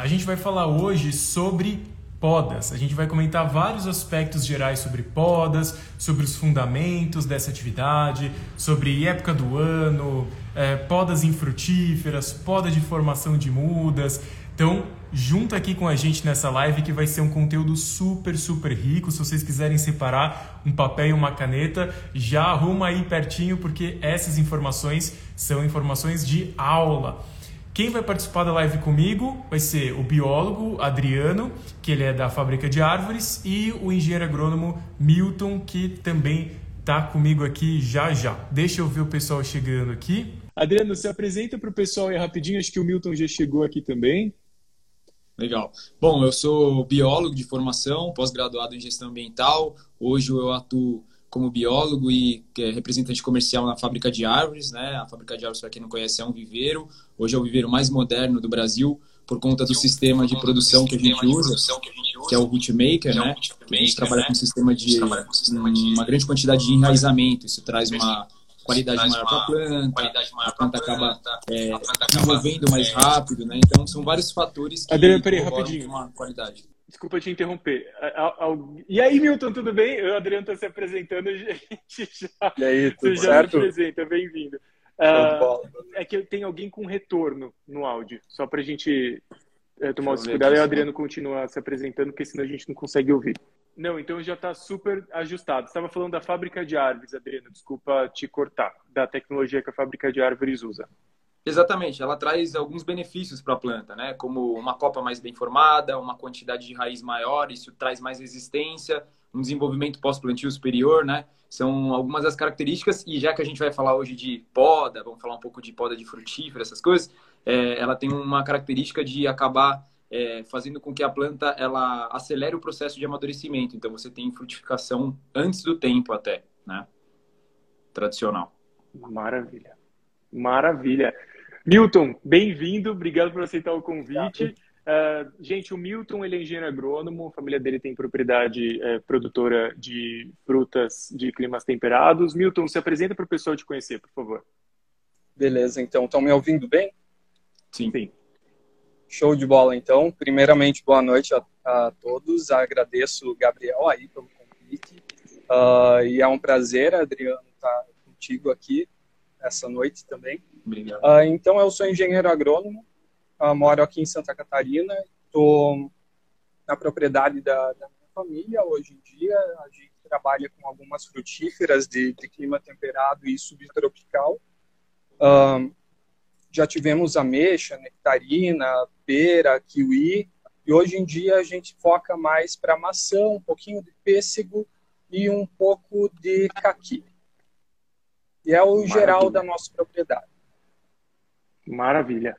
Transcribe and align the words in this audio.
A 0.00 0.06
gente 0.06 0.24
vai 0.24 0.34
falar 0.34 0.66
hoje 0.66 1.12
sobre 1.12 1.78
podas. 2.18 2.72
A 2.72 2.78
gente 2.78 2.94
vai 2.94 3.06
comentar 3.06 3.46
vários 3.46 3.86
aspectos 3.86 4.46
gerais 4.46 4.78
sobre 4.78 5.02
podas, 5.02 5.76
sobre 5.98 6.24
os 6.24 6.36
fundamentos 6.36 7.26
dessa 7.26 7.50
atividade, 7.50 8.32
sobre 8.56 9.06
época 9.06 9.34
do 9.34 9.58
ano, 9.58 10.26
é, 10.54 10.74
podas 10.74 11.22
infrutíferas, 11.22 12.32
poda 12.32 12.70
de 12.70 12.80
formação 12.80 13.36
de 13.36 13.50
mudas. 13.50 14.22
Então, 14.54 14.86
junta 15.12 15.54
aqui 15.54 15.74
com 15.74 15.86
a 15.86 15.94
gente 15.94 16.24
nessa 16.24 16.48
live 16.48 16.80
que 16.80 16.94
vai 16.94 17.06
ser 17.06 17.20
um 17.20 17.28
conteúdo 17.28 17.76
super, 17.76 18.38
super 18.38 18.72
rico. 18.72 19.10
Se 19.10 19.18
vocês 19.18 19.42
quiserem 19.42 19.76
separar 19.76 20.62
um 20.64 20.72
papel 20.72 21.08
e 21.08 21.12
uma 21.12 21.32
caneta, 21.32 21.94
já 22.14 22.44
arruma 22.44 22.86
aí 22.86 23.02
pertinho, 23.02 23.58
porque 23.58 23.98
essas 24.00 24.38
informações 24.38 25.14
são 25.36 25.62
informações 25.62 26.26
de 26.26 26.54
aula. 26.56 27.22
Quem 27.72 27.88
vai 27.88 28.02
participar 28.02 28.42
da 28.42 28.52
live 28.52 28.78
comigo 28.78 29.46
vai 29.48 29.60
ser 29.60 29.92
o 29.92 30.02
biólogo 30.02 30.80
Adriano, 30.82 31.52
que 31.80 31.92
ele 31.92 32.02
é 32.02 32.12
da 32.12 32.28
Fábrica 32.28 32.68
de 32.68 32.82
Árvores, 32.82 33.42
e 33.44 33.72
o 33.80 33.92
engenheiro 33.92 34.24
agrônomo 34.24 34.82
Milton, 34.98 35.60
que 35.60 35.88
também 35.88 36.50
está 36.80 37.00
comigo 37.00 37.44
aqui 37.44 37.80
já 37.80 38.12
já. 38.12 38.34
Deixa 38.50 38.80
eu 38.80 38.88
ver 38.88 39.02
o 39.02 39.06
pessoal 39.06 39.42
chegando 39.44 39.92
aqui. 39.92 40.34
Adriano, 40.54 40.96
se 40.96 41.06
apresenta 41.06 41.56
para 41.58 41.70
o 41.70 41.72
pessoal 41.72 42.08
aí 42.08 42.16
rapidinho, 42.16 42.58
acho 42.58 42.72
que 42.72 42.80
o 42.80 42.84
Milton 42.84 43.14
já 43.14 43.28
chegou 43.28 43.62
aqui 43.62 43.80
também. 43.80 44.34
Legal. 45.38 45.72
Bom, 46.00 46.24
eu 46.24 46.32
sou 46.32 46.84
biólogo 46.84 47.34
de 47.34 47.44
formação, 47.44 48.12
pós-graduado 48.12 48.74
em 48.74 48.80
gestão 48.80 49.10
ambiental. 49.10 49.76
Hoje 49.98 50.32
eu 50.32 50.52
atuo 50.52 51.04
como 51.30 51.48
biólogo 51.48 52.10
e 52.10 52.44
é, 52.58 52.72
representante 52.72 53.22
comercial 53.22 53.64
na 53.64 53.76
fábrica 53.76 54.10
de 54.10 54.24
árvores, 54.24 54.72
né? 54.72 54.96
A 54.96 55.06
fábrica 55.06 55.38
de 55.38 55.44
árvores, 55.44 55.60
para 55.60 55.70
quem 55.70 55.80
não 55.80 55.88
conhece, 55.88 56.20
é 56.20 56.24
um 56.24 56.32
viveiro. 56.32 56.88
Hoje 57.16 57.36
é 57.36 57.38
o 57.38 57.42
viveiro 57.44 57.68
mais 57.68 57.88
moderno 57.88 58.40
do 58.40 58.48
Brasil 58.48 59.00
por 59.24 59.38
conta 59.38 59.64
do 59.64 59.74
sistema 59.74 60.26
de 60.26 60.38
produção 60.40 60.84
que 60.84 60.96
a 60.96 60.98
gente 60.98 61.24
usa, 61.24 61.54
que 62.28 62.34
é 62.34 62.38
o 62.38 62.44
Rootmaker, 62.44 63.14
né? 63.14 63.36
A 63.70 63.76
gente 63.76 63.94
trabalha 63.94 64.24
com 64.26 64.32
um 64.32 64.34
sistema 64.34 64.74
de 64.74 64.98
uma 65.00 66.04
grande 66.04 66.26
quantidade 66.26 66.66
de 66.66 66.72
enraizamento. 66.72 67.46
Isso 67.46 67.62
traz 67.62 67.92
uma 67.92 68.26
qualidade 68.70 69.10
maior 69.10 69.26
para 69.26 69.38
a 69.38 69.46
planta, 69.46 70.20
a 70.46 70.52
planta 70.52 70.78
acaba 70.78 71.20
é, 71.50 71.70
desenvolvendo 72.08 72.70
mais 72.70 72.92
rápido, 72.92 73.44
né? 73.46 73.58
Então 73.64 73.86
são 73.86 74.02
vários 74.02 74.30
fatores 74.30 74.86
que 74.86 74.94
Adriano, 74.94 75.22
peraí, 75.22 75.40
rapidinho. 75.40 75.88
uma 75.88 76.10
qualidade. 76.12 76.64
Desculpa 76.88 77.20
te 77.20 77.30
interromper. 77.30 77.86
E 78.88 79.00
aí, 79.00 79.20
Milton, 79.20 79.52
tudo 79.52 79.72
bem? 79.72 80.02
O 80.02 80.16
Adriano 80.16 80.42
está 80.42 80.56
se 80.56 80.66
apresentando, 80.66 81.28
a 81.28 81.32
gente 81.36 82.08
já, 82.12 82.54
e 82.58 82.64
aí, 82.64 82.90
tudo 82.96 83.14
já 83.14 83.22
certo? 83.22 83.58
me 83.58 83.68
apresenta, 83.68 84.04
bem-vindo. 84.04 84.56
Uh, 84.98 85.66
é 85.94 86.04
que 86.04 86.20
tem 86.22 86.42
alguém 86.42 86.68
com 86.68 86.84
retorno 86.84 87.54
no 87.66 87.86
áudio, 87.86 88.20
só 88.28 88.46
para 88.46 88.60
a 88.60 88.64
gente 88.64 89.22
é, 89.80 89.92
tomar 89.92 90.14
esse 90.14 90.28
cuidado. 90.28 90.54
E 90.54 90.58
o 90.58 90.62
Adriano 90.62 90.92
continua 90.92 91.48
se 91.48 91.58
apresentando, 91.58 92.08
porque 92.08 92.24
senão 92.24 92.44
a 92.44 92.48
gente 92.48 92.68
não 92.68 92.74
consegue 92.74 93.12
ouvir. 93.12 93.34
Não, 93.80 93.98
então 93.98 94.22
já 94.22 94.34
está 94.34 94.52
super 94.52 95.06
ajustado. 95.10 95.66
Estava 95.66 95.88
falando 95.88 96.12
da 96.12 96.20
fábrica 96.20 96.66
de 96.66 96.76
árvores, 96.76 97.14
Adriano, 97.14 97.50
desculpa 97.50 98.10
te 98.10 98.28
cortar, 98.28 98.74
da 98.90 99.06
tecnologia 99.06 99.62
que 99.62 99.70
a 99.70 99.72
fábrica 99.72 100.12
de 100.12 100.20
árvores 100.20 100.62
usa. 100.62 100.86
Exatamente, 101.46 102.02
ela 102.02 102.14
traz 102.14 102.54
alguns 102.54 102.82
benefícios 102.82 103.40
para 103.40 103.54
a 103.54 103.56
planta, 103.56 103.96
né? 103.96 104.12
Como 104.12 104.52
uma 104.52 104.74
copa 104.74 105.00
mais 105.00 105.18
bem 105.18 105.32
formada, 105.32 105.98
uma 105.98 106.14
quantidade 106.14 106.66
de 106.66 106.74
raiz 106.74 107.00
maior, 107.00 107.50
isso 107.50 107.72
traz 107.72 108.02
mais 108.02 108.20
resistência, 108.20 109.02
um 109.32 109.40
desenvolvimento 109.40 109.98
pós-plantio 109.98 110.50
superior, 110.50 111.02
né? 111.02 111.24
São 111.48 111.94
algumas 111.94 112.24
das 112.24 112.36
características, 112.36 113.02
e 113.06 113.18
já 113.18 113.32
que 113.32 113.40
a 113.40 113.46
gente 113.46 113.58
vai 113.58 113.72
falar 113.72 113.94
hoje 113.96 114.14
de 114.14 114.44
poda, 114.52 115.02
vamos 115.02 115.22
falar 115.22 115.36
um 115.36 115.40
pouco 115.40 115.62
de 115.62 115.72
poda 115.72 115.96
de 115.96 116.04
frutífera, 116.04 116.60
essas 116.60 116.82
coisas, 116.82 117.10
é, 117.46 117.80
ela 117.80 117.96
tem 117.96 118.12
uma 118.12 118.44
característica 118.44 119.02
de 119.02 119.26
acabar 119.26 119.88
é, 120.10 120.42
fazendo 120.44 120.80
com 120.80 120.92
que 120.92 121.02
a 121.02 121.08
planta 121.08 121.54
ela 121.58 122.08
acelere 122.12 122.56
o 122.56 122.60
processo 122.60 122.98
de 122.98 123.04
amadurecimento. 123.04 123.76
Então 123.76 123.90
você 123.90 124.10
tem 124.10 124.32
frutificação 124.32 125.16
antes 125.34 125.62
do 125.62 125.78
tempo 125.78 126.12
até, 126.12 126.44
né? 126.66 126.86
Tradicional. 127.92 128.54
Maravilha. 128.94 129.76
Maravilha. 130.32 131.14
Milton, 131.64 132.18
bem-vindo, 132.24 132.90
obrigado 132.90 133.32
por 133.32 133.42
aceitar 133.42 133.72
o 133.72 133.82
convite. 133.82 134.54
Uh, 134.80 135.30
gente, 135.38 135.74
o 135.74 135.76
Milton 135.76 136.24
ele 136.24 136.36
é 136.36 136.42
engenheiro 136.42 136.66
agrônomo, 136.66 137.28
a 137.28 137.32
família 137.32 137.60
dele 137.60 137.78
tem 137.78 137.94
propriedade 137.94 138.82
é, 138.82 138.98
produtora 139.00 139.74
de 139.76 140.32
frutas 140.44 141.08
de 141.14 141.30
climas 141.30 141.64
temperados. 141.64 142.34
Milton, 142.34 142.66
se 142.66 142.78
apresenta 142.78 143.14
para 143.14 143.24
o 143.24 143.28
pessoal 143.28 143.54
te 143.54 143.64
conhecer, 143.64 144.00
por 144.00 144.10
favor. 144.10 144.44
Beleza, 145.36 145.80
então, 145.80 146.06
estão 146.06 146.20
me 146.20 146.32
ouvindo 146.32 146.66
bem? 146.66 146.92
Sim. 147.70 147.90
Sim. 147.92 148.10
Show 149.12 149.34
de 149.34 149.44
bola, 149.44 149.74
então. 149.74 150.12
Primeiramente, 150.12 150.84
boa 150.84 151.02
noite 151.02 151.34
a, 151.34 151.44
a 151.64 151.90
todos. 152.00 152.52
Agradeço 152.52 153.28
o 153.28 153.34
Gabriel 153.34 153.88
aí 153.88 154.06
pelo 154.06 154.28
convite. 154.28 155.02
Uh, 155.50 156.06
e 156.06 156.22
é 156.22 156.28
um 156.28 156.38
prazer, 156.38 156.94
Adriano, 156.94 157.42
estar 157.52 157.86
contigo 158.04 158.52
aqui 158.52 158.88
essa 159.40 159.68
noite 159.68 160.06
também. 160.06 160.40
Obrigado. 160.64 161.02
Uh, 161.02 161.22
então, 161.24 161.58
eu 161.58 161.72
sou 161.72 161.88
engenheiro 161.88 162.30
agrônomo, 162.30 162.86
uh, 163.40 163.52
moro 163.52 163.82
aqui 163.82 164.00
em 164.00 164.06
Santa 164.06 164.32
Catarina, 164.32 164.94
estou 165.26 165.90
na 166.64 166.76
propriedade 166.76 167.40
da, 167.40 167.72
da, 167.72 167.88
minha 167.88 168.08
família 168.14 168.64
hoje 168.64 168.92
em 168.92 169.00
dia. 169.00 169.36
A 169.36 169.68
gente 169.72 169.90
trabalha 170.08 170.48
com 170.56 170.68
algumas 170.68 171.04
frutíferas 171.04 171.88
de, 171.88 172.12
de 172.12 172.28
clima 172.28 172.60
temperado 172.60 173.26
e 173.26 173.36
subtropical. 173.36 174.40
Uh, 175.16 175.74
já 176.50 176.66
tivemos 176.66 177.16
ameixa, 177.16 177.76
nectarina, 177.78 178.66
pera, 179.06 179.60
kiwi, 179.60 180.28
e 180.66 180.72
hoje 180.72 180.96
em 180.96 181.04
dia 181.04 181.36
a 181.36 181.42
gente 181.42 181.74
foca 181.80 182.16
mais 182.16 182.56
para 182.56 182.78
maçã, 182.78 183.20
um 183.28 183.40
pouquinho 183.40 183.82
de 183.82 183.92
pêssego 184.04 184.66
e 185.10 185.30
um 185.30 185.46
pouco 185.46 186.10
de 186.20 186.48
caqui. 186.48 187.04
E 188.44 188.54
é 188.54 188.62
o 188.62 188.66
Maravilha. 188.66 188.92
geral 188.94 189.30
da 189.30 189.42
nossa 189.42 189.72
propriedade. 189.72 190.26
Maravilha. 191.66 192.36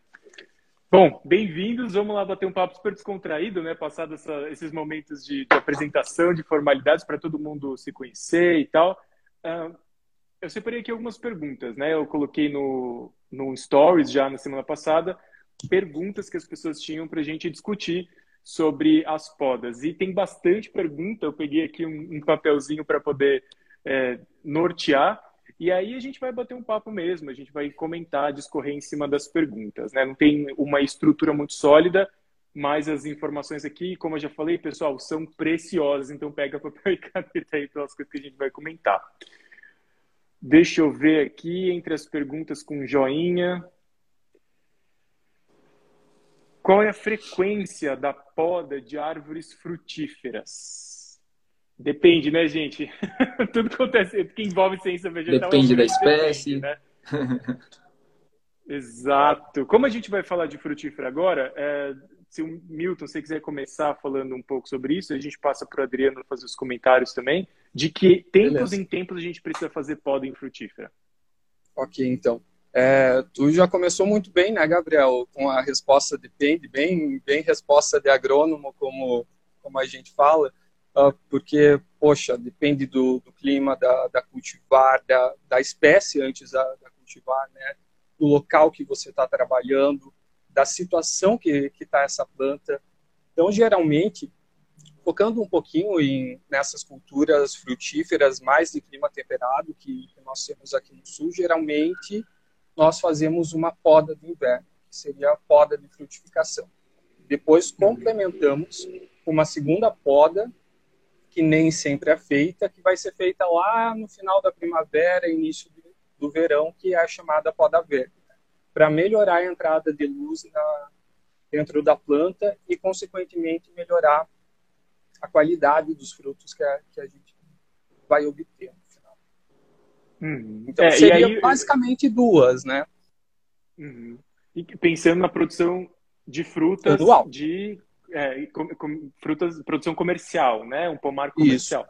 Bom, 0.89 1.21
bem-vindos. 1.23 1.93
Vamos 1.93 2.15
lá 2.15 2.25
bater 2.25 2.45
um 2.45 2.51
papo 2.51 2.75
super 2.75 2.93
descontraído, 2.93 3.63
né? 3.63 3.73
Passado 3.73 4.13
essa, 4.13 4.49
esses 4.49 4.73
momentos 4.73 5.25
de, 5.25 5.45
de, 5.45 5.55
apresentação, 5.55 6.33
de 6.33 6.43
formalidades 6.43 7.05
para 7.05 7.17
todo 7.17 7.39
mundo 7.39 7.77
se 7.77 7.93
conhecer 7.93 8.59
e 8.59 8.65
tal. 8.65 8.99
Uh, 9.45 9.73
eu 10.41 10.49
separei 10.49 10.81
aqui 10.81 10.91
algumas 10.91 11.17
perguntas, 11.17 11.77
né? 11.77 11.93
Eu 11.93 12.05
coloquei 12.05 12.51
no, 12.51 13.13
no 13.31 13.55
Stories 13.55 14.11
já 14.11 14.29
na 14.29 14.37
semana 14.37 14.63
passada 14.63 15.17
perguntas 15.67 16.29
que 16.29 16.37
as 16.37 16.45
pessoas 16.45 16.79
tinham 16.79 17.07
para 17.07 17.19
a 17.19 17.23
gente 17.23 17.49
discutir 17.49 18.09
sobre 18.43 19.05
as 19.05 19.29
podas. 19.37 19.83
E 19.83 19.93
tem 19.93 20.13
bastante 20.13 20.69
pergunta. 20.69 21.25
Eu 21.25 21.33
peguei 21.33 21.65
aqui 21.65 21.85
um, 21.85 22.17
um 22.17 22.21
papelzinho 22.21 22.83
para 22.83 22.99
poder 22.99 23.43
é, 23.85 24.19
nortear. 24.43 25.21
E 25.59 25.71
aí 25.71 25.93
a 25.93 25.99
gente 25.99 26.19
vai 26.19 26.31
bater 26.31 26.55
um 26.55 26.63
papo 26.63 26.89
mesmo, 26.89 27.29
a 27.29 27.33
gente 27.33 27.51
vai 27.51 27.69
comentar, 27.69 28.33
discorrer 28.33 28.73
em 28.73 28.81
cima 28.81 29.07
das 29.07 29.27
perguntas. 29.27 29.93
Né? 29.93 30.05
Não 30.05 30.15
tem 30.15 30.47
uma 30.57 30.81
estrutura 30.81 31.33
muito 31.33 31.53
sólida, 31.53 32.09
mas 32.53 32.89
as 32.89 33.05
informações 33.05 33.63
aqui, 33.63 33.95
como 33.95 34.15
eu 34.15 34.19
já 34.19 34.29
falei, 34.29 34.57
pessoal, 34.57 34.97
são 34.97 35.25
preciosas. 35.25 36.09
Então 36.09 36.31
pega 36.31 36.59
papel 36.59 36.93
e 36.93 36.97
caneta 36.97 37.57
aí 37.57 37.67
pelas 37.67 37.93
coisas 37.93 38.11
que 38.11 38.19
a 38.19 38.23
gente 38.23 38.37
vai 38.37 38.49
comentar. 38.49 38.99
Deixa 40.41 40.81
eu 40.81 40.91
ver 40.91 41.27
aqui 41.27 41.69
entre 41.69 41.93
as 41.93 42.05
perguntas 42.05 42.63
com 42.63 42.87
joinha. 42.87 43.63
Qual 46.63 46.81
é 46.81 46.89
a 46.89 46.93
frequência 46.93 47.95
da 47.95 48.13
poda 48.13 48.81
de 48.81 48.97
árvores 48.97 49.53
frutíferas? 49.53 51.19
Depende, 51.77 52.31
né, 52.31 52.47
gente? 52.47 52.91
Tudo 53.53 53.69
que 53.69 53.75
acontece, 53.75 54.23
que 54.25 54.43
envolve 54.43 54.79
ciência 54.79 55.09
vegetal. 55.09 55.49
Depende 55.49 55.75
da 55.75 55.83
espécie. 55.83 56.59
Né? 56.59 56.77
Exato. 58.67 59.65
Como 59.65 59.85
a 59.85 59.89
gente 59.89 60.09
vai 60.09 60.23
falar 60.23 60.45
de 60.45 60.57
frutífera 60.57 61.07
agora, 61.07 61.51
é, 61.55 61.93
se 62.29 62.41
o 62.41 62.61
Milton, 62.69 63.07
você 63.07 63.21
quiser 63.21 63.41
começar 63.41 63.93
falando 63.95 64.35
um 64.35 64.41
pouco 64.41 64.69
sobre 64.69 64.97
isso, 64.97 65.13
a 65.13 65.19
gente 65.19 65.37
passa 65.37 65.65
para 65.65 65.81
o 65.81 65.83
Adriano 65.83 66.23
fazer 66.29 66.45
os 66.45 66.55
comentários 66.55 67.13
também, 67.13 67.47
de 67.73 67.89
que 67.89 68.23
tempos 68.31 68.53
Beleza. 68.53 68.75
em 68.75 68.85
tempos 68.85 69.17
a 69.17 69.21
gente 69.21 69.41
precisa 69.41 69.69
fazer 69.69 69.97
poda 69.97 70.25
em 70.25 70.33
frutífera. 70.33 70.91
Ok, 71.75 72.05
então. 72.05 72.41
É, 72.73 73.21
tu 73.33 73.51
já 73.51 73.67
começou 73.67 74.05
muito 74.05 74.31
bem, 74.31 74.53
né, 74.53 74.65
Gabriel, 74.65 75.27
com 75.33 75.49
a 75.49 75.61
resposta 75.61 76.17
depende, 76.17 76.67
bem, 76.67 77.19
bem 77.25 77.41
resposta 77.41 77.99
de 77.99 78.09
agrônomo, 78.09 78.73
como, 78.73 79.25
como 79.61 79.79
a 79.79 79.85
gente 79.85 80.13
fala. 80.13 80.53
Ah, 80.93 81.13
porque, 81.29 81.79
poxa, 81.99 82.37
depende 82.37 82.85
do, 82.85 83.19
do 83.21 83.31
clima, 83.31 83.75
da, 83.77 84.07
da, 84.09 84.21
cultivar, 84.21 85.01
da, 85.07 85.33
da 85.47 85.59
espécie 85.59 86.21
antes 86.21 86.51
da, 86.51 86.63
da, 86.75 86.89
cultivar, 86.91 87.49
né? 87.53 87.75
do 88.19 88.27
local 88.27 88.69
que 88.69 88.83
você 88.83 89.09
está 89.09 89.27
trabalhando, 89.27 90.13
da 90.49 90.65
situação 90.65 91.37
que 91.37 91.71
está 91.79 92.03
essa 92.03 92.25
planta. 92.25 92.81
Então, 93.31 93.51
geralmente, 93.51 94.31
focando 95.03 95.41
um 95.41 95.47
pouquinho 95.47 95.99
em, 95.99 96.41
nessas 96.49 96.83
culturas 96.83 97.55
frutíferas 97.55 98.39
mais 98.39 98.71
de 98.71 98.81
clima 98.81 99.09
temperado 99.09 99.73
que, 99.73 100.07
que 100.07 100.21
nós 100.21 100.45
temos 100.45 100.73
aqui 100.73 100.93
no 100.93 101.05
sul, 101.05 101.31
geralmente 101.31 102.23
nós 102.75 102.99
fazemos 102.99 103.53
uma 103.53 103.71
poda 103.71 104.15
de 104.15 104.29
inverno, 104.29 104.65
que 104.89 104.95
seria 104.95 105.31
a 105.31 105.37
poda 105.37 105.77
de 105.77 105.87
frutificação. 105.89 106.69
Depois 107.27 107.71
complementamos 107.71 108.87
uma 109.25 109.45
segunda 109.45 109.91
poda, 109.91 110.51
que 111.29 111.41
nem 111.41 111.71
sempre 111.71 112.11
é 112.11 112.17
feita, 112.17 112.69
que 112.69 112.81
vai 112.81 112.97
ser 112.97 113.13
feita 113.13 113.45
lá 113.45 113.95
no 113.95 114.07
final 114.07 114.41
da 114.41 114.51
primavera, 114.51 115.29
início 115.29 115.71
do 116.17 116.29
verão, 116.29 116.73
que 116.77 116.93
é 116.93 116.99
a 116.99 117.07
chamada 117.07 117.51
poda 117.51 117.81
verde, 117.81 118.13
para 118.73 118.89
melhorar 118.89 119.37
a 119.37 119.45
entrada 119.45 119.93
de 119.93 120.05
luz 120.07 120.43
na, 120.51 120.89
dentro 121.49 121.81
da 121.81 121.95
planta 121.95 122.57
e, 122.67 122.77
consequentemente, 122.77 123.71
melhorar 123.71 124.27
a 125.21 125.27
qualidade 125.27 125.93
dos 125.93 126.11
frutos 126.11 126.53
que 126.53 126.63
a, 126.63 126.79
que 126.91 126.99
a 126.99 127.05
gente 127.05 127.35
vai 128.09 128.25
obter 128.25 128.71
no 128.71 128.81
final. 128.87 129.17
Uhum. 130.21 130.65
Então, 130.67 130.85
é, 130.85 130.91
seria 130.91 131.27
aí... 131.27 131.39
basicamente 131.39 132.09
duas, 132.09 132.65
né? 132.65 132.85
Uhum. 133.77 134.17
E 134.55 134.63
pensando 134.63 135.19
na 135.19 135.29
produção 135.29 135.89
de 136.27 136.43
frutas 136.43 136.99
Anual. 136.99 137.27
de 137.29 137.79
é, 138.11 138.45
com, 138.47 138.67
com, 138.75 139.11
frutas, 139.21 139.61
produção 139.63 139.95
comercial, 139.95 140.65
né? 140.65 140.89
Um 140.89 140.97
pomar 140.97 141.31
comercial. 141.31 141.87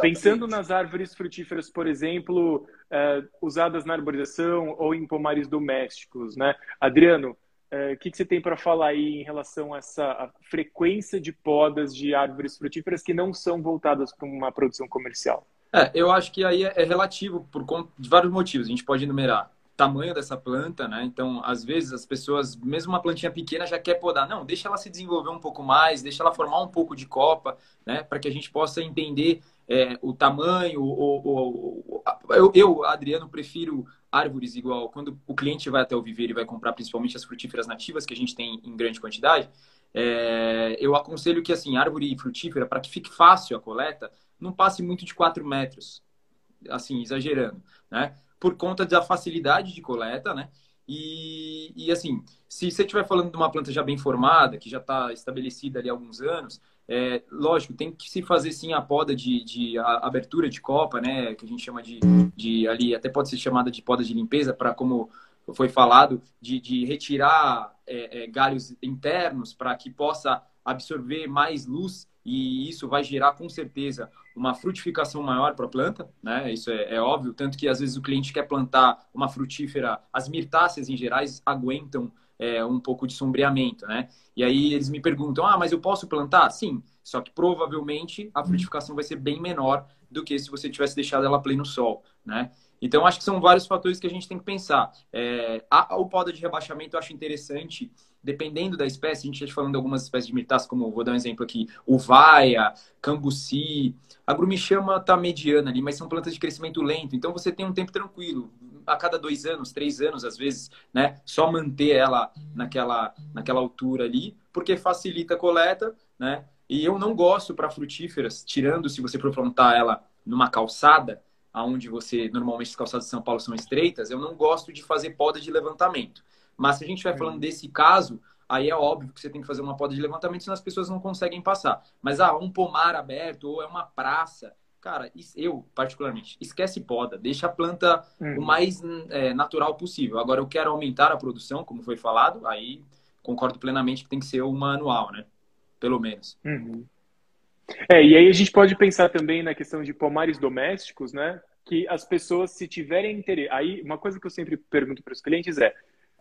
Pensando 0.00 0.46
nas 0.46 0.70
árvores 0.70 1.14
frutíferas, 1.14 1.68
por 1.68 1.88
exemplo, 1.88 2.66
é, 2.90 3.22
usadas 3.40 3.84
na 3.84 3.94
arborização 3.94 4.76
ou 4.78 4.94
em 4.94 5.06
pomares 5.06 5.48
domésticos, 5.48 6.36
né? 6.36 6.54
Adriano, 6.80 7.36
o 7.94 7.96
que, 7.96 8.10
que, 8.10 8.16
você 8.16 8.24
tem 8.24 8.40
para 8.40 8.56
falar 8.56 8.88
aí 8.88 9.20
em 9.20 9.22
relação 9.22 9.72
a 9.72 9.78
essa 9.78 10.30
frequência 10.50 11.20
de 11.20 11.32
podas 11.32 11.94
de 11.94 12.14
árvores 12.14 12.58
frutíferas 12.58 13.02
que 13.02 13.14
não 13.14 13.32
são 13.32 13.62
voltadas 13.62 14.14
para 14.14 14.28
uma 14.28 14.52
produção 14.52 14.86
comercial? 14.86 15.46
É, 15.72 15.90
eu 15.94 16.12
acho 16.12 16.30
que 16.32 16.44
aí 16.44 16.64
é, 16.64 16.74
é 16.76 16.84
relativo 16.84 17.48
por 17.50 17.64
de 17.98 18.08
vários 18.08 18.30
motivos. 18.30 18.66
A 18.66 18.70
gente 18.70 18.84
pode 18.84 19.04
enumerar 19.04 19.50
tamanho 19.76 20.14
dessa 20.14 20.36
planta, 20.36 20.86
né? 20.86 21.02
Então, 21.04 21.42
às 21.44 21.64
vezes 21.64 21.92
as 21.92 22.06
pessoas, 22.06 22.54
mesmo 22.56 22.92
uma 22.92 23.00
plantinha 23.00 23.32
pequena, 23.32 23.66
já 23.66 23.78
quer 23.78 23.94
podar. 23.94 24.28
Não, 24.28 24.44
deixa 24.44 24.68
ela 24.68 24.76
se 24.76 24.90
desenvolver 24.90 25.30
um 25.30 25.38
pouco 25.38 25.62
mais, 25.62 26.02
deixa 26.02 26.22
ela 26.22 26.32
formar 26.32 26.62
um 26.62 26.68
pouco 26.68 26.94
de 26.94 27.06
copa, 27.06 27.56
né? 27.84 28.02
Para 28.02 28.18
que 28.18 28.28
a 28.28 28.30
gente 28.30 28.50
possa 28.50 28.82
entender 28.82 29.42
é, 29.68 29.98
o 30.02 30.12
tamanho. 30.12 30.82
O, 30.82 30.92
o, 30.92 31.84
o, 31.96 32.02
eu, 32.30 32.52
eu, 32.54 32.84
Adriano, 32.84 33.28
prefiro 33.28 33.86
árvores 34.12 34.54
igual 34.54 34.90
quando 34.90 35.18
o 35.26 35.34
cliente 35.34 35.70
vai 35.70 35.82
até 35.82 35.96
o 35.96 36.02
viveiro 36.02 36.32
e 36.32 36.34
vai 36.34 36.44
comprar 36.44 36.74
principalmente 36.74 37.16
as 37.16 37.24
frutíferas 37.24 37.66
nativas 37.66 38.04
que 38.06 38.12
a 38.12 38.16
gente 38.16 38.34
tem 38.34 38.60
em 38.62 38.76
grande 38.76 39.00
quantidade. 39.00 39.48
É, 39.94 40.76
eu 40.78 40.94
aconselho 40.94 41.42
que 41.42 41.52
assim 41.52 41.76
árvore 41.76 42.16
frutífera 42.18 42.66
para 42.66 42.80
que 42.80 42.90
fique 42.90 43.10
fácil 43.10 43.56
a 43.56 43.60
coleta 43.60 44.10
não 44.38 44.52
passe 44.52 44.82
muito 44.82 45.04
de 45.04 45.14
4 45.14 45.44
metros, 45.44 46.02
assim 46.68 47.00
exagerando, 47.02 47.62
né? 47.90 48.14
por 48.42 48.56
conta 48.56 48.84
da 48.84 49.00
facilidade 49.00 49.72
de 49.72 49.80
coleta, 49.80 50.34
né? 50.34 50.50
E, 50.88 51.72
e 51.76 51.92
assim, 51.92 52.24
se 52.48 52.68
você 52.68 52.82
estiver 52.82 53.06
falando 53.06 53.30
de 53.30 53.36
uma 53.36 53.48
planta 53.48 53.70
já 53.70 53.84
bem 53.84 53.96
formada, 53.96 54.58
que 54.58 54.68
já 54.68 54.78
está 54.78 55.12
estabelecida 55.12 55.78
ali 55.78 55.88
há 55.88 55.92
alguns 55.92 56.20
anos, 56.20 56.60
é, 56.94 57.22
lógico, 57.30 57.72
tem 57.72 57.90
que 57.90 58.10
se 58.10 58.20
fazer 58.20 58.52
sim 58.52 58.74
a 58.74 58.82
poda 58.82 59.16
de, 59.16 59.42
de 59.42 59.78
a 59.78 60.06
abertura 60.06 60.50
de 60.50 60.60
copa, 60.60 61.00
né? 61.00 61.34
Que 61.34 61.46
a 61.46 61.48
gente 61.48 61.64
chama 61.64 61.82
de, 61.82 62.00
de 62.36 62.68
ali, 62.68 62.94
até 62.94 63.08
pode 63.08 63.30
ser 63.30 63.38
chamada 63.38 63.70
de 63.70 63.80
poda 63.80 64.04
de 64.04 64.12
limpeza, 64.12 64.52
para 64.52 64.74
como 64.74 65.08
foi 65.54 65.70
falado, 65.70 66.20
de, 66.38 66.60
de 66.60 66.84
retirar 66.84 67.74
é, 67.86 68.24
é, 68.24 68.26
galhos 68.26 68.76
internos 68.82 69.54
para 69.54 69.74
que 69.74 69.88
possa 69.90 70.42
absorver 70.62 71.26
mais 71.26 71.64
luz 71.66 72.06
e 72.22 72.68
isso 72.68 72.86
vai 72.86 73.02
gerar 73.02 73.32
com 73.32 73.48
certeza 73.48 74.10
uma 74.36 74.54
frutificação 74.54 75.22
maior 75.22 75.54
para 75.54 75.64
a 75.64 75.70
planta, 75.70 76.10
né? 76.22 76.52
Isso 76.52 76.70
é, 76.70 76.96
é, 76.96 77.00
óbvio, 77.00 77.32
tanto 77.32 77.56
que 77.56 77.68
às 77.68 77.80
vezes 77.80 77.96
o 77.96 78.02
cliente 78.02 78.34
quer 78.34 78.42
plantar 78.42 79.08
uma 79.14 79.30
frutífera, 79.30 79.98
as 80.12 80.28
mirtáceas 80.28 80.90
em 80.90 80.96
gerais 80.96 81.40
aguentam 81.46 82.12
é, 82.42 82.64
um 82.64 82.80
pouco 82.80 83.06
de 83.06 83.12
sombreamento, 83.14 83.86
né? 83.86 84.08
E 84.36 84.42
aí 84.42 84.74
eles 84.74 84.88
me 84.88 85.00
perguntam, 85.00 85.46
ah, 85.46 85.56
mas 85.56 85.70
eu 85.70 85.78
posso 85.78 86.08
plantar? 86.08 86.50
Sim, 86.50 86.82
só 87.04 87.20
que 87.20 87.30
provavelmente 87.30 88.30
a 88.34 88.42
frutificação 88.42 88.96
vai 88.96 89.04
ser 89.04 89.16
bem 89.16 89.40
menor 89.40 89.86
do 90.10 90.24
que 90.24 90.36
se 90.38 90.50
você 90.50 90.68
tivesse 90.68 90.96
deixado 90.96 91.24
ela 91.24 91.40
pleno 91.40 91.64
sol, 91.64 92.02
né? 92.24 92.50
Então, 92.80 93.06
acho 93.06 93.18
que 93.18 93.24
são 93.24 93.40
vários 93.40 93.64
fatores 93.64 94.00
que 94.00 94.08
a 94.08 94.10
gente 94.10 94.26
tem 94.26 94.36
que 94.36 94.44
pensar. 94.44 94.90
É, 95.12 95.64
a, 95.70 95.96
o 95.96 96.08
poda 96.08 96.32
de 96.32 96.40
rebaixamento 96.40 96.96
eu 96.96 96.98
acho 96.98 97.12
interessante, 97.12 97.92
dependendo 98.20 98.76
da 98.76 98.84
espécie. 98.84 99.22
A 99.22 99.26
gente 99.26 99.44
está 99.44 99.54
falando 99.54 99.70
de 99.70 99.76
algumas 99.76 100.02
espécies 100.02 100.26
de 100.26 100.34
mirtáceas, 100.34 100.68
como 100.68 100.90
vou 100.90 101.04
dar 101.04 101.12
um 101.12 101.14
exemplo 101.14 101.44
aqui, 101.44 101.68
uvaia, 101.86 102.74
cambuci. 103.00 103.94
A 104.26 104.34
grumichama 104.34 104.96
está 104.96 105.16
mediana 105.16 105.70
ali, 105.70 105.80
mas 105.80 105.94
são 105.94 106.08
plantas 106.08 106.34
de 106.34 106.40
crescimento 106.40 106.82
lento. 106.82 107.14
Então, 107.14 107.32
você 107.32 107.52
tem 107.52 107.64
um 107.64 107.72
tempo 107.72 107.92
tranquilo. 107.92 108.50
A 108.86 108.96
cada 108.96 109.18
dois 109.18 109.44
anos, 109.44 109.72
três 109.72 110.00
anos, 110.00 110.24
às 110.24 110.36
vezes, 110.36 110.70
né? 110.92 111.20
Só 111.24 111.50
manter 111.50 111.90
ela 111.90 112.32
naquela, 112.54 113.14
naquela 113.32 113.60
altura 113.60 114.04
ali, 114.04 114.36
porque 114.52 114.76
facilita 114.76 115.34
a 115.34 115.38
coleta, 115.38 115.94
né? 116.18 116.44
E 116.68 116.84
eu 116.84 116.98
não 116.98 117.14
gosto 117.14 117.54
para 117.54 117.70
frutíferas, 117.70 118.42
tirando 118.44 118.88
se 118.88 119.00
você 119.00 119.18
for 119.18 119.30
plantar 119.30 119.76
ela 119.76 120.02
numa 120.24 120.48
calçada, 120.48 121.22
aonde 121.52 121.88
você 121.88 122.30
normalmente 122.32 122.70
as 122.70 122.76
calçadas 122.76 123.04
de 123.04 123.10
São 123.10 123.20
Paulo 123.20 123.40
são 123.40 123.54
estreitas, 123.54 124.10
eu 124.10 124.18
não 124.18 124.34
gosto 124.34 124.72
de 124.72 124.82
fazer 124.82 125.10
poda 125.10 125.40
de 125.40 125.50
levantamento. 125.50 126.24
Mas 126.56 126.76
se 126.76 126.84
a 126.84 126.86
gente 126.86 126.98
estiver 126.98 127.18
falando 127.18 127.38
desse 127.38 127.68
caso, 127.68 128.20
aí 128.48 128.70
é 128.70 128.74
óbvio 128.74 129.12
que 129.12 129.20
você 129.20 129.28
tem 129.28 129.40
que 129.40 129.46
fazer 129.46 129.62
uma 129.62 129.76
poda 129.76 129.94
de 129.94 130.00
levantamento, 130.00 130.44
senão 130.44 130.54
as 130.54 130.60
pessoas 130.60 130.88
não 130.88 131.00
conseguem 131.00 131.42
passar. 131.42 131.82
Mas 132.00 132.20
ah, 132.20 132.36
um 132.36 132.50
pomar 132.50 132.94
aberto 132.94 133.44
ou 133.44 133.62
é 133.62 133.66
uma 133.66 133.84
praça, 133.84 134.54
cara, 134.82 135.12
eu 135.36 135.64
particularmente 135.76 136.36
esquece 136.40 136.80
poda, 136.80 137.16
deixa 137.16 137.46
a 137.46 137.48
planta 137.48 138.04
uhum. 138.20 138.40
o 138.40 138.42
mais 138.42 138.82
é, 139.10 139.32
natural 139.32 139.76
possível. 139.76 140.18
Agora 140.18 140.40
eu 140.40 140.46
quero 140.46 140.70
aumentar 140.70 141.12
a 141.12 141.16
produção, 141.16 141.64
como 141.64 141.84
foi 141.84 141.96
falado, 141.96 142.44
aí 142.46 142.82
concordo 143.22 143.60
plenamente 143.60 144.02
que 144.02 144.10
tem 144.10 144.18
que 144.18 144.26
ser 144.26 144.42
o 144.42 144.52
manual, 144.52 145.12
né? 145.12 145.24
Pelo 145.78 146.00
menos. 146.00 146.36
Uhum. 146.44 146.84
É, 147.88 148.04
e 148.04 148.16
aí 148.16 148.28
a 148.28 148.32
gente 148.32 148.50
pode 148.50 148.76
pensar 148.76 149.08
também 149.08 149.40
na 149.40 149.54
questão 149.54 149.84
de 149.84 149.94
pomares 149.94 150.36
domésticos, 150.36 151.12
né? 151.12 151.40
Que 151.64 151.86
as 151.86 152.04
pessoas, 152.04 152.50
se 152.50 152.66
tiverem 152.66 153.16
interesse. 153.16 153.50
Aí, 153.52 153.80
uma 153.82 153.96
coisa 153.96 154.18
que 154.18 154.26
eu 154.26 154.30
sempre 154.30 154.56
pergunto 154.56 155.00
para 155.00 155.12
os 155.12 155.20
clientes 155.20 155.58
é: 155.58 155.72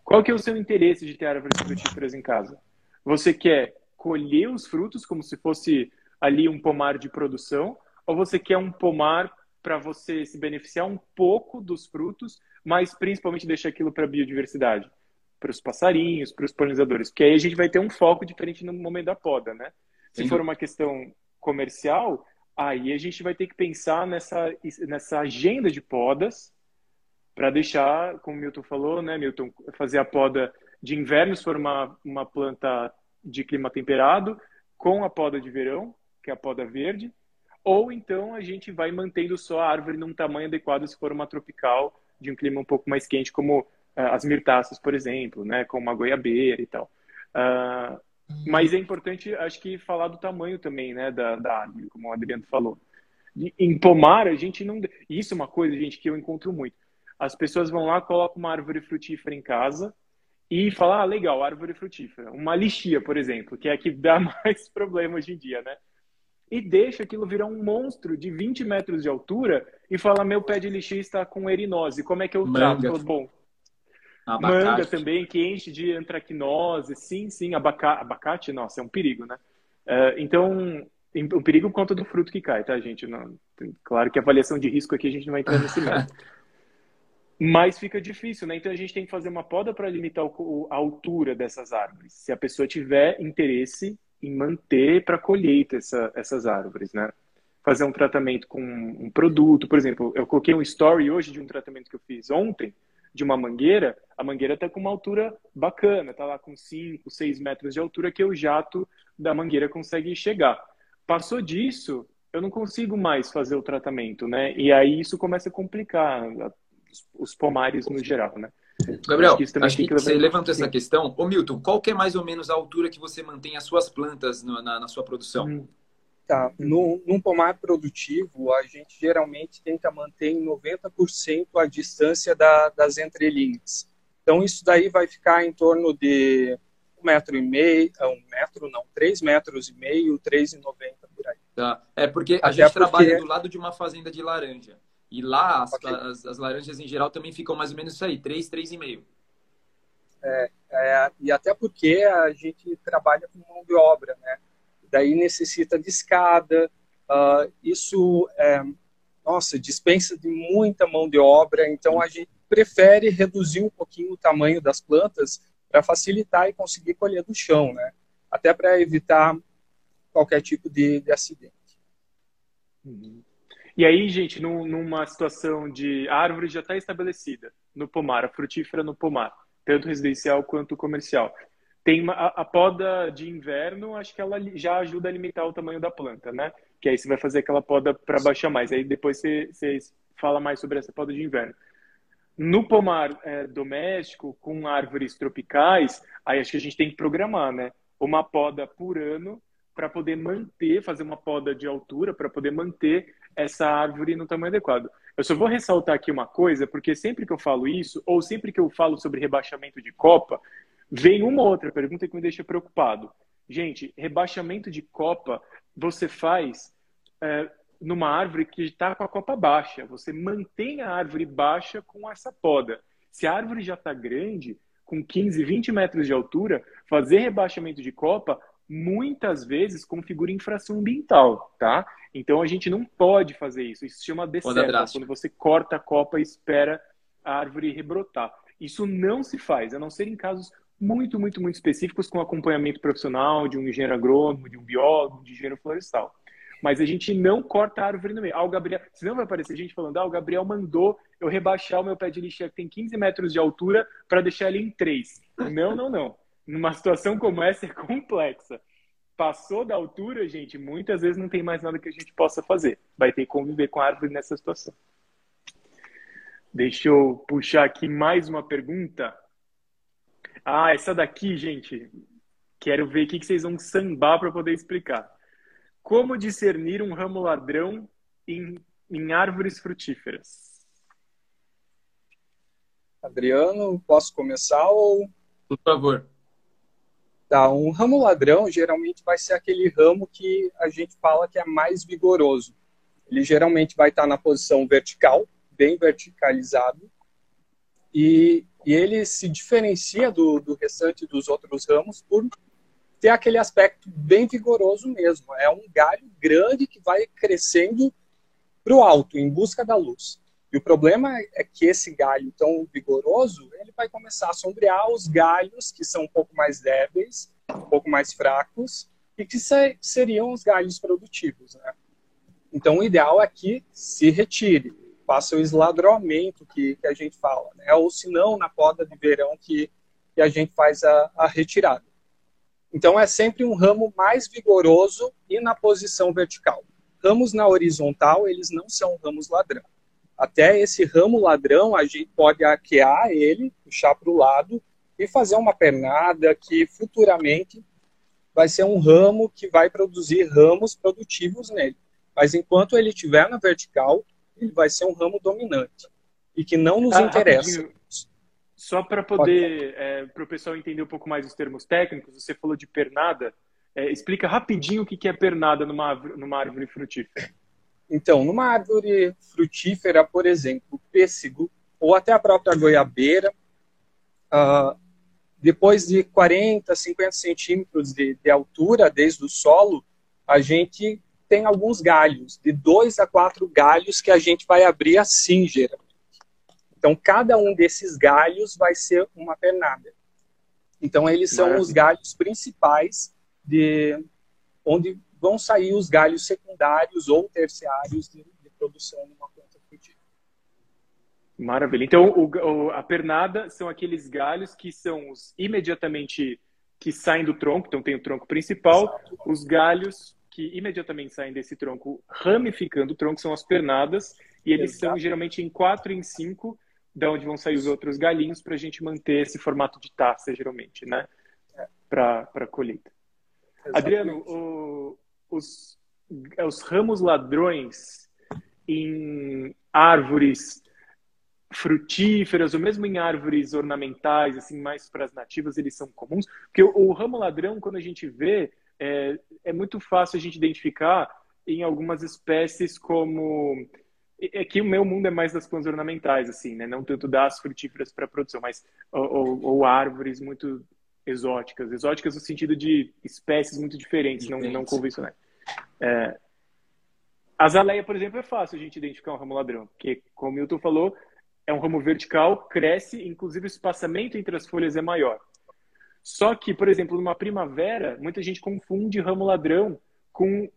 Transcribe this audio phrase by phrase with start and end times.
[0.04, 2.60] qual que é o seu interesse de ter árvores frutíferas em casa?
[3.04, 7.76] Você quer colher os frutos como se fosse ali um pomar de produção?
[8.06, 9.32] Ou você quer um pomar
[9.62, 14.90] para você se beneficiar um pouco dos frutos, mas principalmente deixar aquilo para a biodiversidade?
[15.40, 17.10] Para os passarinhos, para os polinizadores?
[17.10, 19.72] Porque aí a gente vai ter um foco diferente no momento da poda, né?
[20.14, 24.54] Se for uma questão comercial, aí a gente vai ter que pensar nessa,
[24.88, 26.54] nessa agenda de podas
[27.34, 31.56] para deixar, como o Milton falou, né, Milton, fazer a poda de inverno, se for
[31.56, 34.40] uma, uma planta de clima temperado,
[34.78, 37.12] com a poda de verão, que é a poda verde,
[37.64, 41.28] ou então a gente vai mantendo só a árvore num tamanho adequado se for uma
[41.28, 43.66] tropical, de um clima um pouco mais quente, como uh,
[43.96, 46.92] as mirtáceas, por exemplo, né, como a goiabeira e tal.
[47.36, 48.00] Uh,
[48.46, 52.14] mas é importante, acho que, falar do tamanho também, né, da, da árvore, como o
[52.14, 52.78] Adriano falou.
[53.58, 54.82] Em pomar, a gente não.
[55.10, 56.76] Isso é uma coisa, gente, que eu encontro muito.
[57.18, 59.94] As pessoas vão lá, colocam uma árvore frutífera em casa
[60.50, 62.30] e falam, ah, legal, árvore frutífera.
[62.32, 65.78] Uma lixia, por exemplo, que é a que dá mais problema hoje em dia, né?
[66.52, 70.60] E deixa aquilo virar um monstro de 20 metros de altura e fala, meu pé
[70.60, 73.00] de lixia está com erinose, como é que eu trato?
[73.00, 73.30] Bom,
[74.26, 74.66] Abacate.
[74.66, 76.96] Manga também, que enche de antracnose.
[76.96, 79.36] Sim, sim, abacate, abacate nossa, é um perigo, né?
[79.86, 80.88] Uh, então,
[81.34, 83.08] o perigo por conta do fruto que cai, tá, gente?
[83.08, 83.36] Não,
[83.84, 86.14] claro que a avaliação de risco aqui a gente não vai entrar nesse método.
[87.40, 88.56] Mas fica difícil, né?
[88.56, 92.14] Então a gente tem que fazer uma poda para limitar o, a altura dessas árvores.
[92.14, 97.12] Se a pessoa tiver interesse em manter para colheita essa, essas árvores, né?
[97.64, 101.46] Fazer um tratamento com um produto, por exemplo, eu coloquei um story hoje de um
[101.46, 102.74] tratamento que eu fiz ontem,
[103.14, 107.40] de uma mangueira, a mangueira está com uma altura bacana, está lá com 5, 6
[107.40, 108.88] metros de altura que o jato
[109.18, 110.60] da mangueira consegue chegar.
[111.06, 114.54] Passou disso, eu não consigo mais fazer o tratamento, né?
[114.58, 116.24] E aí isso começa a complicar
[117.14, 118.50] os pomares no geral, né?
[119.08, 121.14] Gabriel, acho que, acho que você levantou essa questão.
[121.18, 123.90] Ô Milton, qual que é mais ou menos a altura que você mantém as suas
[123.90, 125.46] plantas na, na, na sua produção?
[125.46, 125.68] Hum.
[126.28, 126.52] Tá.
[126.58, 132.98] No, num pomar produtivo, a gente geralmente tenta manter em 90% a distância da, das
[132.98, 133.90] entrelinhas.
[134.24, 136.58] Então, isso daí vai ficar em torno de
[136.98, 141.10] um metro e meio, ah, um metro não, três metros e meio, três e noventa
[141.16, 141.38] por aí.
[141.56, 141.84] Tá.
[141.96, 142.80] É porque a Até gente porque...
[142.80, 144.78] trabalha do lado de uma fazenda de laranja.
[145.12, 145.94] E lá as, okay.
[145.94, 149.04] as, as, laranjas em geral também ficam mais ou menos isso aí, 3, 3,5.
[150.24, 154.38] É, é, e até porque a gente trabalha com mão de obra, né?
[154.90, 156.72] Daí necessita de escada,
[157.10, 158.64] uh, isso, é,
[159.26, 164.18] nossa, dispensa de muita mão de obra, então a gente prefere reduzir um pouquinho o
[164.18, 167.92] tamanho das plantas para facilitar e conseguir colher do chão, né?
[168.30, 169.36] Até para evitar
[170.12, 171.54] qualquer tipo de, de acidente.
[172.86, 173.24] Uhum.
[173.78, 178.84] E aí, gente, num, numa situação de árvore já está estabelecida no pomar, a frutífera
[178.84, 179.34] no pomar,
[179.66, 181.34] tanto residencial quanto comercial.
[181.84, 185.54] Tem uma, a, a, poda de inverno, acho que ela já ajuda a limitar o
[185.54, 186.52] tamanho da planta, né?
[186.80, 188.72] Que aí você vai fazer aquela poda para baixar mais.
[188.72, 189.78] Aí depois você, você
[190.20, 191.54] fala mais sobre essa poda de inverno.
[192.38, 197.52] No pomar é, doméstico, com árvores tropicais, aí acho que a gente tem que programar,
[197.52, 197.72] né?
[198.00, 199.42] Uma poda por ano
[199.74, 204.52] para poder manter, fazer uma poda de altura, para poder manter essa árvore no tamanho
[204.52, 204.90] adequado.
[205.16, 208.52] Eu só vou ressaltar aqui uma coisa, porque sempre que eu falo isso, ou sempre
[208.52, 210.40] que eu falo sobre rebaixamento de copa,
[210.90, 213.12] vem uma outra pergunta que me deixa preocupado.
[213.50, 215.42] Gente, rebaixamento de copa
[215.76, 216.74] você faz
[217.22, 219.86] é, numa árvore que está com a copa baixa.
[219.86, 222.80] Você mantém a árvore baixa com essa poda.
[223.12, 227.92] Se a árvore já está grande, com 15, 20 metros de altura, fazer rebaixamento de
[227.92, 228.40] copa
[228.72, 231.86] muitas vezes configura infração ambiental, tá?
[232.14, 233.86] Então a gente não pode fazer isso.
[233.86, 236.82] Isso se chama deserta, quando você corta a copa e espera
[237.24, 238.34] a árvore rebrotar.
[238.60, 242.80] Isso não se faz, a não ser em casos muito, muito, muito específicos com acompanhamento
[242.80, 246.16] profissional de um engenheiro agrônomo, de um biólogo, de engenheiro florestal.
[246.64, 248.36] Mas a gente não corta a árvore no meio.
[248.36, 251.84] Ah, o Gabriel, senão vai aparecer gente falando, ah, o Gabriel mandou eu rebaixar o
[251.84, 255.22] meu pé de lixeira que tem 15 metros de altura para deixar ele em 3.
[255.52, 256.21] Não, não, não
[256.52, 258.62] numa situação como essa é complexa.
[259.16, 262.78] Passou da altura, gente, muitas vezes não tem mais nada que a gente possa fazer.
[262.98, 264.74] Vai ter que conviver com a árvore nessa situação.
[266.54, 269.16] Deixa eu puxar aqui mais uma pergunta.
[270.44, 271.90] Ah, essa daqui, gente.
[272.60, 275.10] Quero ver o que vocês vão sambar para poder explicar.
[275.82, 277.88] Como discernir um ramo ladrão
[278.28, 280.68] em, em árvores frutíferas?
[283.02, 285.10] Adriano, posso começar ou.
[285.48, 286.06] Por favor.
[287.32, 291.46] Tá, um ramo ladrão geralmente vai ser aquele ramo que a gente fala que é
[291.46, 292.54] mais vigoroso.
[293.10, 296.92] Ele geralmente vai estar na posição vertical, bem verticalizado,
[297.94, 302.28] e, e ele se diferencia do, do restante dos outros ramos por
[303.00, 305.34] ter aquele aspecto bem vigoroso mesmo.
[305.36, 307.94] É um galho grande que vai crescendo
[308.62, 310.20] para o alto, em busca da luz.
[310.52, 315.08] E o problema é que esse galho tão vigoroso, ele vai começar a sombrear os
[315.08, 319.38] galhos que são um pouco mais débeis, um pouco mais fracos, e que
[319.80, 321.56] seriam os galhos produtivos.
[321.56, 321.74] Né?
[322.52, 324.74] Então, o ideal é que se retire,
[325.08, 327.74] faça o esladramento que, que a gente fala, né?
[327.74, 329.72] ou se não, na poda de verão que,
[330.14, 331.86] que a gente faz a, a retirada.
[332.74, 336.62] Então, é sempre um ramo mais vigoroso e na posição vertical.
[337.02, 339.64] Ramos na horizontal, eles não são ramos ladrão
[340.22, 344.62] até esse ramo ladrão, a gente pode arquear ele, puxar para o lado
[344.98, 347.66] e fazer uma pernada que futuramente
[348.32, 351.76] vai ser um ramo que vai produzir ramos produtivos nele.
[352.16, 354.06] Mas enquanto ele estiver na vertical,
[354.38, 355.88] ele vai ser um ramo dominante
[356.38, 357.68] e que não nos ah, interessa.
[358.56, 362.36] Só para poder, é, para o pessoal entender um pouco mais os termos técnicos, você
[362.36, 363.34] falou de pernada.
[363.74, 367.34] É, explica rapidinho o que é pernada numa, numa árvore frutífera.
[367.92, 373.34] Então, numa árvore frutífera, por exemplo, pêssego, ou até a própria goiabeira,
[374.34, 374.80] uh,
[375.38, 379.84] depois de 40, 50 centímetros de, de, altura, desde o solo,
[380.26, 384.98] a gente tem alguns galhos, de dois a quatro galhos que a gente vai abrir
[384.98, 385.92] assim, geralmente.
[386.78, 389.94] Então, cada um desses galhos vai ser uma pernada.
[390.82, 391.62] Então, eles são Maravilha.
[391.62, 394.02] os galhos principais de
[394.64, 400.02] onde vão sair os galhos secundários ou terciários de, de produção numa planta frutífera.
[401.38, 401.84] Maravilha.
[401.84, 406.40] Então, o, o, a pernada são aqueles galhos que são os imediatamente
[406.80, 411.56] que saem do tronco, então tem o tronco principal, os galhos que imediatamente saem desse
[411.56, 414.94] tronco ramificando o tronco são as pernadas, e eles Exato.
[414.94, 416.58] são geralmente em quatro e em cinco,
[416.96, 420.34] da onde vão sair os outros galinhos para a gente manter esse formato de taça,
[420.34, 421.08] geralmente, né?
[421.88, 422.92] Para a colheita.
[423.66, 423.78] Exatamente.
[423.78, 424.98] Adriano, o,
[425.32, 425.80] os,
[426.46, 428.10] os ramos ladrões
[428.68, 430.62] em árvores
[431.54, 436.26] frutíferas, ou mesmo em árvores ornamentais, assim, mais para as nativas, eles são comuns.
[436.46, 440.38] Porque o, o ramo ladrão, quando a gente vê, é, é muito fácil a gente
[440.38, 441.10] identificar
[441.46, 443.68] em algumas espécies como
[444.22, 446.68] é que o meu mundo é mais das plantas ornamentais, assim, né?
[446.68, 450.64] Não tanto das frutíferas para produção, mas ou, ou, ou, árvores muito
[451.06, 455.16] exóticas, exóticas no sentido de espécies muito diferentes, não, não convencionais.
[455.80, 456.18] É,
[457.38, 460.36] a azaleia, por exemplo, é fácil a gente identificar um ramo ladrão, porque, como o
[460.36, 460.96] Milton falou,
[461.46, 465.20] é um ramo vertical, cresce, inclusive o espaçamento entre as folhas é maior.
[466.04, 469.80] Só que, por exemplo, numa primavera, muita gente confunde ramo ladrão
[470.12, 470.50] com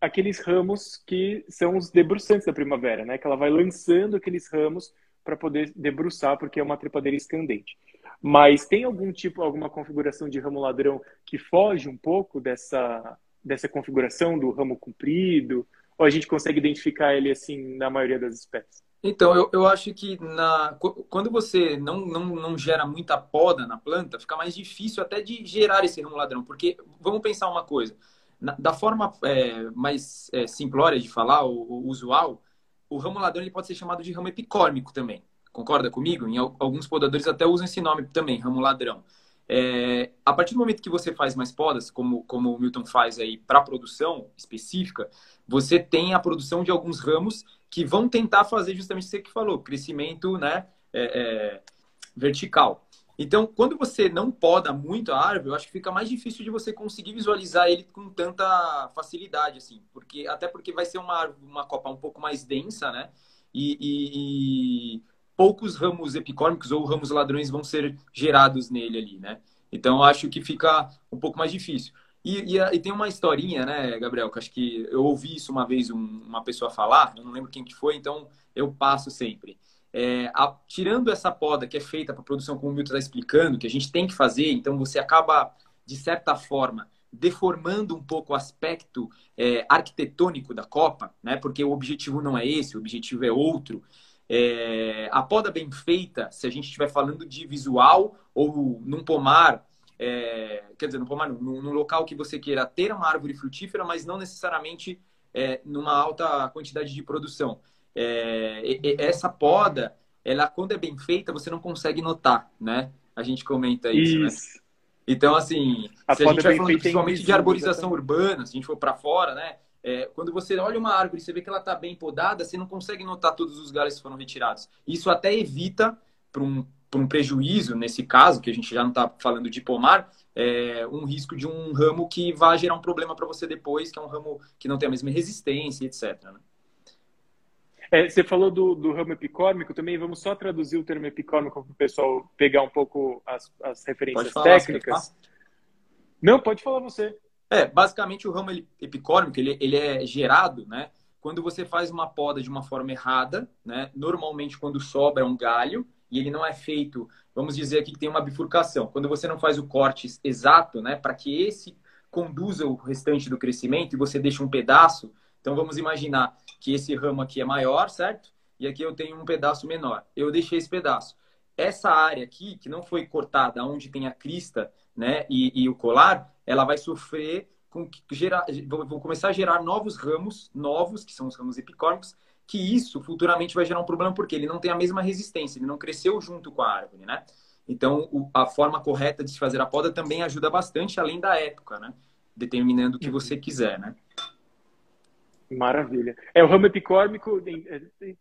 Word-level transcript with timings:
aqueles 0.00 0.40
ramos 0.40 0.96
que 1.06 1.44
são 1.48 1.76
os 1.76 1.90
debruçantes 1.90 2.46
da 2.46 2.52
primavera, 2.52 3.04
né? 3.04 3.18
Que 3.18 3.26
ela 3.26 3.36
vai 3.36 3.50
lançando 3.50 4.16
aqueles 4.16 4.50
ramos 4.50 4.92
para 5.22 5.36
poder 5.36 5.72
debruçar, 5.76 6.38
porque 6.38 6.58
é 6.58 6.62
uma 6.62 6.76
trepadeira 6.76 7.16
escandente. 7.16 7.76
Mas 8.20 8.66
tem 8.66 8.84
algum 8.84 9.12
tipo, 9.12 9.42
alguma 9.42 9.68
configuração 9.68 10.28
de 10.28 10.40
ramo 10.40 10.60
ladrão 10.60 11.00
que 11.24 11.38
foge 11.38 11.88
um 11.88 11.96
pouco 11.96 12.40
dessa, 12.40 13.18
dessa 13.44 13.68
configuração 13.68 14.38
do 14.38 14.50
ramo 14.50 14.76
comprido? 14.76 15.66
Ou 15.98 16.06
a 16.06 16.10
gente 16.10 16.26
consegue 16.26 16.58
identificar 16.58 17.14
ele 17.14 17.30
assim 17.30 17.76
na 17.76 17.90
maioria 17.90 18.18
das 18.18 18.34
espécies? 18.34 18.82
Então, 19.02 19.34
eu, 19.34 19.48
eu 19.52 19.66
acho 19.66 19.94
que 19.94 20.18
na, 20.22 20.76
quando 21.08 21.30
você 21.30 21.76
não, 21.78 22.04
não, 22.04 22.26
não 22.36 22.58
gera 22.58 22.86
muita 22.86 23.16
poda 23.16 23.66
na 23.66 23.78
planta, 23.78 24.20
fica 24.20 24.36
mais 24.36 24.54
difícil 24.54 25.02
até 25.02 25.22
de 25.22 25.44
gerar 25.46 25.84
esse 25.84 26.02
ramo 26.02 26.16
ladrão. 26.16 26.44
Porque, 26.44 26.76
vamos 27.00 27.20
pensar 27.20 27.48
uma 27.48 27.64
coisa, 27.64 27.96
na, 28.38 28.54
da 28.58 28.74
forma 28.74 29.12
é, 29.24 29.70
mais 29.70 30.30
é, 30.32 30.46
simplória 30.46 31.00
de 31.00 31.08
falar, 31.08 31.44
o, 31.44 31.86
usual, 31.86 32.42
o 32.90 32.98
ramo 32.98 33.18
ladrão 33.18 33.42
ele 33.42 33.50
pode 33.50 33.66
ser 33.66 33.74
chamado 33.74 34.02
de 34.02 34.12
ramo 34.12 34.28
epicórmico 34.28 34.92
também. 34.92 35.24
Concorda 35.50 35.90
comigo? 35.90 36.28
Em 36.28 36.36
alguns 36.36 36.86
podadores 36.86 37.26
até 37.26 37.46
usam 37.46 37.64
esse 37.64 37.80
nome 37.80 38.06
também, 38.08 38.38
ramo 38.38 38.60
ladrão. 38.60 39.02
É, 39.52 40.12
a 40.24 40.32
partir 40.32 40.54
do 40.54 40.60
momento 40.60 40.80
que 40.80 40.88
você 40.88 41.12
faz 41.12 41.34
mais 41.34 41.50
podas, 41.50 41.90
como, 41.90 42.22
como 42.22 42.54
o 42.54 42.58
Milton 42.60 42.86
faz 42.86 43.18
aí 43.18 43.36
para 43.36 43.60
produção 43.60 44.30
específica, 44.36 45.10
você 45.44 45.76
tem 45.80 46.14
a 46.14 46.20
produção 46.20 46.62
de 46.62 46.70
alguns 46.70 47.00
ramos 47.00 47.44
que 47.68 47.84
vão 47.84 48.08
tentar 48.08 48.44
fazer 48.44 48.76
justamente 48.76 49.16
o 49.16 49.20
que 49.20 49.32
falou, 49.32 49.58
crescimento 49.58 50.38
né, 50.38 50.68
é, 50.92 51.02
é, 51.02 51.62
vertical. 52.16 52.86
Então, 53.18 53.44
quando 53.44 53.76
você 53.76 54.08
não 54.08 54.30
poda 54.30 54.72
muito 54.72 55.12
a 55.12 55.20
árvore, 55.20 55.48
eu 55.48 55.54
acho 55.56 55.66
que 55.66 55.72
fica 55.72 55.90
mais 55.90 56.08
difícil 56.08 56.44
de 56.44 56.50
você 56.50 56.72
conseguir 56.72 57.12
visualizar 57.12 57.66
ele 57.66 57.82
com 57.82 58.08
tanta 58.08 58.88
facilidade, 58.94 59.58
assim, 59.58 59.82
porque 59.92 60.28
até 60.28 60.46
porque 60.46 60.72
vai 60.72 60.86
ser 60.86 60.98
uma, 60.98 61.26
uma 61.42 61.66
copa 61.66 61.90
um 61.90 61.96
pouco 61.96 62.20
mais 62.20 62.44
densa, 62.44 62.92
né? 62.92 63.10
E, 63.52 63.76
e, 63.80 64.94
e 64.96 65.02
poucos 65.40 65.74
ramos 65.74 66.14
epicórmicos 66.14 66.70
ou 66.70 66.84
ramos 66.84 67.08
ladrões 67.08 67.48
vão 67.48 67.64
ser 67.64 67.96
gerados 68.12 68.68
nele 68.68 68.98
ali, 68.98 69.18
né? 69.18 69.40
Então, 69.72 70.02
acho 70.02 70.28
que 70.28 70.42
fica 70.42 70.90
um 71.10 71.18
pouco 71.18 71.38
mais 71.38 71.50
difícil. 71.50 71.94
E, 72.22 72.56
e, 72.56 72.58
e, 72.58 72.78
tem 72.78 72.92
uma 72.92 73.08
historinha, 73.08 73.64
né, 73.64 73.98
Gabriel, 73.98 74.30
que 74.30 74.38
acho 74.38 74.50
que 74.50 74.86
eu 74.90 75.02
ouvi 75.02 75.36
isso 75.36 75.50
uma 75.50 75.66
vez 75.66 75.88
um, 75.90 75.96
uma 75.96 76.44
pessoa 76.44 76.70
falar, 76.70 77.14
eu 77.16 77.24
não 77.24 77.32
lembro 77.32 77.50
quem 77.50 77.64
que 77.64 77.74
foi, 77.74 77.96
então 77.96 78.28
eu 78.54 78.70
passo 78.70 79.10
sempre. 79.10 79.56
É, 79.90 80.30
a, 80.34 80.54
tirando 80.68 81.10
essa 81.10 81.32
poda 81.32 81.66
que 81.66 81.78
é 81.78 81.80
feita 81.80 82.12
para 82.12 82.22
produção, 82.22 82.58
como 82.58 82.72
o 82.72 82.74
Milton 82.74 82.94
está 82.94 82.98
explicando, 82.98 83.56
que 83.56 83.66
a 83.66 83.70
gente 83.70 83.90
tem 83.90 84.06
que 84.06 84.12
fazer, 84.12 84.52
então 84.52 84.76
você 84.76 84.98
acaba, 84.98 85.56
de 85.86 85.96
certa 85.96 86.36
forma, 86.36 86.86
deformando 87.10 87.96
um 87.96 88.02
pouco 88.02 88.34
o 88.34 88.36
aspecto 88.36 89.08
é, 89.38 89.64
arquitetônico 89.70 90.52
da 90.52 90.64
copa, 90.64 91.14
né, 91.22 91.38
porque 91.38 91.64
o 91.64 91.72
objetivo 91.72 92.20
não 92.20 92.36
é 92.36 92.46
esse, 92.46 92.76
o 92.76 92.80
objetivo 92.80 93.24
é 93.24 93.32
outro. 93.32 93.82
É, 94.32 95.08
a 95.10 95.22
poda 95.22 95.50
bem 95.50 95.68
feita, 95.72 96.30
se 96.30 96.46
a 96.46 96.50
gente 96.50 96.66
estiver 96.66 96.88
falando 96.88 97.26
de 97.26 97.46
visual 97.48 98.14
ou 98.32 98.80
num 98.84 99.02
pomar 99.02 99.66
é, 100.02 100.62
quer 100.78 100.86
dizer, 100.86 100.98
no 100.98 101.04
pomar, 101.04 101.28
no, 101.28 101.60
no, 101.60 101.72
local 101.72 102.06
que 102.06 102.14
você 102.14 102.38
queira 102.38 102.64
ter 102.64 102.90
uma 102.90 103.06
árvore 103.06 103.34
frutífera, 103.34 103.84
mas 103.84 104.06
não 104.06 104.16
necessariamente 104.16 104.98
é, 105.34 105.60
numa 105.62 105.92
alta 105.92 106.48
quantidade 106.48 106.94
de 106.94 107.02
produção. 107.02 107.60
É, 107.94 108.62
e, 108.64 108.96
essa 108.98 109.28
poda, 109.28 109.94
ela 110.24 110.48
quando 110.48 110.72
é 110.72 110.78
bem 110.78 110.96
feita, 110.96 111.34
você 111.34 111.50
não 111.50 111.58
consegue 111.58 112.00
notar, 112.00 112.50
né? 112.58 112.90
A 113.14 113.22
gente 113.22 113.44
comenta 113.44 113.92
isso, 113.92 114.18
né? 114.18 114.28
isso. 114.28 114.54
né? 114.54 114.60
Então, 115.06 115.34
assim, 115.34 115.90
a 116.08 116.14
se 116.14 116.24
a 116.24 116.28
gente 116.28 116.42
vai 116.42 116.56
falando 116.56 116.78
principalmente 116.78 117.22
de 117.22 117.32
arborização 117.32 117.90
urbana, 117.90 118.46
se 118.46 118.52
a 118.52 118.54
gente 118.54 118.66
for 118.66 118.78
para 118.78 118.94
fora, 118.94 119.34
né? 119.34 119.56
É, 119.82 120.06
quando 120.14 120.32
você 120.32 120.56
olha 120.58 120.78
uma 120.78 120.94
árvore 120.94 121.20
e 121.20 121.24
você 121.24 121.32
vê 121.32 121.40
que 121.40 121.48
ela 121.48 121.58
está 121.58 121.74
bem 121.74 121.94
podada, 121.94 122.44
você 122.44 122.56
não 122.56 122.66
consegue 122.66 123.02
notar 123.04 123.34
todos 123.34 123.58
os 123.58 123.70
galhos 123.70 123.96
que 123.96 124.02
foram 124.02 124.16
retirados. 124.16 124.68
Isso 124.86 125.10
até 125.10 125.34
evita, 125.34 125.96
para 126.30 126.42
um, 126.42 126.66
um 126.94 127.06
prejuízo, 127.06 127.74
nesse 127.74 128.02
caso, 128.02 128.40
que 128.40 128.50
a 128.50 128.54
gente 128.54 128.74
já 128.74 128.82
não 128.82 128.90
está 128.90 129.08
falando 129.18 129.48
de 129.48 129.60
pomar, 129.60 130.10
é, 130.34 130.86
um 130.86 131.04
risco 131.04 131.36
de 131.36 131.46
um 131.46 131.72
ramo 131.72 132.08
que 132.08 132.32
vai 132.32 132.58
gerar 132.58 132.74
um 132.74 132.80
problema 132.80 133.16
para 133.16 133.26
você 133.26 133.46
depois, 133.46 133.90
que 133.90 133.98
é 133.98 134.02
um 134.02 134.06
ramo 134.06 134.40
que 134.58 134.68
não 134.68 134.78
tem 134.78 134.86
a 134.86 134.90
mesma 134.90 135.10
resistência, 135.10 135.84
etc. 135.84 136.22
Né? 136.24 136.40
É, 137.90 138.08
você 138.08 138.22
falou 138.22 138.50
do, 138.50 138.74
do 138.74 138.92
ramo 138.92 139.12
epicórmico 139.12 139.74
também, 139.74 139.98
vamos 139.98 140.20
só 140.20 140.34
traduzir 140.34 140.78
o 140.78 140.84
termo 140.84 141.06
epicórmico 141.06 141.64
para 141.64 141.72
o 141.72 141.74
pessoal 141.74 142.30
pegar 142.36 142.62
um 142.62 142.68
pouco 142.68 143.20
as, 143.26 143.52
as 143.62 143.84
referências 143.84 144.30
falar, 144.30 144.44
técnicas. 144.44 145.14
Não, 146.22 146.38
pode 146.38 146.62
falar 146.62 146.78
você. 146.80 147.16
É, 147.50 147.66
basicamente 147.66 148.28
o 148.28 148.30
ramo 148.30 148.50
epicórmico, 148.80 149.38
ele, 149.40 149.58
ele 149.60 149.76
é 149.76 150.06
gerado, 150.06 150.64
né? 150.66 150.90
Quando 151.20 151.42
você 151.42 151.64
faz 151.64 151.90
uma 151.90 152.06
poda 152.06 152.40
de 152.40 152.48
uma 152.48 152.62
forma 152.62 152.92
errada, 152.92 153.50
né? 153.64 153.90
Normalmente 153.94 154.56
quando 154.56 154.80
sobra 154.80 155.26
um 155.26 155.36
galho, 155.36 155.86
e 156.10 156.18
ele 156.18 156.30
não 156.30 156.44
é 156.44 156.52
feito, 156.52 157.08
vamos 157.34 157.56
dizer 157.56 157.78
aqui 157.78 157.92
que 157.92 157.98
tem 157.98 158.08
uma 158.08 158.20
bifurcação. 158.20 158.86
Quando 158.88 159.08
você 159.08 159.28
não 159.28 159.38
faz 159.38 159.58
o 159.58 159.66
corte 159.66 160.08
exato, 160.24 160.82
né, 160.82 160.96
para 160.96 161.14
que 161.14 161.42
esse 161.42 161.76
conduza 162.10 162.66
o 162.66 162.74
restante 162.74 163.30
do 163.30 163.38
crescimento 163.38 163.94
e 163.94 163.98
você 163.98 164.18
deixa 164.18 164.42
um 164.42 164.48
pedaço, 164.48 165.12
então 165.40 165.54
vamos 165.54 165.78
imaginar 165.78 166.36
que 166.58 166.74
esse 166.74 166.94
ramo 166.96 167.22
aqui 167.22 167.40
é 167.40 167.44
maior, 167.44 167.88
certo? 167.88 168.32
E 168.58 168.66
aqui 168.66 168.82
eu 168.82 168.94
tenho 168.94 169.18
um 169.18 169.24
pedaço 169.24 169.66
menor. 169.66 170.04
Eu 170.14 170.30
deixei 170.30 170.58
esse 170.58 170.68
pedaço. 170.68 171.16
Essa 171.56 171.90
área 171.90 172.24
aqui, 172.24 172.56
que 172.58 172.68
não 172.68 172.82
foi 172.82 173.06
cortada, 173.06 173.64
onde 173.64 173.88
tem 173.88 174.06
a 174.06 174.10
crista 174.10 174.70
né, 174.96 175.24
e, 175.30 175.62
e 175.62 175.68
o 175.68 175.74
colar, 175.74 176.34
ela 176.50 176.64
vai 176.64 176.76
sofrer 176.76 177.48
com 177.70 177.88
que 177.88 178.02
gerar, 178.10 178.44
vou 178.66 179.00
começar 179.00 179.28
a 179.28 179.32
gerar 179.32 179.62
novos 179.62 179.96
ramos, 179.96 180.50
novos, 180.52 181.04
que 181.04 181.12
são 181.12 181.28
os 181.28 181.36
ramos 181.36 181.56
epicórmicos, 181.56 182.16
que 182.44 182.58
isso 182.74 183.00
futuramente 183.00 183.54
vai 183.54 183.64
gerar 183.64 183.78
um 183.78 183.84
problema 183.84 184.12
porque 184.12 184.34
ele 184.34 184.46
não 184.46 184.58
tem 184.58 184.72
a 184.72 184.74
mesma 184.74 185.00
resistência, 185.00 185.60
ele 185.60 185.66
não 185.66 185.78
cresceu 185.78 186.20
junto 186.20 186.50
com 186.50 186.62
a 186.62 186.72
árvore, 186.72 187.06
né? 187.06 187.24
Então, 187.68 188.08
o, 188.10 188.28
a 188.34 188.46
forma 188.46 188.82
correta 188.82 189.22
de 189.22 189.30
se 189.30 189.38
fazer 189.38 189.60
a 189.60 189.66
poda 189.66 189.92
também 189.92 190.24
ajuda 190.24 190.50
bastante, 190.50 190.98
além 190.98 191.20
da 191.20 191.38
época, 191.38 191.78
né? 191.78 191.94
Determinando 192.34 192.96
o 192.96 193.00
que 193.00 193.08
você 193.08 193.34
uhum. 193.34 193.40
quiser, 193.40 193.78
né? 193.78 193.94
Maravilha. 195.48 196.16
É, 196.34 196.42
o 196.42 196.48
ramo 196.48 196.66
epicórmico, 196.66 197.40
é, 197.46 198.14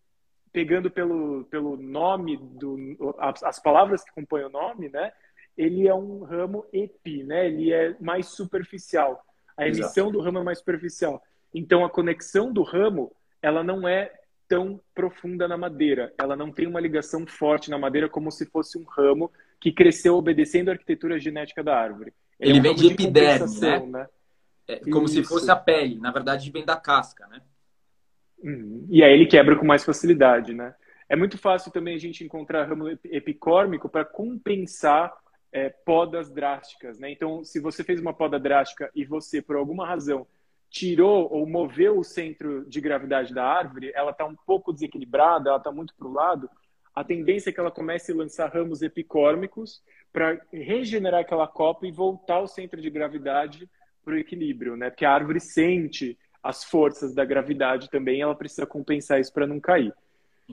pegando 0.51 0.91
pelo, 0.91 1.45
pelo 1.45 1.75
nome, 1.75 2.37
do, 2.37 3.15
as, 3.17 3.41
as 3.41 3.59
palavras 3.59 4.03
que 4.03 4.11
compõem 4.13 4.43
o 4.43 4.49
nome, 4.49 4.89
né? 4.89 5.11
Ele 5.59 5.89
é 5.89 5.93
um 5.93 6.23
ramo 6.23 6.65
epi, 6.71 7.21
né? 7.23 7.47
Ele 7.47 7.73
é 7.73 7.93
mais 7.99 8.27
superficial. 8.27 9.21
A 9.57 9.67
emissão 9.67 10.05
Exato. 10.05 10.11
do 10.11 10.21
ramo 10.21 10.39
é 10.39 10.43
mais 10.43 10.59
superficial. 10.59 11.21
Então, 11.53 11.83
a 11.83 11.89
conexão 11.89 12.53
do 12.53 12.63
ramo, 12.63 13.11
ela 13.41 13.61
não 13.61 13.85
é 13.85 14.09
tão 14.47 14.79
profunda 14.95 15.49
na 15.49 15.57
madeira. 15.57 16.13
Ela 16.17 16.37
não 16.37 16.49
tem 16.49 16.65
uma 16.65 16.79
ligação 16.79 17.27
forte 17.27 17.69
na 17.69 17.77
madeira 17.77 18.07
como 18.07 18.31
se 18.31 18.45
fosse 18.45 18.77
um 18.77 18.85
ramo 18.85 19.29
que 19.59 19.73
cresceu 19.73 20.15
obedecendo 20.15 20.69
a 20.69 20.71
arquitetura 20.71 21.19
genética 21.19 21.61
da 21.61 21.77
árvore. 21.77 22.13
Ele, 22.39 22.51
Ele 22.51 22.57
é 22.57 22.61
um 22.61 22.63
vem 22.63 22.75
de 22.75 22.93
epiderme, 22.93 23.59
né? 23.59 23.79
né? 23.85 24.07
É, 24.65 24.79
como 24.89 25.07
Isso. 25.07 25.15
se 25.15 25.23
fosse 25.25 25.51
a 25.51 25.57
pele. 25.57 25.99
Na 25.99 26.11
verdade, 26.11 26.49
vem 26.51 26.63
da 26.63 26.77
casca, 26.77 27.27
né? 27.27 27.41
Uhum. 28.41 28.87
E 28.89 29.03
aí 29.03 29.11
ele 29.11 29.25
quebra 29.25 29.57
com 29.57 29.65
mais 29.65 29.83
facilidade, 29.83 30.53
né? 30.53 30.73
é 31.09 31.15
muito 31.15 31.37
fácil 31.39 31.71
também 31.71 31.95
a 31.95 31.99
gente 31.99 32.23
encontrar 32.23 32.67
ramo 32.67 32.87
epicórmico 33.03 33.89
para 33.89 34.05
compensar 34.05 35.11
é, 35.51 35.69
podas 35.69 36.29
drásticas, 36.29 36.99
né? 36.99 37.11
Então, 37.11 37.43
se 37.43 37.59
você 37.59 37.83
fez 37.83 37.99
uma 37.99 38.13
poda 38.13 38.39
drástica 38.39 38.89
e 38.95 39.03
você, 39.03 39.41
por 39.41 39.55
alguma 39.55 39.87
razão, 39.87 40.27
tirou 40.69 41.31
ou 41.31 41.47
moveu 41.47 41.97
o 41.97 42.03
centro 42.03 42.63
de 42.65 42.79
gravidade 42.79 43.33
da 43.33 43.43
árvore, 43.43 43.91
ela 43.95 44.11
está 44.11 44.25
um 44.25 44.35
pouco 44.35 44.71
desequilibrada, 44.71 45.49
ela 45.49 45.57
está 45.57 45.71
muito 45.71 45.95
para 45.95 46.07
o 46.07 46.13
lado, 46.13 46.49
a 46.93 47.03
tendência 47.03 47.49
é 47.49 47.53
que 47.53 47.59
ela 47.59 47.71
comece 47.71 48.11
a 48.11 48.15
lançar 48.15 48.51
ramos 48.51 48.81
epicórmicos 48.81 49.81
para 50.11 50.39
regenerar 50.51 51.21
aquela 51.21 51.47
copa 51.47 51.87
e 51.87 51.91
voltar 51.91 52.39
o 52.39 52.47
centro 52.47 52.81
de 52.81 52.89
gravidade 52.89 53.69
para 54.03 54.15
o 54.15 54.17
equilíbrio, 54.17 54.75
né? 54.75 54.89
Porque 54.89 55.05
a 55.05 55.11
árvore 55.11 55.39
sente 55.39 56.17
as 56.41 56.63
forças 56.63 57.13
da 57.13 57.25
gravidade 57.25 57.89
também, 57.89 58.21
ela 58.21 58.35
precisa 58.35 58.65
compensar 58.65 59.19
isso 59.19 59.31
para 59.33 59.47
não 59.47 59.59
cair. 59.59 59.93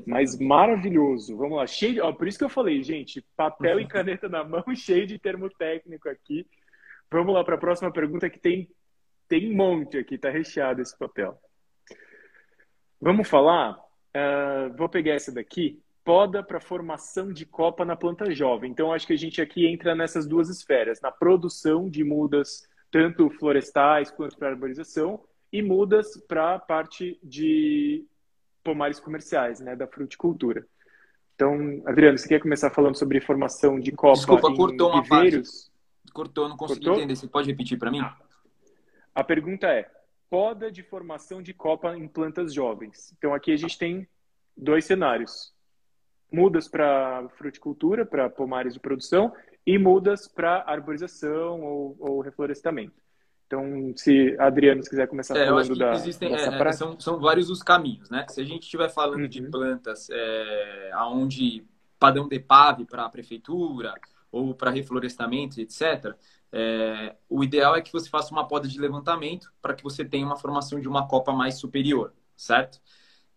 Mas 0.04 0.38
maravilhoso. 0.38 1.36
Vamos 1.36 1.56
lá. 1.56 1.66
Cheio 1.66 1.94
de... 1.94 2.00
Ó, 2.00 2.12
por 2.12 2.26
isso 2.26 2.38
que 2.38 2.44
eu 2.44 2.48
falei, 2.48 2.82
gente, 2.82 3.24
papel 3.36 3.80
e 3.80 3.86
caneta 3.86 4.28
na 4.28 4.44
mão, 4.44 4.64
cheio 4.74 5.06
de 5.06 5.18
termo 5.18 5.48
técnico 5.48 6.08
aqui. 6.08 6.46
Vamos 7.10 7.34
lá 7.34 7.44
para 7.44 7.54
a 7.54 7.58
próxima 7.58 7.92
pergunta 7.92 8.28
que 8.28 8.38
tem, 8.38 8.68
tem 9.28 9.50
um 9.50 9.56
monte 9.56 9.96
aqui, 9.96 10.18
tá 10.18 10.28
recheado 10.28 10.82
esse 10.82 10.96
papel. 10.98 11.38
Vamos 13.00 13.28
falar? 13.28 13.78
Uh, 14.16 14.76
vou 14.76 14.88
pegar 14.88 15.14
essa 15.14 15.32
daqui. 15.32 15.80
Poda 16.04 16.42
para 16.42 16.60
formação 16.60 17.32
de 17.32 17.44
copa 17.44 17.84
na 17.84 17.96
planta 17.96 18.30
jovem. 18.30 18.70
Então, 18.70 18.92
acho 18.92 19.06
que 19.06 19.12
a 19.12 19.18
gente 19.18 19.40
aqui 19.40 19.66
entra 19.66 19.94
nessas 19.94 20.26
duas 20.26 20.48
esferas, 20.48 21.00
na 21.00 21.10
produção 21.10 21.88
de 21.88 22.02
mudas, 22.04 22.66
tanto 22.90 23.28
florestais 23.30 24.10
quanto 24.10 24.36
para 24.38 24.50
arborização, 24.50 25.22
e 25.52 25.62
mudas 25.62 26.16
para 26.28 26.54
a 26.54 26.58
parte 26.58 27.18
de 27.22 28.04
pomares 28.66 28.98
comerciais, 28.98 29.60
né, 29.60 29.76
da 29.76 29.86
fruticultura. 29.86 30.66
Então, 31.36 31.82
Adriano, 31.86 32.18
você 32.18 32.26
quer 32.26 32.40
começar 32.40 32.70
falando 32.70 32.96
sobre 32.96 33.20
formação 33.20 33.78
de 33.78 33.92
copa 33.92 34.14
Desculpa, 34.14 34.50
em 34.50 34.56
cortou 34.56 34.90
uma 34.90 35.02
viveiros? 35.02 35.70
parte. 35.70 36.12
Cortou, 36.12 36.48
não 36.48 36.56
consegui 36.56 36.80
Cortou? 36.80 36.98
entender. 37.02 37.14
Você 37.14 37.28
pode 37.28 37.48
repetir 37.50 37.78
para 37.78 37.90
mim? 37.90 38.02
A 39.14 39.22
pergunta 39.22 39.66
é: 39.68 39.88
poda 40.28 40.72
de 40.72 40.82
formação 40.82 41.40
de 41.42 41.52
copa 41.54 41.96
em 41.96 42.08
plantas 42.08 42.52
jovens. 42.52 43.14
Então, 43.16 43.34
aqui 43.34 43.52
a 43.52 43.56
gente 43.56 43.78
tem 43.78 44.08
dois 44.56 44.84
cenários: 44.86 45.52
mudas 46.32 46.66
para 46.68 47.28
fruticultura, 47.36 48.04
para 48.04 48.30
pomares 48.30 48.72
de 48.74 48.80
produção, 48.80 49.32
e 49.66 49.78
mudas 49.78 50.26
para 50.26 50.64
arborização 50.66 51.60
ou, 51.60 51.96
ou 51.98 52.20
reflorestamento. 52.20 52.94
Então, 53.46 53.92
se 53.96 54.36
Adriano 54.40 54.82
se 54.82 54.90
quiser 54.90 55.06
começar 55.06 55.36
É, 55.36 55.48
eu 55.48 55.58
acho 55.58 55.70
falando 55.70 55.72
que 55.72 55.78
da, 55.78 55.92
existem, 55.92 56.30
dessa 56.30 56.50
é, 56.50 56.58
prática. 56.58 56.84
são, 56.84 56.98
são 56.98 57.20
vários 57.20 57.48
os 57.50 57.62
caminhos, 57.62 58.10
né? 58.10 58.26
Se 58.28 58.40
a 58.40 58.44
gente 58.44 58.64
estiver 58.64 58.88
falando 58.88 59.28
de 59.28 59.40
Uhum. 59.40 59.50
plantas 59.50 60.08
é, 60.10 60.90
aonde 60.94 61.64
padrão 61.98 62.28
de 62.28 62.38
PAV 62.40 62.84
para 62.86 63.04
a 63.06 63.08
prefeitura 63.08 63.94
ou 64.32 64.54
para 64.54 64.70
reflorestamento, 64.70 65.60
etc., 65.60 66.14
é, 66.52 67.16
o 67.28 67.42
ideal 67.44 67.76
é 67.76 67.82
que 67.82 67.92
você 67.92 68.08
faça 68.08 68.32
uma 68.32 68.46
poda 68.46 68.66
de 68.68 68.80
levantamento 68.80 69.52
para 69.62 69.74
que 69.74 69.82
você 69.82 70.04
tenha 70.04 70.26
uma 70.26 70.36
formação 70.36 70.80
de 70.80 70.88
uma 70.88 71.06
copa 71.06 71.32
mais 71.32 71.56
superior, 71.58 72.12
certo? 72.36 72.80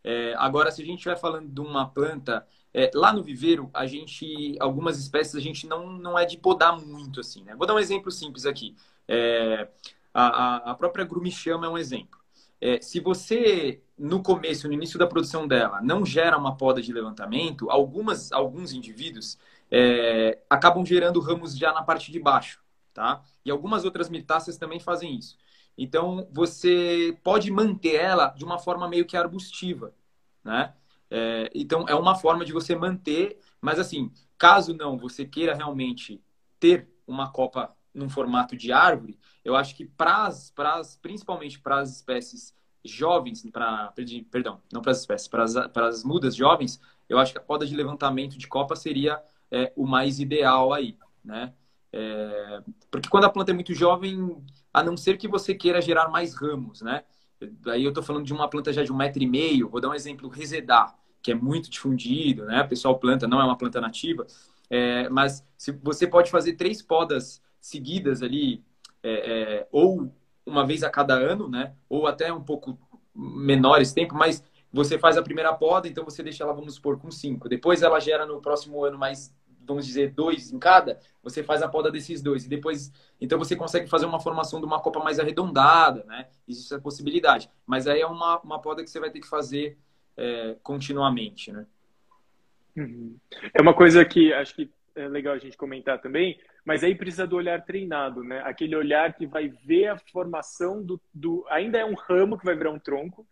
É, 0.04 0.34
agora, 0.38 0.72
se 0.72 0.82
a 0.82 0.86
gente 0.86 0.98
estiver 1.00 1.18
falando 1.18 1.50
de 1.50 1.62
uma 1.62 1.88
planta, 1.90 2.48
é, 2.74 2.90
lá 2.94 3.12
no 3.14 3.24
viveiro, 3.24 3.70
a 3.74 3.86
gente, 3.86 4.56
algumas 4.60 4.98
espécies 4.98 5.36
a 5.36 5.40
gente 5.40 5.68
não, 5.68 5.92
não 5.92 6.18
é 6.18 6.26
de 6.26 6.38
podar 6.38 6.80
muito 6.80 7.20
assim, 7.20 7.44
né? 7.44 7.56
Vou 7.56 7.68
dar 7.68 7.76
um 7.76 7.80
exemplo 7.80 8.12
simples 8.12 8.46
aqui. 8.46 8.76
É, 9.08 9.68
a, 10.14 10.56
a- 10.70 10.72
a 10.72 10.76
própria 10.76 11.06
grumichama 11.06 11.66
é 11.68 11.70
um 11.70 11.78
exemplo. 11.78 12.20
É, 12.62 12.82
se 12.82 13.00
você, 13.00 13.82
no 13.98 14.22
começo, 14.22 14.68
no 14.68 14.74
início 14.74 15.00
da 15.00 15.08
produção 15.08 15.48
dela, 15.48 15.82
não 15.82 16.06
gera 16.06 16.38
uma 16.38 16.58
poda 16.58 16.82
de 16.82 16.92
levantamento, 16.92 17.70
algumas, 17.70 18.32
alguns 18.32 18.74
indivíduos 18.74 19.38
é, 19.72 20.40
acabam 20.50 20.86
gerando 20.86 21.20
ramos 21.22 21.58
já 21.58 21.72
na 21.74 21.84
parte 21.84 22.12
de 22.12 22.20
baixo, 22.20 22.60
tá? 22.94 23.24
E 23.46 23.52
algumas 23.52 23.86
outras 23.86 24.10
mirtáceas 24.10 24.58
também 24.58 24.80
fazem 24.80 25.16
isso. 25.16 25.38
Então, 25.78 26.28
você 26.32 27.18
pode 27.24 27.50
manter 27.52 27.96
ela 27.96 28.28
de 28.30 28.44
uma 28.44 28.60
forma 28.60 28.88
meio 28.90 29.06
que 29.06 29.16
arbustiva, 29.16 29.94
né? 30.44 30.74
É, 31.10 31.50
então, 31.56 31.86
é 31.88 31.96
uma 31.96 32.16
forma 32.16 32.46
de 32.46 32.54
você 32.54 32.76
manter, 32.76 33.40
mas 33.62 33.80
assim, 33.80 34.12
caso 34.38 34.74
não 34.74 34.98
você 34.98 35.26
queira 35.26 35.56
realmente 35.56 36.22
ter 36.60 36.88
uma 37.08 37.32
copa 37.32 37.76
num 37.94 38.10
formato 38.10 38.56
de 38.56 38.72
árvore, 38.72 39.20
eu 39.44 39.56
acho 39.56 39.76
que 39.76 39.86
pras, 39.86 40.52
pras, 40.52 40.98
principalmente 41.02 41.60
para 41.60 41.80
as 41.80 41.96
espécies 41.96 42.56
jovens, 42.84 43.46
pra, 43.52 43.94
perdão, 44.32 44.62
não 44.72 44.82
para 44.82 44.92
as 44.92 45.00
espécies, 45.00 45.28
para 45.28 45.88
as 45.88 46.04
mudas 46.04 46.36
jovens, 46.36 46.80
eu 47.08 47.18
acho 47.18 47.32
que 47.32 47.38
a 47.38 47.42
poda 47.42 47.66
de 47.66 47.76
levantamento 47.76 48.38
de 48.38 48.48
copa 48.48 48.76
seria 48.76 49.22
é, 49.52 49.74
o 49.76 49.86
mais 49.86 50.20
ideal 50.20 50.72
aí, 50.72 50.98
né? 51.24 51.54
É, 51.92 52.62
porque 52.92 53.10
quando 53.10 53.26
a 53.26 53.30
planta 53.30 53.52
é 53.52 53.54
muito 53.54 53.74
jovem, 53.74 54.38
a 54.74 54.84
não 54.84 54.96
ser 54.96 55.18
que 55.18 55.28
você 55.28 55.56
queira 55.56 55.82
gerar 55.82 56.08
mais 56.08 56.36
ramos, 56.36 56.82
né? 56.82 57.04
Aí 57.68 57.84
eu 57.84 57.90
estou 57.90 58.04
falando 58.04 58.26
de 58.26 58.34
uma 58.34 58.50
planta 58.50 58.72
já 58.72 58.84
de 58.84 58.92
um 58.92 58.96
metro 58.96 59.24
e 59.24 59.28
meio, 59.28 59.70
vou 59.70 59.82
dar 59.82 59.90
um 59.90 59.94
exemplo, 59.94 60.30
resedar, 60.30 60.96
que 61.22 61.32
é 61.32 61.36
muito 61.36 61.70
difundido, 61.70 62.46
né? 62.46 62.62
O 62.62 62.68
pessoal 62.68 63.00
planta, 63.00 63.28
não 63.28 63.42
é 63.42 63.44
uma 63.44 63.58
planta 63.58 63.82
nativa, 63.82 64.26
é, 64.70 65.10
mas 65.10 65.46
se 65.58 65.72
você 65.72 66.06
pode 66.06 66.30
fazer 66.30 66.54
três 66.54 66.82
podas 66.82 67.42
seguidas 67.60 68.22
ali, 68.22 68.64
é, 69.04 69.12
é, 69.12 69.68
ou 69.72 70.12
uma 70.46 70.66
vez 70.66 70.84
a 70.84 70.90
cada 70.90 71.14
ano, 71.14 71.48
né? 71.48 71.74
Ou 71.88 72.08
até 72.08 72.32
um 72.34 72.44
pouco 72.44 72.78
menor 73.14 73.82
esse 73.82 73.94
tempo, 73.94 74.16
mas 74.16 74.44
você 74.72 74.98
faz 74.98 75.18
a 75.18 75.24
primeira 75.24 75.54
poda, 75.54 75.88
então 75.88 76.04
você 76.04 76.22
deixa 76.22 76.44
ela, 76.44 76.54
vamos 76.54 76.76
supor, 76.76 77.00
com 77.00 77.12
cinco. 77.12 77.50
Depois 77.50 77.82
ela 77.82 78.00
gera 78.00 78.26
no 78.26 78.42
próximo 78.42 78.84
ano 78.84 78.98
mais, 78.98 79.34
vamos 79.66 79.86
dizer, 79.86 80.14
dois 80.14 80.52
em 80.52 80.60
cada. 80.60 81.00
Você 81.24 81.44
faz 81.44 81.62
a 81.62 81.68
poda 81.68 81.92
desses 81.92 82.22
dois. 82.22 82.46
E 82.46 82.50
depois, 82.50 82.92
então 83.20 83.38
você 83.38 83.56
consegue 83.56 83.88
fazer 83.88 84.06
uma 84.06 84.20
formação 84.20 84.60
de 84.60 84.66
uma 84.66 84.80
copa 84.80 85.00
mais 85.04 85.20
arredondada, 85.20 86.04
né? 86.06 86.28
Existe 86.48 86.74
essa 86.74 86.82
possibilidade. 86.82 87.50
Mas 87.66 87.88
aí 87.88 88.02
é 88.02 88.08
uma, 88.08 88.40
uma 88.40 88.60
poda 88.60 88.84
que 88.84 88.90
você 88.90 89.00
vai 89.00 89.10
ter 89.10 89.20
que 89.20 89.28
fazer 89.28 89.78
é, 90.16 90.56
continuamente, 90.62 91.52
né? 91.52 91.66
Uhum. 92.78 93.18
É 93.54 93.62
uma 93.62 93.74
coisa 93.74 94.06
que 94.06 94.32
acho 94.34 94.56
que 94.56 94.72
é 94.96 95.08
legal 95.08 95.34
a 95.34 95.40
gente 95.40 95.58
comentar 95.58 96.00
também, 96.00 96.40
mas 96.70 96.84
aí 96.84 96.94
precisa 96.94 97.26
do 97.26 97.36
olhar 97.36 97.66
treinado, 97.66 98.24
né? 98.24 98.44
Aquele 98.46 98.76
olhar 98.76 99.12
que 99.16 99.26
vai 99.26 99.50
ver 99.66 99.88
a 99.88 99.98
formação 99.98 100.84
do, 100.84 101.02
do. 101.12 101.44
Ainda 101.50 101.80
é 101.80 101.84
um 101.84 101.96
ramo 101.96 102.38
que 102.38 102.46
vai 102.46 102.56
virar 102.56 102.70
um 102.70 102.78
tronco, 102.78 103.28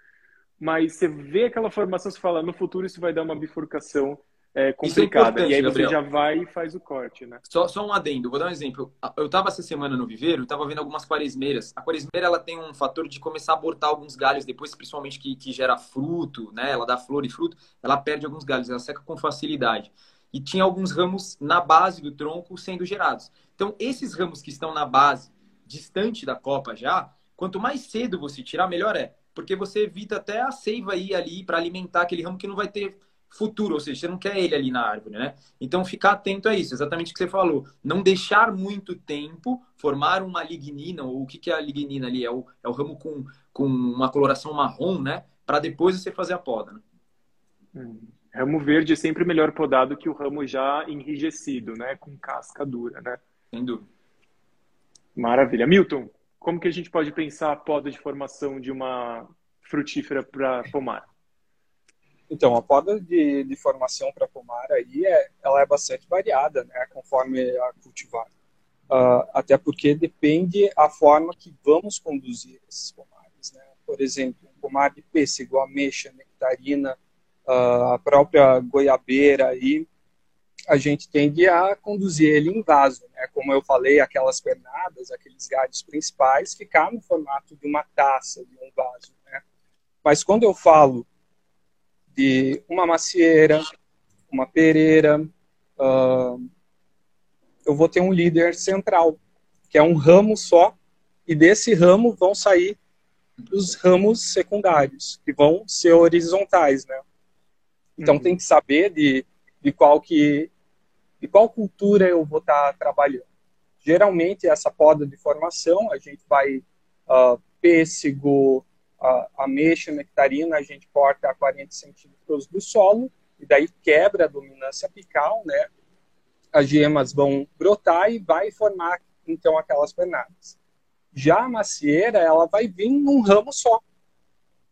mas 0.60 0.94
você 0.94 1.08
vê 1.08 1.46
aquela 1.46 1.70
formação, 1.70 2.10
você 2.12 2.20
fala, 2.20 2.42
no 2.42 2.52
futuro 2.52 2.88
isso 2.88 3.00
vai 3.00 3.14
dar 3.14 3.22
uma 3.22 3.36
bifurcação 3.36 4.18
é, 4.56 4.74
complicada. 4.74 5.30
importante, 5.30 5.52
e 5.52 5.54
aí 5.54 5.62
você 5.62 5.84
Gabriel. 5.84 5.90
já 5.92 6.02
vai 6.02 6.40
e 6.40 6.48
faz 6.48 6.74
o 6.74 6.80
corte, 6.80 7.28
né? 7.28 7.40
Só, 7.48 7.68
só 7.68 7.86
um 7.86 7.94
adendo, 7.94 8.28
vou 8.28 8.40
dar 8.40 8.48
um 8.48 8.50
exemplo. 8.50 8.92
Eu 9.16 9.28
estava 9.28 9.50
essa 9.50 9.62
semana 9.62 9.96
no 9.96 10.08
viveiro, 10.08 10.42
estava 10.42 10.66
vendo 10.66 10.80
algumas 10.80 11.06
quaresmeiras. 11.06 11.72
A 11.76 11.84
quaresmeira 11.84 12.26
ela 12.26 12.40
tem 12.40 12.60
um 12.60 12.74
fator 12.74 13.08
de 13.08 13.20
começar 13.20 13.54
a 13.54 13.56
abortar 13.56 13.92
alguns 13.92 14.16
galhos 14.16 14.46
depois, 14.46 14.74
principalmente 14.74 15.20
que, 15.20 15.36
que 15.36 15.52
gera 15.52 15.78
fruto, 15.78 16.52
né? 16.54 16.72
Ela 16.72 16.88
dá 16.88 16.98
flor 16.98 17.24
e 17.24 17.30
fruto, 17.30 17.56
ela 17.84 17.98
perde 17.98 18.26
alguns 18.26 18.44
galhos, 18.44 18.68
ela 18.68 18.80
seca 18.80 19.04
com 19.06 19.16
facilidade. 19.16 19.92
E 20.34 20.40
tinha 20.42 20.64
alguns 20.64 20.92
ramos 20.92 21.38
na 21.40 21.62
base 21.62 22.02
do 22.02 22.12
tronco 22.12 22.58
sendo 22.58 22.86
gerados. 22.86 23.32
Então, 23.56 23.76
esses 23.80 24.14
ramos 24.14 24.42
que 24.42 24.50
estão 24.50 24.74
na 24.74 24.86
base, 24.86 25.32
distante 25.66 26.26
da 26.26 26.36
copa 26.36 26.76
já, 26.76 27.14
quanto 27.36 27.60
mais 27.60 27.82
cedo 27.82 28.20
você 28.20 28.44
tirar, 28.44 28.68
melhor 28.68 28.96
é. 28.96 29.16
Porque 29.34 29.56
você 29.56 29.84
evita 29.84 30.18
até 30.18 30.42
a 30.42 30.52
seiva 30.52 30.96
ir 30.96 31.14
ali 31.16 31.44
para 31.44 31.58
alimentar 31.58 32.02
aquele 32.02 32.24
ramo 32.24 32.38
que 32.38 32.48
não 32.48 32.56
vai 32.56 32.68
ter 32.68 32.98
futuro, 33.30 33.74
ou 33.74 33.80
seja, 33.80 34.02
você 34.02 34.08
não 34.08 34.18
quer 34.18 34.38
ele 34.38 34.56
ali 34.56 34.72
na 34.72 34.82
árvore, 34.82 35.18
né? 35.18 35.36
Então, 35.60 35.84
ficar 35.84 36.12
atento 36.12 36.48
a 36.48 36.56
isso, 36.56 36.74
exatamente 36.74 37.12
o 37.12 37.14
que 37.14 37.20
você 37.20 37.28
falou. 37.28 37.68
Não 37.84 38.02
deixar 38.02 38.52
muito 38.52 38.96
tempo, 38.96 39.62
formar 39.76 40.24
uma 40.24 40.44
lignina, 40.44 41.04
ou 41.04 41.24
o 41.24 41.26
que, 41.26 41.38
que 41.38 41.52
é 41.52 41.54
a 41.54 41.62
lignina 41.62 42.08
ali? 42.08 42.24
É 42.26 42.32
o, 42.32 42.46
é 42.64 42.70
o 42.70 42.72
ramo 42.72 42.98
com, 42.98 43.26
com 43.52 43.66
uma 43.66 44.10
coloração 44.10 44.54
marrom, 44.54 45.02
né? 45.02 45.26
Para 45.46 45.60
depois 45.60 46.00
você 46.00 46.12
fazer 46.12 46.34
a 46.34 46.40
poda. 46.40 46.74
Né? 46.74 46.82
Hum. 47.76 48.00
Ramo 48.38 48.60
verde 48.60 48.94
é 48.94 48.96
sempre 48.96 49.26
melhor 49.26 49.52
podado 49.52 49.98
que 49.98 50.08
o 50.08 50.14
ramo 50.14 50.46
já 50.46 50.86
enrijecido, 50.88 51.74
né? 51.74 51.96
Com 51.96 52.16
casca 52.16 52.64
dura, 52.64 53.02
né? 53.02 53.18
Sem 53.50 53.66
dúvida. 53.66 53.90
Maravilha. 55.16 55.66
Milton, 55.66 56.08
como 56.38 56.60
que 56.60 56.68
a 56.68 56.72
gente 56.72 56.92
pode 56.92 57.12
pensar 57.12 57.52
a 57.52 57.56
poda 57.56 57.90
de 57.90 57.98
formação 57.98 58.60
de 58.60 58.72
uma 58.72 59.28
frutífera 59.62 60.22
para 60.22 60.62
pomar? 60.72 61.10
Então, 62.30 62.56
a 62.56 62.62
poda 62.62 63.02
de, 63.02 63.44
de 63.44 63.56
formação 63.56 64.12
para 64.14 64.28
pomar 64.28 64.72
aí, 64.72 65.04
é, 65.04 65.30
ela 65.44 65.60
é 65.62 65.66
bastante 65.66 66.08
variada, 66.08 66.64
né, 66.64 66.86
conforme 66.94 67.42
a 67.42 67.74
cultivar. 67.82 68.28
Uh, 68.90 69.26
até 69.34 69.58
porque 69.58 69.96
depende 69.96 70.70
a 70.78 70.90
forma 70.90 71.34
que 71.34 71.56
vamos 71.66 71.98
conduzir 71.98 72.62
esses 72.70 72.92
pomares. 72.92 73.52
Né? 73.52 73.64
Por 73.84 74.00
exemplo, 74.00 74.48
um 74.48 74.60
pomar 74.62 74.94
de 74.94 75.02
pêssego, 75.02 75.60
ameixa, 75.60 76.14
nectarina, 76.14 76.96
a 77.48 78.00
própria 78.04 78.60
goiabeira 78.60 79.48
aí, 79.48 79.88
a 80.68 80.76
gente 80.76 81.10
tende 81.10 81.48
a 81.48 81.76
conduzir 81.78 82.30
ele 82.30 82.50
em 82.50 82.62
vaso, 82.62 83.06
né? 83.14 83.28
Como 83.34 83.54
eu 83.54 83.64
falei, 83.64 84.02
aquelas 84.02 84.42
pernadas, 84.42 85.12
aqueles 85.12 85.48
galhos 85.48 85.82
principais, 85.82 86.54
ficar 86.54 86.92
no 86.92 87.00
formato 87.02 87.56
de 87.56 87.66
uma 87.66 87.86
taça, 87.96 88.44
de 88.44 88.56
um 88.58 88.70
vaso, 88.76 89.14
né? 89.26 89.42
Mas 90.04 90.24
quando 90.24 90.44
eu 90.44 90.54
falo 90.54 91.08
de 92.08 92.62
uma 92.68 92.86
macieira, 92.86 93.64
uma 94.30 94.46
pereira, 94.46 95.22
uh, 95.80 96.50
eu 97.66 97.76
vou 97.76 97.88
ter 97.88 98.02
um 98.02 98.12
líder 98.12 98.54
central, 98.54 99.18
que 99.70 99.78
é 99.78 99.84
um 99.84 99.94
ramo 99.94 100.36
só, 100.36 100.76
e 101.26 101.34
desse 101.34 101.74
ramo 101.74 102.14
vão 102.14 102.36
sair 102.36 102.78
os 103.54 103.76
ramos 103.76 104.34
secundários, 104.34 105.22
que 105.24 105.32
vão 105.32 105.64
ser 105.68 105.94
horizontais, 105.94 106.86
né? 106.86 107.00
Então 107.98 108.16
uhum. 108.16 108.22
tem 108.22 108.36
que 108.36 108.44
saber 108.44 108.90
de, 108.90 109.26
de 109.62 109.72
qual 109.72 110.00
que 110.00 110.52
de 111.20 111.28
qual 111.28 111.50
cultura 111.50 112.08
eu 112.08 112.24
vou 112.24 112.40
estar 112.40 112.72
tá 112.72 112.74
trabalhando. 112.74 113.26
Geralmente 113.80 114.48
essa 114.48 114.70
poda 114.70 115.06
de 115.06 115.18
formação 115.18 115.92
a 115.92 115.98
gente 115.98 116.24
vai 116.30 116.58
uh, 116.58 117.42
pêssego, 117.60 118.66
uh, 119.00 119.28
ameixa, 119.38 119.92
nectarina, 119.92 120.58
a 120.58 120.62
gente 120.62 120.88
corta 120.90 121.30
a 121.30 121.34
40 121.34 121.72
centímetros 121.74 122.46
do 122.48 122.62
solo 122.62 123.12
e 123.40 123.46
daí 123.46 123.68
quebra 123.82 124.26
a 124.26 124.28
dominância 124.28 124.88
apical, 124.88 125.42
né? 125.46 125.70
As 126.52 126.68
gemas 126.68 127.14
vão 127.14 127.48
brotar 127.58 128.12
e 128.12 128.20
vai 128.20 128.52
formar 128.52 129.00
então 129.28 129.58
aquelas 129.58 129.92
pernadas. 129.92 130.58
Já 131.14 131.44
a 131.44 131.50
macieira, 131.50 132.20
ela 132.20 132.46
vai 132.46 132.68
vir 132.68 132.90
num 132.90 133.22
ramo 133.22 133.52
só. 133.52 133.82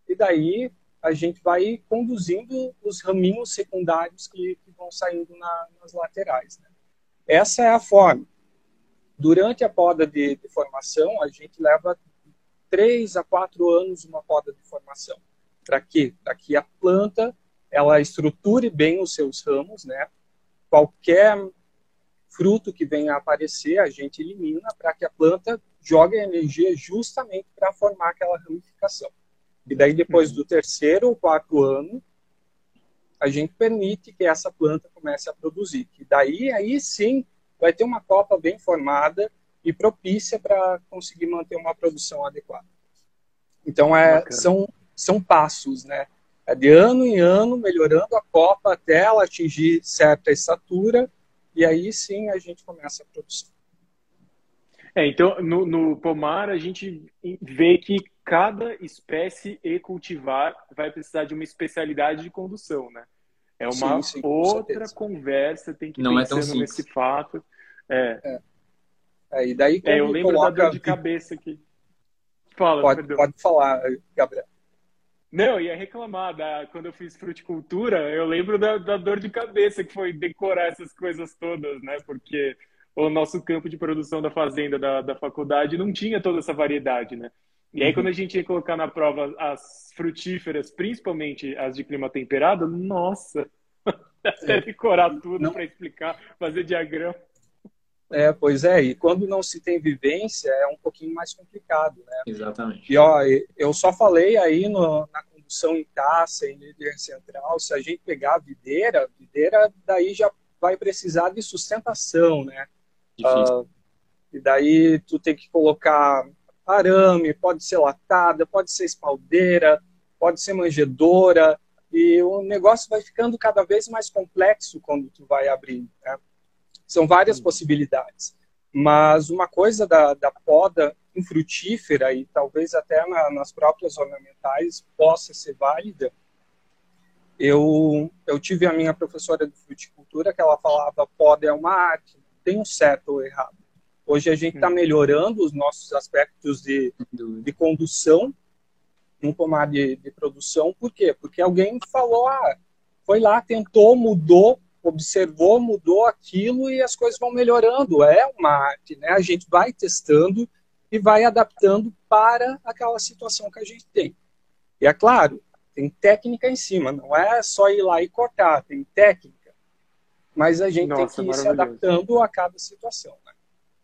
E 0.08 0.16
daí 0.16 0.72
a 1.06 1.14
gente 1.14 1.40
vai 1.44 1.84
conduzindo 1.88 2.76
os 2.82 3.00
raminhos 3.04 3.54
secundários 3.54 4.28
que, 4.28 4.56
que 4.56 4.72
vão 4.72 4.92
saindo 4.92 5.38
na, 5.38 5.68
nas 5.80 5.94
laterais. 5.94 6.58
Né? 6.58 6.68
Essa 7.28 7.62
é 7.62 7.70
a 7.70 7.80
forma. 7.80 8.26
Durante 9.16 9.64
a 9.64 9.70
poda 9.70 10.08
de, 10.08 10.36
de, 10.36 10.50
formação, 10.50 11.22
a 11.22 11.28
gente 11.28 11.62
leva 11.62 11.96
três 12.72 13.16
a 13.16 13.24
quatro 13.24 13.70
anos 13.70 14.04
uma 14.04 14.24
poda 14.24 14.52
de 14.52 14.64
formação. 14.64 15.16
Para 15.64 15.80
quê? 15.80 16.16
Para 16.24 16.34
que 16.34 16.56
a 16.56 16.64
planta 16.64 17.38
ela 17.70 18.02
estruture 18.02 18.68
bem 18.72 19.00
os 19.00 19.14
seus 19.14 19.44
ramos, 19.44 19.86
né? 19.86 20.08
Qualquer 20.72 21.38
fruto 22.30 22.74
que 22.74 22.84
venha 22.84 23.14
a 23.14 23.18
aparecer, 23.18 23.78
a 23.78 23.92
gente 23.92 24.24
elimina 24.24 24.74
para 24.76 24.92
que 24.92 25.06
a 25.06 25.10
planta 25.10 25.62
jogue 25.82 26.18
a 26.18 26.24
energia 26.24 26.76
justamente 26.76 27.48
para 27.56 27.72
formar 27.72 28.10
aquela 28.10 28.40
ramificação. 28.40 29.12
E 29.68 29.76
daí, 29.76 29.94
depois 29.94 30.32
do 30.32 30.46
terceiro 30.46 31.08
ou 31.08 31.16
quarto 31.16 31.64
ano, 31.64 32.02
a 33.20 33.28
gente 33.28 33.54
permite 33.54 34.14
que 34.14 34.26
essa 34.26 34.52
planta 34.52 34.90
comece 34.94 35.30
a 35.30 35.34
produzir. 35.34 35.88
E 36.00 36.06
daí, 36.06 36.52
aí 36.52 36.80
sim, 36.80 37.26
vai 37.60 37.74
ter 37.74 37.84
uma 37.84 38.02
copa 38.02 38.38
bem 38.38 38.60
formada 38.60 39.32
e 39.64 39.74
propícia 39.74 40.40
para 40.40 40.80
conseguir 40.90 41.26
manter 41.26 41.56
uma 41.56 41.74
produção 41.74 42.26
adequada. 42.26 42.68
Então, 43.66 43.96
é, 43.96 44.24
são, 44.30 44.72
são 44.96 45.20
passos, 45.22 45.84
né? 45.84 46.06
É 46.46 46.54
de 46.54 46.70
ano 46.70 47.04
em 47.04 47.20
ano, 47.20 47.58
melhorando 47.58 48.16
a 48.16 48.22
copa 48.32 48.74
até 48.74 49.04
ela 49.04 49.24
atingir 49.24 49.80
certa 49.84 50.32
estatura, 50.32 51.12
e 51.56 51.66
aí 51.66 51.92
sim 51.92 52.30
a 52.30 52.38
gente 52.38 52.64
começa 52.64 53.02
a 53.02 53.06
produção. 53.12 53.50
É, 54.94 55.08
então, 55.08 55.42
no, 55.42 55.66
no 55.66 55.98
pomar, 55.98 56.50
a 56.50 56.58
gente 56.58 57.12
vê 57.42 57.80
que 57.80 57.98
cada 58.26 58.74
espécie 58.84 59.60
e 59.64 59.80
cultivar 59.80 60.56
vai 60.76 60.92
precisar 60.92 61.26
de 61.26 61.36
uma 61.36 61.44
especialidade 61.44 62.24
de 62.24 62.32
condução, 62.32 62.90
né? 62.90 63.06
É 63.60 63.68
uma 63.68 64.02
sim, 64.02 64.20
sim, 64.20 64.22
outra 64.24 64.86
conversa, 64.90 65.74
tem 65.74 65.92
que 65.92 66.02
Não 66.02 66.16
pensar 66.16 66.40
é 66.40 66.60
nesse 66.60 66.84
fato. 66.92 67.42
É. 67.88 68.20
é. 68.24 68.42
é. 69.32 69.48
e 69.48 69.54
daí 69.54 69.82
é, 69.86 70.00
eu 70.00 70.08
lembro 70.08 70.34
coloca... 70.34 70.52
da 70.52 70.64
dor 70.64 70.72
de 70.72 70.80
cabeça 70.80 71.36
aqui. 71.36 71.60
Fala, 72.58 72.82
pode, 72.82 73.16
pode 73.16 73.34
falar, 73.42 73.82
Gabriel. 74.16 74.46
Não, 75.32 75.60
ia 75.60 75.76
reclamar 75.76 76.36
da, 76.36 76.68
quando 76.72 76.86
eu 76.86 76.94
fiz 76.94 77.16
fruticultura, 77.16 78.10
eu 78.10 78.26
lembro 78.26 78.58
da, 78.58 78.78
da 78.78 78.98
dor 78.98 79.20
de 79.20 79.30
cabeça 79.30 79.84
que 79.84 79.94
foi 79.94 80.14
decorar 80.14 80.68
essas 80.68 80.94
coisas 80.94 81.36
todas, 81.36 81.82
né? 81.82 81.98
Porque 82.06 82.58
o 82.96 83.10
nosso 83.10 83.42
campo 83.42 83.70
de 83.70 83.78
produção 83.78 84.22
da 84.22 84.32
fazenda 84.32 84.80
da, 84.80 85.02
da 85.02 85.16
faculdade 85.16 85.78
não 85.78 85.92
tinha 85.92 86.22
toda 86.22 86.40
essa 86.40 86.54
variedade, 86.54 87.16
né? 87.16 87.30
E 87.76 87.84
aí, 87.84 87.90
uhum. 87.90 87.94
quando 87.94 88.08
a 88.08 88.14
gente 88.14 88.38
ia 88.38 88.44
colocar 88.44 88.78
na 88.78 88.88
prova 88.88 89.36
as 89.38 89.92
frutíferas, 89.94 90.72
principalmente 90.72 91.56
as 91.58 91.76
de 91.76 91.84
clima 91.84 92.10
temperado, 92.10 92.66
nossa, 92.66 93.46
até 94.24 94.62
decorar 94.62 95.10
tudo 95.20 95.52
para 95.52 95.66
explicar, 95.66 96.18
fazer 96.40 96.64
diagrama. 96.64 97.16
É, 98.10 98.32
pois 98.32 98.64
é, 98.64 98.82
e 98.82 98.96
quando 98.96 99.28
não 99.28 99.44
se 99.44 99.60
tem 99.60 99.78
vivência 99.78 100.50
é 100.50 100.68
um 100.68 100.78
pouquinho 100.78 101.14
mais 101.14 101.34
complicado, 101.34 102.02
né? 102.08 102.22
Exatamente. 102.26 102.94
E 102.94 102.98
ó, 102.98 103.20
eu 103.58 103.74
só 103.74 103.92
falei 103.92 104.38
aí 104.38 104.70
no, 104.70 105.10
na 105.12 105.24
condução 105.24 105.76
em 105.76 105.84
taça, 105.94 106.48
em 106.48 106.56
líder 106.56 106.98
central, 106.98 107.60
se 107.60 107.74
a 107.74 107.78
gente 107.80 108.02
pegar 108.06 108.36
a 108.36 108.40
videira, 108.40 109.10
videira 109.20 109.74
daí 109.86 110.14
já 110.14 110.32
vai 110.62 110.78
precisar 110.78 111.30
de 111.32 111.42
sustentação, 111.42 112.46
né? 112.46 112.68
Uh, 113.20 113.68
e 114.32 114.40
daí 114.40 115.00
tu 115.00 115.20
tem 115.20 115.36
que 115.36 115.50
colocar 115.50 116.26
arame, 116.66 117.34
pode 117.34 117.64
ser 117.64 117.78
latada, 117.78 118.46
pode 118.46 118.72
ser 118.72 118.86
espaldeira, 118.86 119.82
pode 120.20 120.42
ser 120.42 120.54
manjedora, 120.54 121.60
e 121.92 122.22
o 122.22 122.42
negócio 122.42 122.90
vai 122.90 123.02
ficando 123.02 123.38
cada 123.38 123.64
vez 123.64 123.88
mais 123.88 124.10
complexo 124.10 124.82
quando 124.82 125.10
tu 125.10 125.26
vai 125.26 125.48
abrindo. 125.48 125.90
Né? 126.04 126.18
São 126.86 127.08
várias 127.08 127.40
possibilidades. 127.40 128.36
Mas 128.74 129.30
uma 129.30 129.48
coisa 129.48 129.88
da, 129.88 130.14
da 130.14 130.30
poda 130.30 130.96
infrutífera 131.16 132.14
e 132.14 132.26
talvez 132.26 132.74
até 132.74 133.08
na, 133.08 133.32
nas 133.32 133.52
próprias 133.54 133.98
ornamentais 133.98 134.86
possa 134.98 135.34
ser 135.34 135.54
válida, 135.54 136.12
eu, 137.40 138.12
eu 138.28 138.40
tive 138.40 138.66
a 138.66 138.74
minha 138.74 138.94
professora 138.94 139.48
de 139.48 139.56
fruticultura 139.56 140.34
que 140.34 140.42
ela 140.42 140.58
falava 140.58 141.08
poda 141.18 141.48
é 141.48 141.54
uma 141.54 141.72
arte, 141.72 142.18
tem 142.44 142.60
um 142.60 142.66
certo 142.66 143.14
ou 143.14 143.24
errado. 143.24 143.58
Hoje 144.06 144.30
a 144.30 144.36
gente 144.36 144.56
está 144.56 144.68
hum. 144.68 144.74
melhorando 144.74 145.44
os 145.44 145.52
nossos 145.52 145.92
aspectos 145.94 146.62
de, 146.62 146.94
de 147.12 147.54
condução 147.54 148.34
um 149.24 149.34
pomar 149.34 149.66
de, 149.66 149.96
de, 149.96 150.12
produção. 150.12 150.76
Por 150.80 150.92
quê? 150.92 151.16
Porque 151.20 151.42
alguém 151.42 151.80
falou, 151.92 152.28
ah, 152.28 152.58
foi 153.04 153.20
lá, 153.20 153.42
tentou, 153.42 153.96
mudou, 153.96 154.60
observou, 154.84 155.60
mudou 155.60 156.06
aquilo 156.06 156.70
e 156.70 156.80
as 156.80 156.96
coisas 156.96 157.20
vão 157.20 157.32
melhorando. 157.32 158.04
É 158.04 158.32
uma 158.38 158.52
arte, 158.52 158.96
né? 158.98 159.08
A 159.10 159.22
gente 159.22 159.48
vai 159.50 159.74
testando 159.74 160.48
e 160.92 161.00
vai 161.00 161.24
adaptando 161.24 161.92
para 162.08 162.60
aquela 162.64 163.00
situação 163.00 163.50
que 163.50 163.60
a 163.60 163.64
gente 163.64 163.88
tem. 163.88 164.16
E 164.80 164.86
é 164.86 164.94
claro, 164.94 165.42
tem 165.74 165.90
técnica 165.90 166.48
em 166.48 166.56
cima, 166.56 166.92
não 166.92 167.16
é 167.16 167.42
só 167.42 167.68
ir 167.70 167.82
lá 167.82 168.04
e 168.04 168.08
cortar, 168.08 168.62
tem 168.62 168.84
técnica 168.94 169.46
mas 170.36 170.62
a 170.62 170.70
gente 170.70 170.90
Nossa, 170.90 171.16
tem 171.16 171.26
que 171.26 171.32
ir 171.32 171.42
se 171.42 171.48
adaptando 171.48 172.22
a 172.22 172.28
cada 172.28 172.60
situação. 172.60 173.16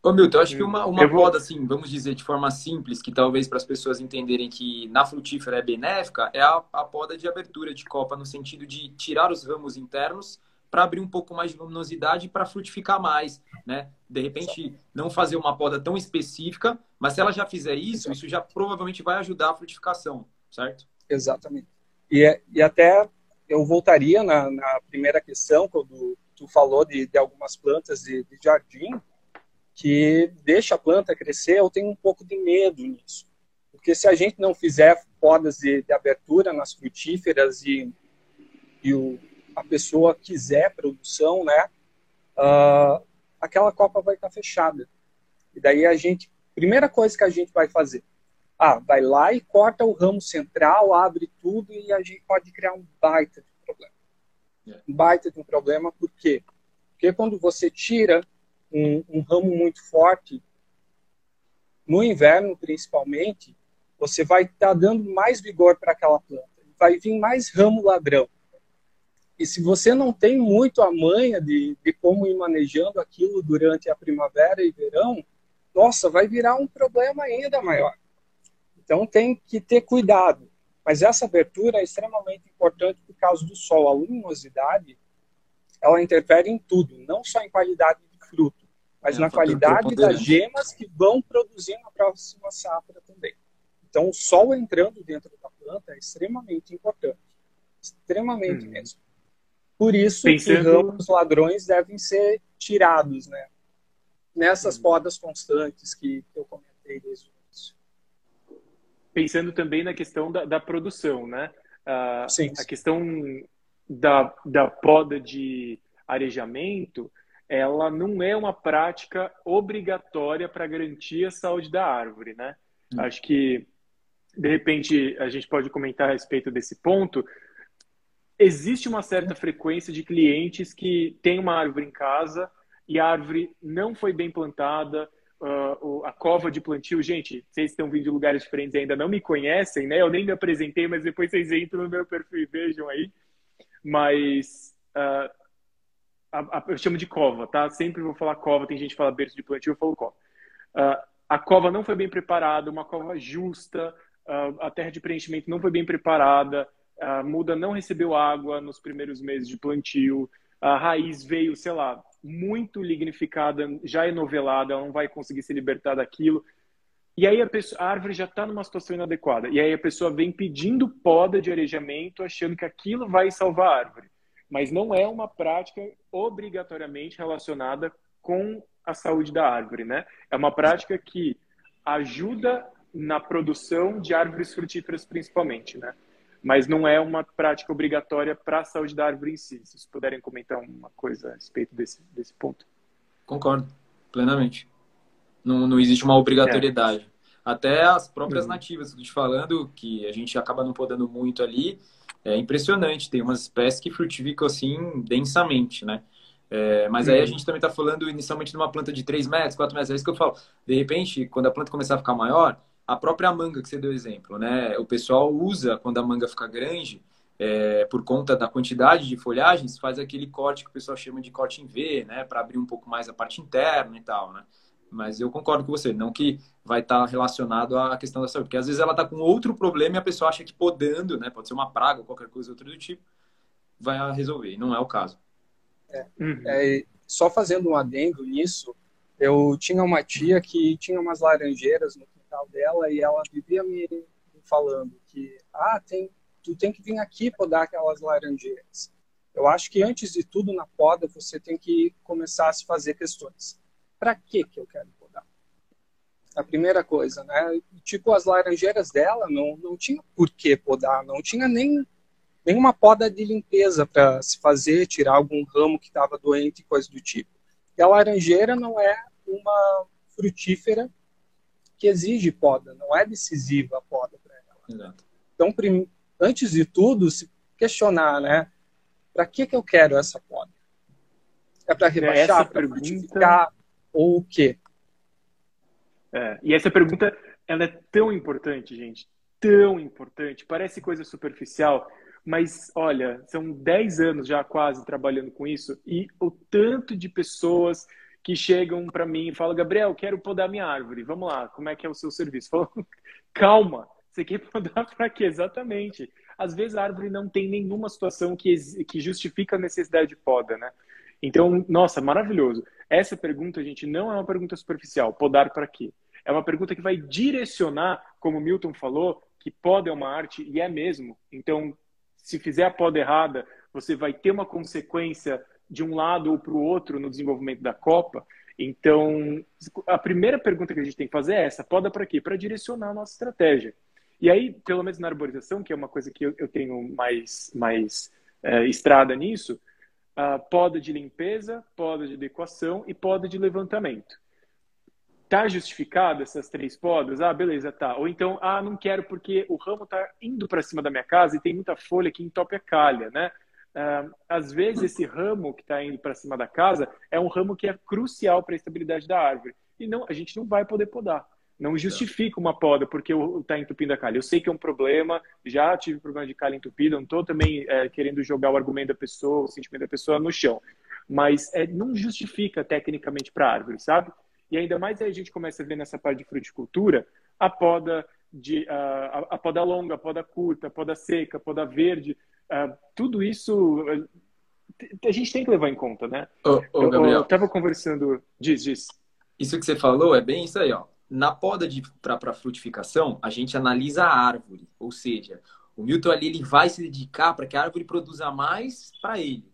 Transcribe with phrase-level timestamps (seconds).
[0.04, 1.22] Ô, Milton, eu acho que uma, uma vou...
[1.22, 5.06] poda, assim, vamos dizer de forma simples, que talvez para as pessoas entenderem que na
[5.06, 9.32] frutífera é benéfica, é a, a poda de abertura de copa, no sentido de tirar
[9.32, 10.40] os ramos internos
[10.72, 13.90] para abrir um pouco mais de luminosidade para frutificar mais, né?
[14.10, 18.28] De repente, não fazer uma poda tão específica, mas se ela já fizer isso, isso
[18.28, 20.88] já provavelmente vai ajudar a frutificação, certo?
[21.10, 21.68] Exatamente.
[22.10, 23.08] E, é, e até
[23.48, 28.38] eu voltaria na, na primeira questão, quando tu falou de, de algumas plantas de, de,
[28.42, 29.00] jardim
[29.82, 33.28] que deixa a planta crescer, eu tenho um pouco de medo nisso.
[33.72, 37.92] Porque se a gente não fizer podas de, de abertura nas frutíferas e,
[38.84, 39.18] e o,
[39.56, 41.68] a pessoa quiser produção, né,
[42.38, 43.04] uh,
[43.40, 44.88] aquela copa vai estar fechada.
[45.56, 48.04] E daí a gente, primeira coisa que a gente vai fazer,
[48.60, 52.74] ah, vai lá e corta o ramo central, abre tudo e a gente pode criar
[52.74, 53.44] um baita
[54.88, 56.44] um baita de um problema, por quê?
[56.92, 58.24] Porque quando você tira
[58.72, 60.42] um, um ramo muito forte,
[61.88, 63.56] no inverno principalmente,
[64.00, 66.50] você vai estar tá dando mais vigor para aquela planta.
[66.80, 68.28] Vai vir mais ramo ladrão.
[69.38, 73.90] E se você não tem muito a manha de, de como ir manejando aquilo durante
[73.90, 75.24] a primavera e verão,
[75.74, 77.96] nossa, vai virar um problema ainda maior.
[78.78, 80.50] Então tem que ter cuidado.
[80.86, 83.88] Mas essa abertura é extremamente importante por causa do sol.
[83.88, 84.98] A luminosidade,
[85.82, 88.61] ela interfere em tudo, não só em qualidade de fruto,
[89.02, 93.34] mas é, na qualidade das gemas que vão produzir na próxima safra também.
[93.90, 97.20] Então, o sol entrando dentro da planta é extremamente importante.
[97.82, 98.72] Extremamente hum.
[98.72, 99.00] mesmo.
[99.78, 100.64] Por isso Pensando...
[100.64, 103.48] que ramos ladrões devem ser tirados, né?
[104.36, 104.84] Nessas hum.
[104.84, 107.76] podas constantes que, eu comentei desde o início.
[109.14, 111.52] Pensando também na questão da, da produção, né?
[111.82, 112.62] Uh, sim, sim.
[112.62, 113.02] A questão
[113.90, 117.12] da, da poda de arejamento,
[117.52, 122.56] ela não é uma prática obrigatória para garantir a saúde da árvore, né?
[122.96, 123.02] Hum.
[123.02, 123.68] Acho que
[124.38, 127.26] de repente a gente pode comentar a respeito desse ponto.
[128.40, 132.50] Existe uma certa frequência de clientes que têm uma árvore em casa
[132.88, 135.10] e a árvore não foi bem plantada,
[135.42, 139.10] uh, a cova de plantio, gente, vocês estão vindo de lugares diferentes e ainda não
[139.10, 140.02] me conhecem, né?
[140.02, 143.12] Eu nem me apresentei, mas depois vocês entram no meu perfil e vejam aí.
[143.84, 145.41] Mas uh,
[146.32, 147.70] a, a, eu chamo de cova, tá?
[147.70, 150.14] Sempre vou falar cova, tem gente que fala berço de plantio, eu falo cova.
[150.76, 153.94] Uh, a cova não foi bem preparada, uma cova justa,
[154.26, 156.68] uh, a terra de preenchimento não foi bem preparada,
[157.00, 160.30] a muda não recebeu água nos primeiros meses de plantio,
[160.62, 165.96] a raiz veio, sei lá, muito lignificada, já enovelada, ela não vai conseguir se libertar
[165.96, 166.46] daquilo.
[167.18, 169.50] E aí a, pessoa, a árvore já está numa situação inadequada.
[169.50, 173.78] E aí a pessoa vem pedindo poda de arejamento, achando que aquilo vai salvar a
[173.78, 174.08] árvore.
[174.52, 180.06] Mas não é uma prática obrigatoriamente relacionada com a saúde da árvore, né?
[180.30, 181.38] É uma prática que
[181.86, 185.94] ajuda na produção de árvores frutíferas principalmente, né?
[186.44, 189.62] Mas não é uma prática obrigatória para a saúde da árvore em si.
[189.64, 192.66] Se vocês puderem comentar uma coisa a respeito desse, desse ponto.
[193.26, 193.68] Concordo,
[194.12, 194.68] plenamente.
[195.46, 197.08] Não, não existe uma obrigatoriedade.
[197.08, 197.12] É.
[197.46, 198.52] Até as próprias uhum.
[198.52, 201.80] nativas, estou te falando, que a gente acaba não podendo muito ali,
[202.24, 203.10] é impressionante.
[203.10, 206.04] Tem umas espécies que frutificam assim densamente, né?
[206.50, 207.28] É, mas aí a uhum.
[207.28, 209.90] gente também está falando inicialmente de uma planta de 3 metros, 4 metros.
[209.90, 210.36] É isso que eu falo.
[210.68, 213.94] De repente, quando a planta começar a ficar maior, a própria manga que você deu
[213.94, 214.78] exemplo, né?
[214.78, 217.02] O pessoal usa quando a manga fica grande,
[217.40, 221.32] é, por conta da quantidade de folhagens, faz aquele corte que o pessoal chama de
[221.32, 222.26] corte em V, né?
[222.26, 224.44] Para abrir um pouco mais a parte interna e tal, né?
[224.92, 228.48] Mas eu concordo com você, não que vai estar tá relacionado à questão da saúde,
[228.48, 231.30] porque às vezes ela está com outro problema e a pessoa acha que podando, né?
[231.30, 233.04] Pode ser uma praga ou qualquer coisa outro do tipo,
[233.80, 234.52] vai resolver.
[234.52, 235.18] E não é o caso.
[235.90, 236.42] É, uhum.
[236.46, 238.76] é, só fazendo um adendo nisso,
[239.20, 243.88] eu tinha uma tia que tinha umas laranjeiras no quintal dela e ela vivia me
[244.44, 246.10] falando que ah tem
[246.42, 248.92] tu tem que vir aqui podar aquelas laranjeiras
[249.36, 252.96] eu acho que antes de tudo na poda você tem que começar a se fazer
[252.96, 253.60] questões
[254.00, 254.90] para que que eu quero
[256.36, 261.22] a primeira coisa né tipo as laranjeiras dela não não tinha por que podar não
[261.22, 261.86] tinha nem
[262.46, 266.90] nenhuma poda de limpeza para se fazer tirar algum ramo que estava doente e coisa
[266.90, 267.30] do tipo
[267.78, 268.96] e a laranjeira não é
[269.28, 270.90] uma frutífera
[271.82, 274.60] que exige poda, não é decisiva a poda para ela.
[274.70, 275.04] Exato.
[275.34, 275.52] Então,
[276.20, 278.52] antes de tudo, se questionar, né?
[279.12, 280.52] Para que, que eu quero essa poda?
[281.66, 282.86] É para rebaixar, para pergunta...
[282.86, 283.54] frutificar
[283.92, 284.60] ou o quê?
[286.14, 287.16] É, e essa pergunta,
[287.48, 289.08] ela é tão importante, gente,
[289.40, 290.46] tão importante.
[290.46, 291.88] Parece coisa superficial,
[292.26, 297.88] mas olha, são 10 anos já quase trabalhando com isso e o tanto de pessoas
[298.24, 301.04] que chegam para mim e falam, Gabriel, quero podar minha árvore.
[301.04, 302.50] Vamos lá, como é que é o seu serviço?
[302.52, 302.88] Falo,
[303.34, 305.24] calma, você quer podar para quê?
[305.24, 306.12] Exatamente.
[306.38, 310.58] Às vezes a árvore não tem nenhuma situação que, que justifica a necessidade de poda,
[310.58, 310.72] né?
[311.22, 312.64] Então, nossa, maravilhoso.
[312.90, 315.14] Essa pergunta, gente, não é uma pergunta superficial.
[315.14, 315.94] Podar para quê?
[316.26, 320.44] É uma pergunta que vai direcionar, como o Milton falou, que poda é uma arte,
[320.44, 321.18] e é mesmo.
[321.32, 321.76] Então,
[322.18, 326.54] se fizer a poda errada, você vai ter uma consequência de um lado ou para
[326.54, 328.26] o outro no desenvolvimento da Copa.
[328.58, 329.44] Então,
[329.88, 332.20] a primeira pergunta que a gente tem que fazer é essa: poda para quê?
[332.20, 333.74] Para direcionar a nossa estratégia.
[334.20, 337.52] E aí, pelo menos na arborização, que é uma coisa que eu, eu tenho mais,
[337.56, 338.12] mais
[338.44, 339.60] é, estrada nisso,
[340.16, 344.20] a poda de limpeza, poda de adequação e poda de levantamento.
[345.30, 347.22] Tá justificado essas três podas?
[347.22, 347.96] Ah, beleza, tá.
[347.96, 351.38] Ou então, ah, não quero porque o ramo tá indo para cima da minha casa
[351.38, 353.32] e tem muita folha que entope a calha, né?
[353.74, 357.56] Uh, às vezes esse ramo que está indo para cima da casa é um ramo
[357.56, 359.56] que é crucial para a estabilidade da árvore.
[359.80, 361.26] E não, a gente não vai poder podar.
[361.62, 364.18] Não justifica uma poda porque está entupindo a calha.
[364.18, 367.64] Eu sei que é um problema, já tive problema de calha entupida, não estou também
[367.70, 370.60] é, querendo jogar o argumento da pessoa, o sentimento da pessoa no chão.
[371.08, 374.12] Mas é, não justifica tecnicamente para a árvore, sabe?
[374.50, 377.06] E ainda mais aí a gente começa a ver nessa parte de fruticultura
[377.40, 381.64] a poda de uh, a, poda longa, a poda curta, a poda seca, a poda
[381.64, 382.18] verde,
[382.96, 383.86] tudo isso
[385.06, 386.28] a gente tem que levar em conta, né?
[386.46, 388.88] Ô, ô, Gabriel, eu estava conversando, diz, diz.
[389.40, 390.86] Isso que você falou é bem isso aí, ó.
[391.14, 391.68] Na poda
[392.02, 395.42] para frutificação, a gente analisa a árvore, ou seja,
[395.76, 399.46] o Milton ali ele vai se dedicar para que a árvore produza mais para ele.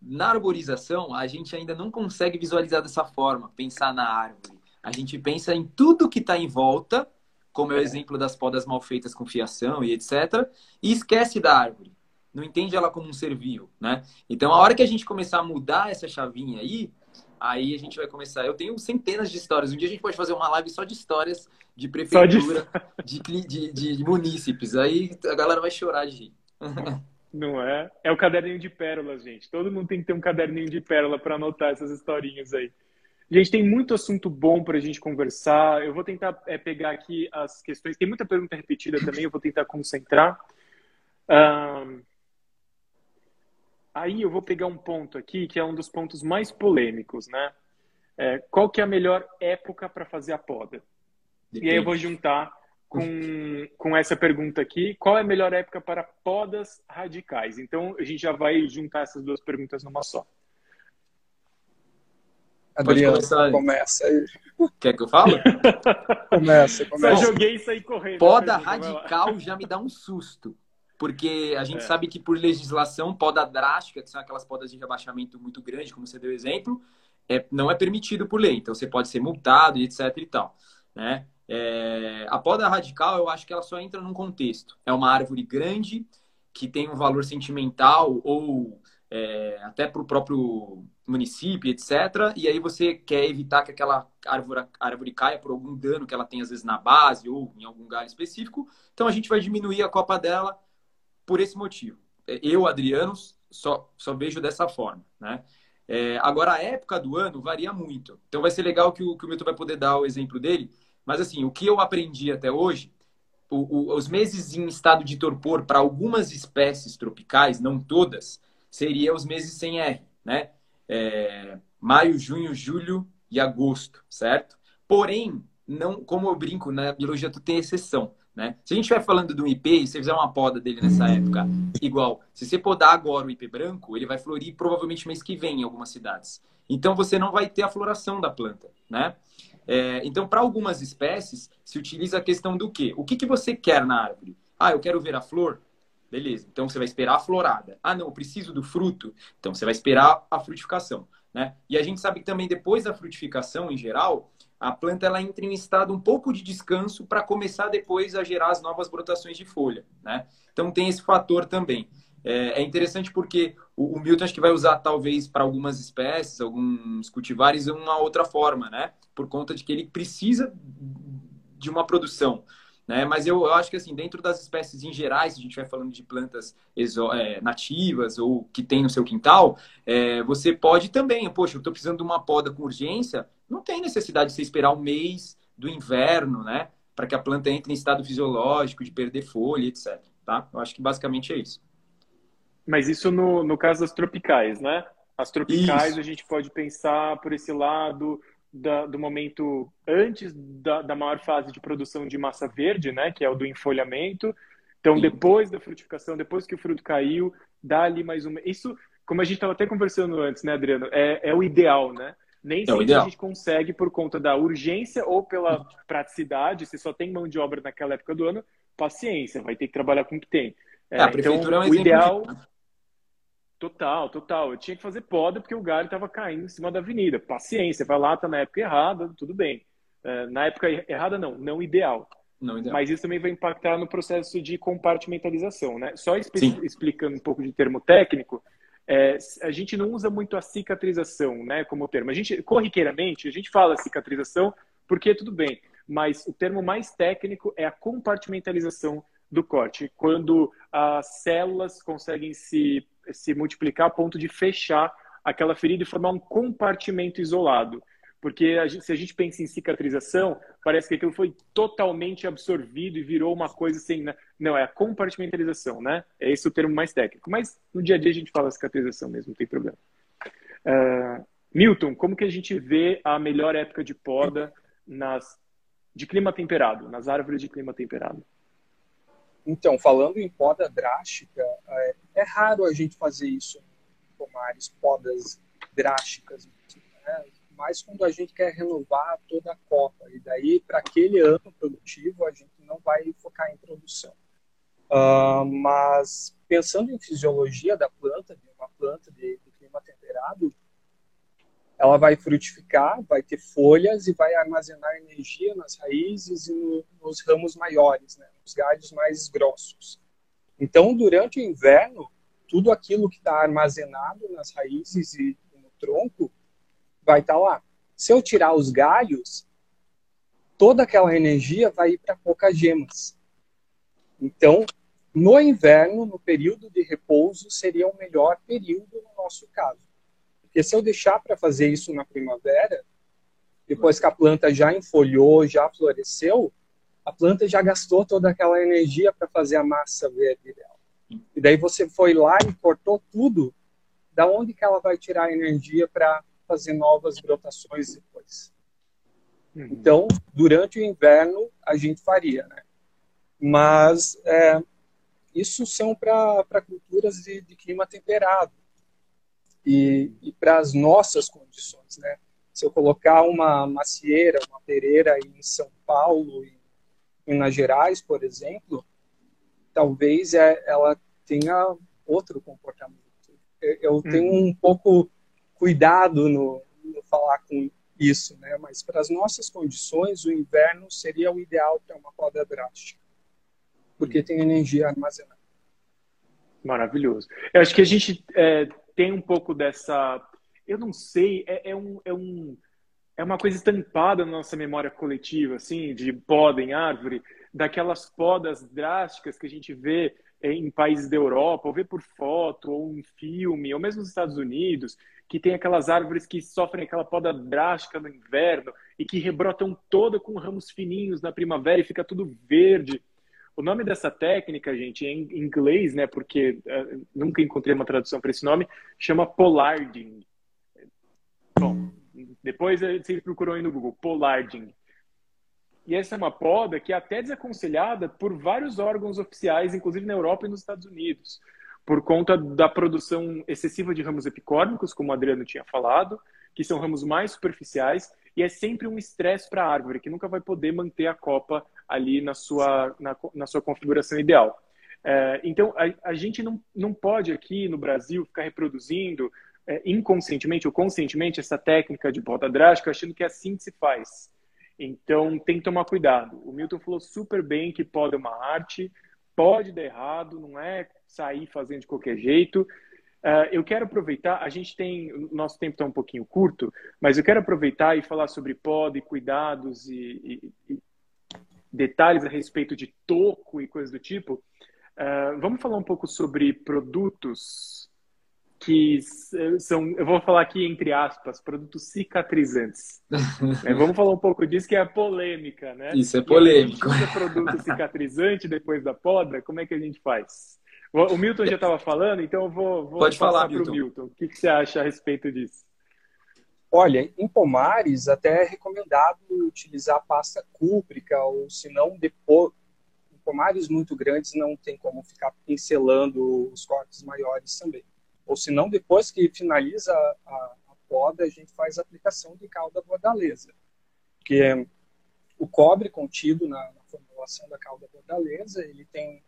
[0.00, 4.56] Na arborização, a gente ainda não consegue visualizar dessa forma, pensar na árvore.
[4.80, 7.08] A gente pensa em tudo que está em volta,
[7.52, 10.48] como é o exemplo das podas mal feitas com fiação e etc.,
[10.80, 11.92] e esquece da árvore.
[12.32, 14.04] Não entende ela como um ser vivo, né?
[14.28, 16.92] Então, a hora que a gente começar a mudar essa chavinha aí,
[17.40, 18.44] aí a gente vai começar.
[18.44, 19.72] Eu tenho centenas de histórias.
[19.72, 22.68] Um dia a gente pode fazer uma live só de histórias de prefeitura,
[23.04, 23.20] de...
[23.20, 24.76] De, de, de, munícipes.
[24.76, 26.32] Aí a galera vai chorar de rir.
[27.32, 27.90] Não é?
[28.02, 29.48] É o caderninho de pérolas, gente.
[29.50, 32.70] Todo mundo tem que ter um caderninho de pérola para anotar essas historinhas aí.
[33.30, 35.84] Gente, tem muito assunto bom para a gente conversar.
[35.84, 37.96] Eu vou tentar é, pegar aqui as questões.
[37.96, 40.38] Tem muita pergunta repetida também, eu vou tentar concentrar.
[41.28, 42.00] Um...
[43.94, 47.52] Aí eu vou pegar um ponto aqui que é um dos pontos mais polêmicos, né?
[48.16, 50.82] É, qual que é a melhor época para fazer a poda?
[51.50, 51.66] Depende.
[51.66, 52.52] E aí eu vou juntar
[52.88, 54.94] com, com essa pergunta aqui.
[54.96, 57.58] Qual é a melhor época para podas radicais?
[57.58, 60.26] Então, a gente já vai juntar essas duas perguntas numa só.
[62.76, 63.18] Adriano,
[63.52, 64.26] começa aí.
[64.78, 65.40] Quer que eu fale?
[66.30, 67.16] começa, começa.
[67.16, 68.18] Só joguei isso aí correndo.
[68.18, 70.56] Poda radical já me dá um susto.
[71.00, 71.80] Porque a gente é.
[71.80, 76.06] sabe que por legislação, poda drástica, que são aquelas podas de rebaixamento muito grande, como
[76.06, 76.78] você deu exemplo,
[77.26, 78.56] é, não é permitido por lei.
[78.56, 80.54] Então você pode ser multado e etc e tal.
[80.94, 81.26] Né?
[81.48, 84.78] É, a poda radical, eu acho que ela só entra num contexto.
[84.84, 86.06] É uma árvore grande,
[86.52, 88.78] que tem um valor sentimental ou
[89.10, 92.34] é, até para o próprio município, etc.
[92.36, 96.26] E aí você quer evitar que aquela árvore, árvore caia por algum dano que ela
[96.26, 98.68] tem, às vezes, na base ou em algum galho específico.
[98.92, 100.58] Então a gente vai diminuir a copa dela
[101.30, 101.96] por esse motivo.
[102.26, 103.12] Eu, Adriano,
[103.48, 105.44] só, só vejo dessa forma, né?
[105.86, 108.18] É, agora, a época do ano varia muito.
[108.28, 110.72] Então, vai ser legal que o, que o Milton vai poder dar o exemplo dele
[111.04, 112.92] mas assim, o que eu aprendi até hoje,
[113.48, 119.14] o, o, os meses em estado de torpor para algumas espécies tropicais, não todas, seria
[119.14, 120.50] os meses sem R, né?
[120.88, 124.58] É, maio, junho, julho e agosto, certo?
[124.86, 128.56] Porém, não, como eu brinco, na biologia tu tem exceção, né?
[128.64, 131.46] Se a gente estiver falando um IP e você fizer uma poda dele nessa época,
[131.80, 135.60] igual, se você podar agora o IP branco, ele vai florir provavelmente mês que vem
[135.60, 136.42] em algumas cidades.
[136.68, 139.14] Então você não vai ter a floração da planta, né?
[139.66, 142.92] É, então, para algumas espécies, se utiliza a questão do quê?
[142.96, 144.36] O que, que você quer na árvore?
[144.58, 145.60] Ah, eu quero ver a flor?
[146.10, 147.78] Beleza, então você vai esperar a florada.
[147.80, 149.14] Ah, não, eu preciso do fruto?
[149.38, 151.06] Então você vai esperar a frutificação.
[151.32, 151.54] Né?
[151.68, 155.44] E a gente sabe que também depois da frutificação, em geral, a planta ela entra
[155.44, 159.46] em estado um pouco de descanso para começar depois a gerar as novas brotações de
[159.46, 159.86] folha.
[160.02, 160.26] Né?
[160.52, 161.88] Então tem esse fator também.
[162.22, 166.42] É, é interessante porque o, o, Milton acho que vai usar talvez para algumas espécies,
[166.42, 168.92] alguns cultivares, uma outra forma, né?
[169.14, 170.52] Por conta de que ele precisa
[171.56, 172.44] de uma produção.
[172.86, 173.04] Né?
[173.06, 175.64] Mas eu, eu acho que assim, dentro das espécies em gerais, se a gente vai
[175.64, 176.54] falando de plantas
[177.14, 179.56] é, nativas ou que tem no seu quintal,
[179.86, 183.80] é, você pode também, poxa, eu estou precisando de uma poda com urgência, não tem
[183.80, 186.68] necessidade de você esperar um mês do inverno, né?
[186.94, 190.00] Para que a planta entre em estado fisiológico, de perder folha, etc.
[190.24, 190.48] Tá?
[190.52, 191.60] Eu acho que basicamente é isso.
[192.66, 194.86] Mas isso no, no caso das tropicais, né?
[195.18, 196.00] As tropicais isso.
[196.00, 198.20] a gente pode pensar por esse lado
[198.52, 203.10] da, do momento antes da, da maior fase de produção de massa verde, né?
[203.12, 204.34] Que é o do enfolhamento.
[204.80, 205.02] Então, Sim.
[205.02, 208.40] depois da frutificação, depois que o fruto caiu, dá ali mais uma.
[208.44, 210.88] Isso, como a gente estava até conversando antes, né, Adriano?
[210.90, 212.14] É, é o ideal, né?
[212.42, 216.66] Nem é sempre a gente consegue por conta da urgência ou pela praticidade.
[216.66, 218.44] Se só tem mão de obra naquela época do ano,
[218.76, 220.54] paciência, vai ter que trabalhar com o que tem.
[220.90, 222.22] É, é a prefeitura então, é um o ideal.
[222.22, 222.50] De...
[223.58, 224.52] Total, total.
[224.52, 227.18] Eu tinha que fazer poda porque o galho estava caindo em cima da avenida.
[227.18, 229.62] Paciência, vai lá, tá na época errada, tudo bem.
[230.02, 232.08] É, na época errada, não, não ideal.
[232.40, 232.72] Não ideal.
[232.72, 235.92] Mas isso também vai impactar no processo de compartimentalização, né?
[235.94, 238.42] Só explicando um pouco de termo técnico,
[238.92, 242.10] é, a gente não usa muito a cicatrização, né, como termo.
[242.10, 244.52] A gente, corriqueiramente, a gente fala cicatrização
[244.84, 251.22] porque tudo bem, mas o termo mais técnico é a compartimentalização do corte, quando as
[251.22, 254.92] células conseguem se, se multiplicar a ponto de fechar
[255.24, 257.80] aquela ferida e formar um compartimento isolado.
[258.20, 262.98] Porque a gente, se a gente pensa em cicatrização, parece que aquilo foi totalmente absorvido
[262.98, 264.02] e virou uma coisa assim.
[264.02, 264.14] Né?
[264.38, 266.04] Não, é a compartimentalização, né?
[266.18, 267.30] É esse o termo mais técnico.
[267.30, 269.76] Mas no dia a dia a gente fala cicatrização mesmo, não tem problema.
[270.64, 274.52] Uh, Milton, como que a gente vê a melhor época de poda
[274.86, 275.38] nas
[275.94, 278.24] de clima temperado, nas árvores de clima temperado?
[279.44, 285.40] Então, falando em poda drástica, é, é raro a gente fazer isso em pomares, podas
[285.72, 286.48] drásticas.
[287.60, 292.24] Mas quando a gente quer renovar toda a copa, e daí para aquele ano produtivo
[292.24, 294.14] a gente não vai focar em produção.
[294.90, 300.54] Uh, mas pensando em fisiologia da planta, de uma planta de, de clima temperado,
[301.78, 307.22] ela vai frutificar, vai ter folhas e vai armazenar energia nas raízes e no, nos
[307.26, 310.00] ramos maiores, né, nos galhos mais grossos.
[310.58, 312.10] Então, durante o inverno,
[312.48, 316.32] tudo aquilo que está armazenado nas raízes e no tronco
[317.04, 317.62] vai estar tá lá.
[317.96, 319.46] Se eu tirar os galhos,
[320.56, 323.16] toda aquela energia vai ir para poucas gemas.
[324.20, 324.64] Então,
[325.12, 329.80] no inverno, no período de repouso, seria o melhor período no nosso caso.
[330.42, 332.84] Porque se eu deixar para fazer isso na primavera,
[333.66, 336.52] depois que a planta já enfolhou, já floresceu,
[337.04, 340.70] a planta já gastou toda aquela energia para fazer a massa verde dela.
[341.34, 343.54] E daí você foi lá e cortou tudo.
[344.12, 348.52] Da onde que ela vai tirar energia para fazer novas brotações depois?
[349.54, 349.68] Uhum.
[349.70, 352.62] Então, durante o inverno, a gente faria, né?
[353.38, 354.60] Mas é,
[355.32, 358.52] isso são para culturas de, de clima temperado
[359.64, 362.16] e, e para as nossas condições, né?
[362.52, 366.58] Se eu colocar uma macieira, uma pereira em São Paulo, em
[367.26, 368.84] Minas Gerais, por exemplo,
[369.72, 372.98] talvez é, ela tenha outro comportamento.
[373.60, 374.48] Eu tenho uhum.
[374.48, 375.08] um pouco
[375.60, 378.56] cuidado no, no falar com isso, né?
[378.58, 382.98] Mas para as nossas condições, o inverno seria o ideal para uma poda drástica,
[383.98, 385.38] porque tem energia armazenada.
[386.64, 387.28] Maravilhoso.
[387.52, 390.26] Eu acho que a gente é, tem um pouco dessa.
[390.66, 392.56] Eu não sei, é, é, um, é, um,
[393.18, 398.62] é uma coisa estampada na nossa memória coletiva, assim, de poda em árvore, daquelas podas
[398.62, 403.02] drásticas que a gente vê em países da Europa, ou vê por foto, ou em
[403.02, 404.96] filme, ou mesmo nos Estados Unidos,
[405.30, 410.18] que tem aquelas árvores que sofrem aquela poda drástica no inverno e que rebrotam toda
[410.18, 413.00] com ramos fininhos na primavera e fica tudo verde.
[413.56, 418.32] O nome dessa técnica, gente, em inglês, né, porque uh, nunca encontrei uma tradução para
[418.32, 418.66] esse nome,
[418.98, 420.26] chama polarding.
[421.56, 421.90] Bom,
[422.42, 424.74] depois você procurou aí no Google, polarding.
[425.86, 430.14] E essa é uma poda que é até desaconselhada por vários órgãos oficiais, inclusive na
[430.14, 431.40] Europa e nos Estados Unidos,
[431.90, 436.20] por conta da produção excessiva de ramos epicórmicos, como o Adriano tinha falado,
[436.54, 440.28] que são ramos mais superficiais, e é sempre um estresse para a árvore, que nunca
[440.28, 444.56] vai poder manter a copa ali na sua, na, na sua configuração ideal.
[445.02, 449.28] É, então, a, a, gente não, não pode aqui no Brasil ficar reproduzindo
[449.66, 453.72] é, inconscientemente ou conscientemente essa técnica de poda drástica, achando que é assim que se
[453.72, 454.30] faz.
[454.78, 456.40] Então, tem que tomar cuidado.
[456.48, 458.92] O Milton falou super bem que poda é uma arte,
[459.34, 462.66] pode dar errado, não é sair fazendo de qualquer jeito.
[463.22, 467.24] Uh, eu quero aproveitar, a gente tem, nosso tempo está um pouquinho curto, mas eu
[467.24, 470.78] quero aproveitar e falar sobre poda e cuidados e, e, e
[471.70, 474.42] detalhes a respeito de toco e coisas do tipo.
[474.96, 477.90] Uh, vamos falar um pouco sobre produtos
[478.58, 479.00] que
[479.58, 483.00] são, eu vou falar aqui entre aspas, produtos cicatrizantes.
[483.64, 485.92] é, vamos falar um pouco disso que é a polêmica, né?
[485.94, 486.88] Isso é polêmico.
[486.90, 490.59] Se produto cicatrizante depois da poda, como é que a gente faz?
[490.92, 494.04] O Milton já estava falando, então eu vou, vou Pode passar para o Milton.
[494.04, 495.64] O que, que, você acha a respeito disso?
[496.70, 502.52] Olha, em pomares até é recomendado utilizar pasta cúprica, ou se não, depois,
[503.12, 507.84] em pomares muito grandes não tem como ficar pincelando os cortes maiores também.
[508.26, 510.34] Ou se não, depois que finaliza a,
[510.68, 513.52] a poda, a gente faz a aplicação de calda bordaleza.
[514.18, 514.66] Porque
[515.38, 519.22] o cobre contido na, na formulação da calda bordaleza, ele tem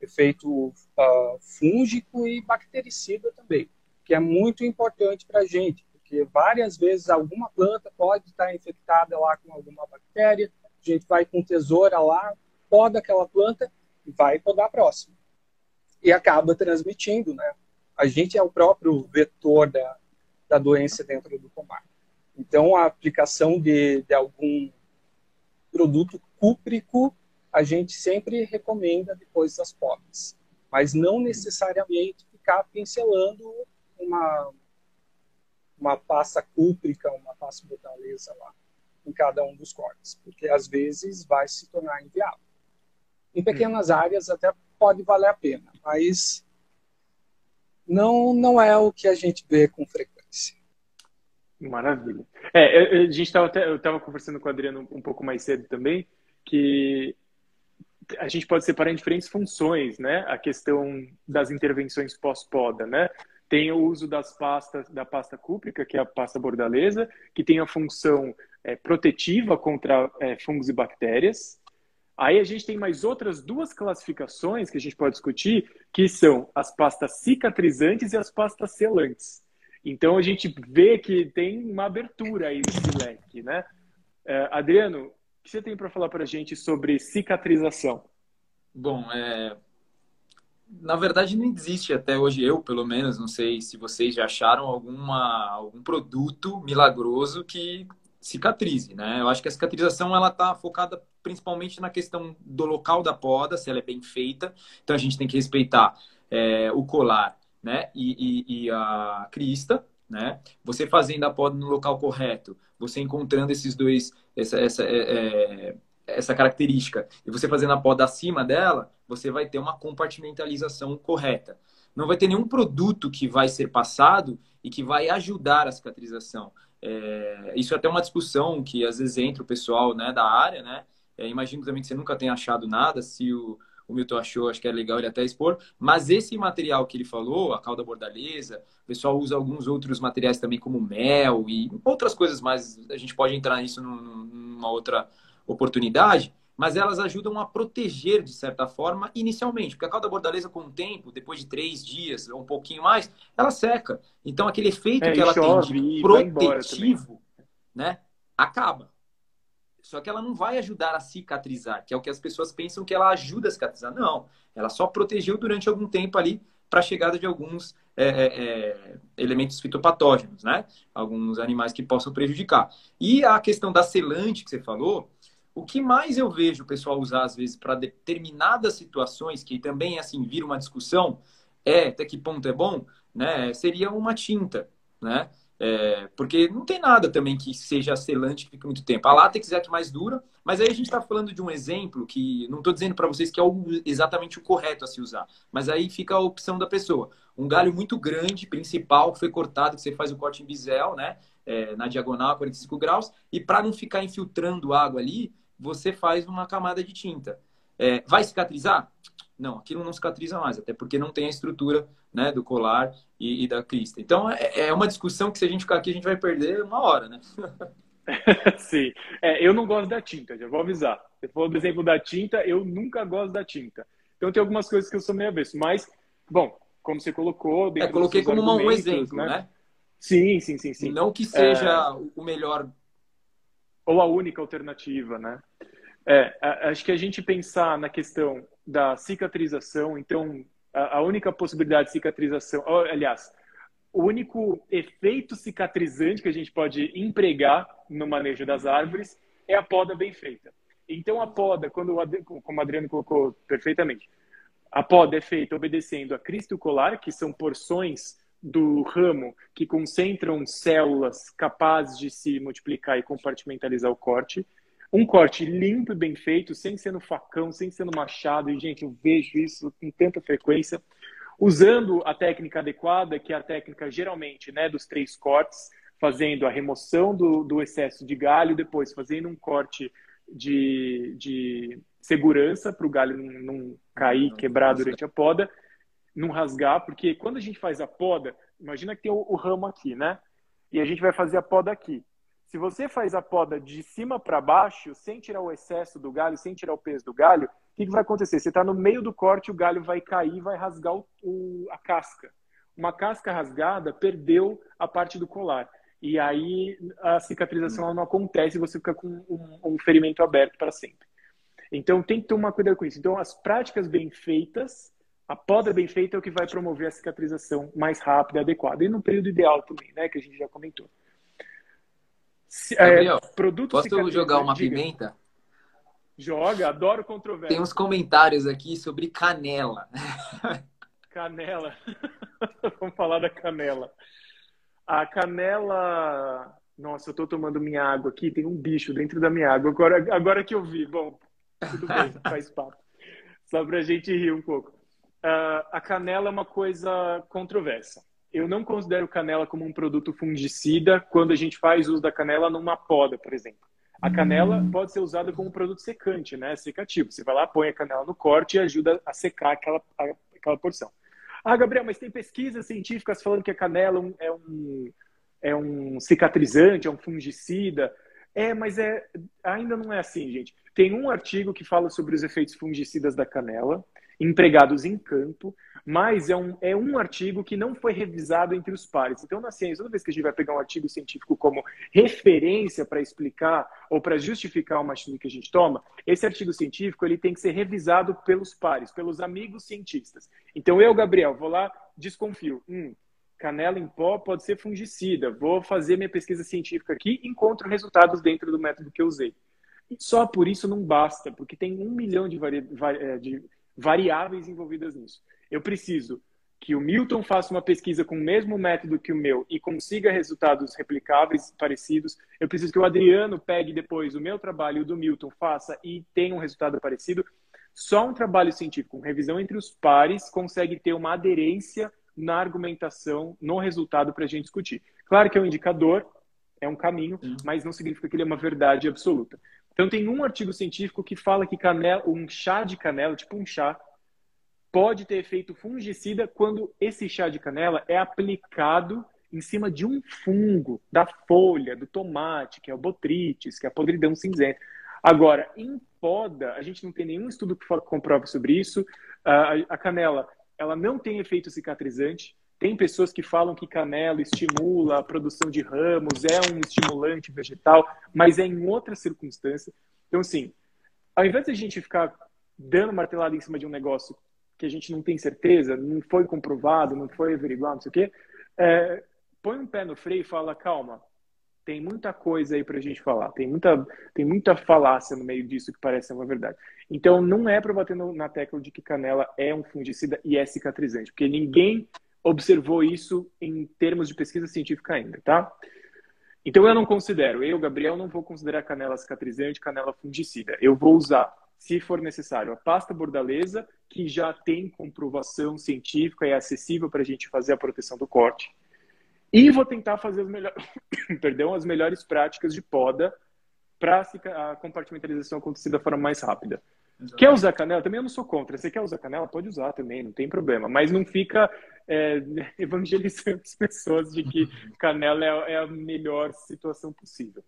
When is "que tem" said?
67.34-67.60, 80.98-81.70, 288.96-289.12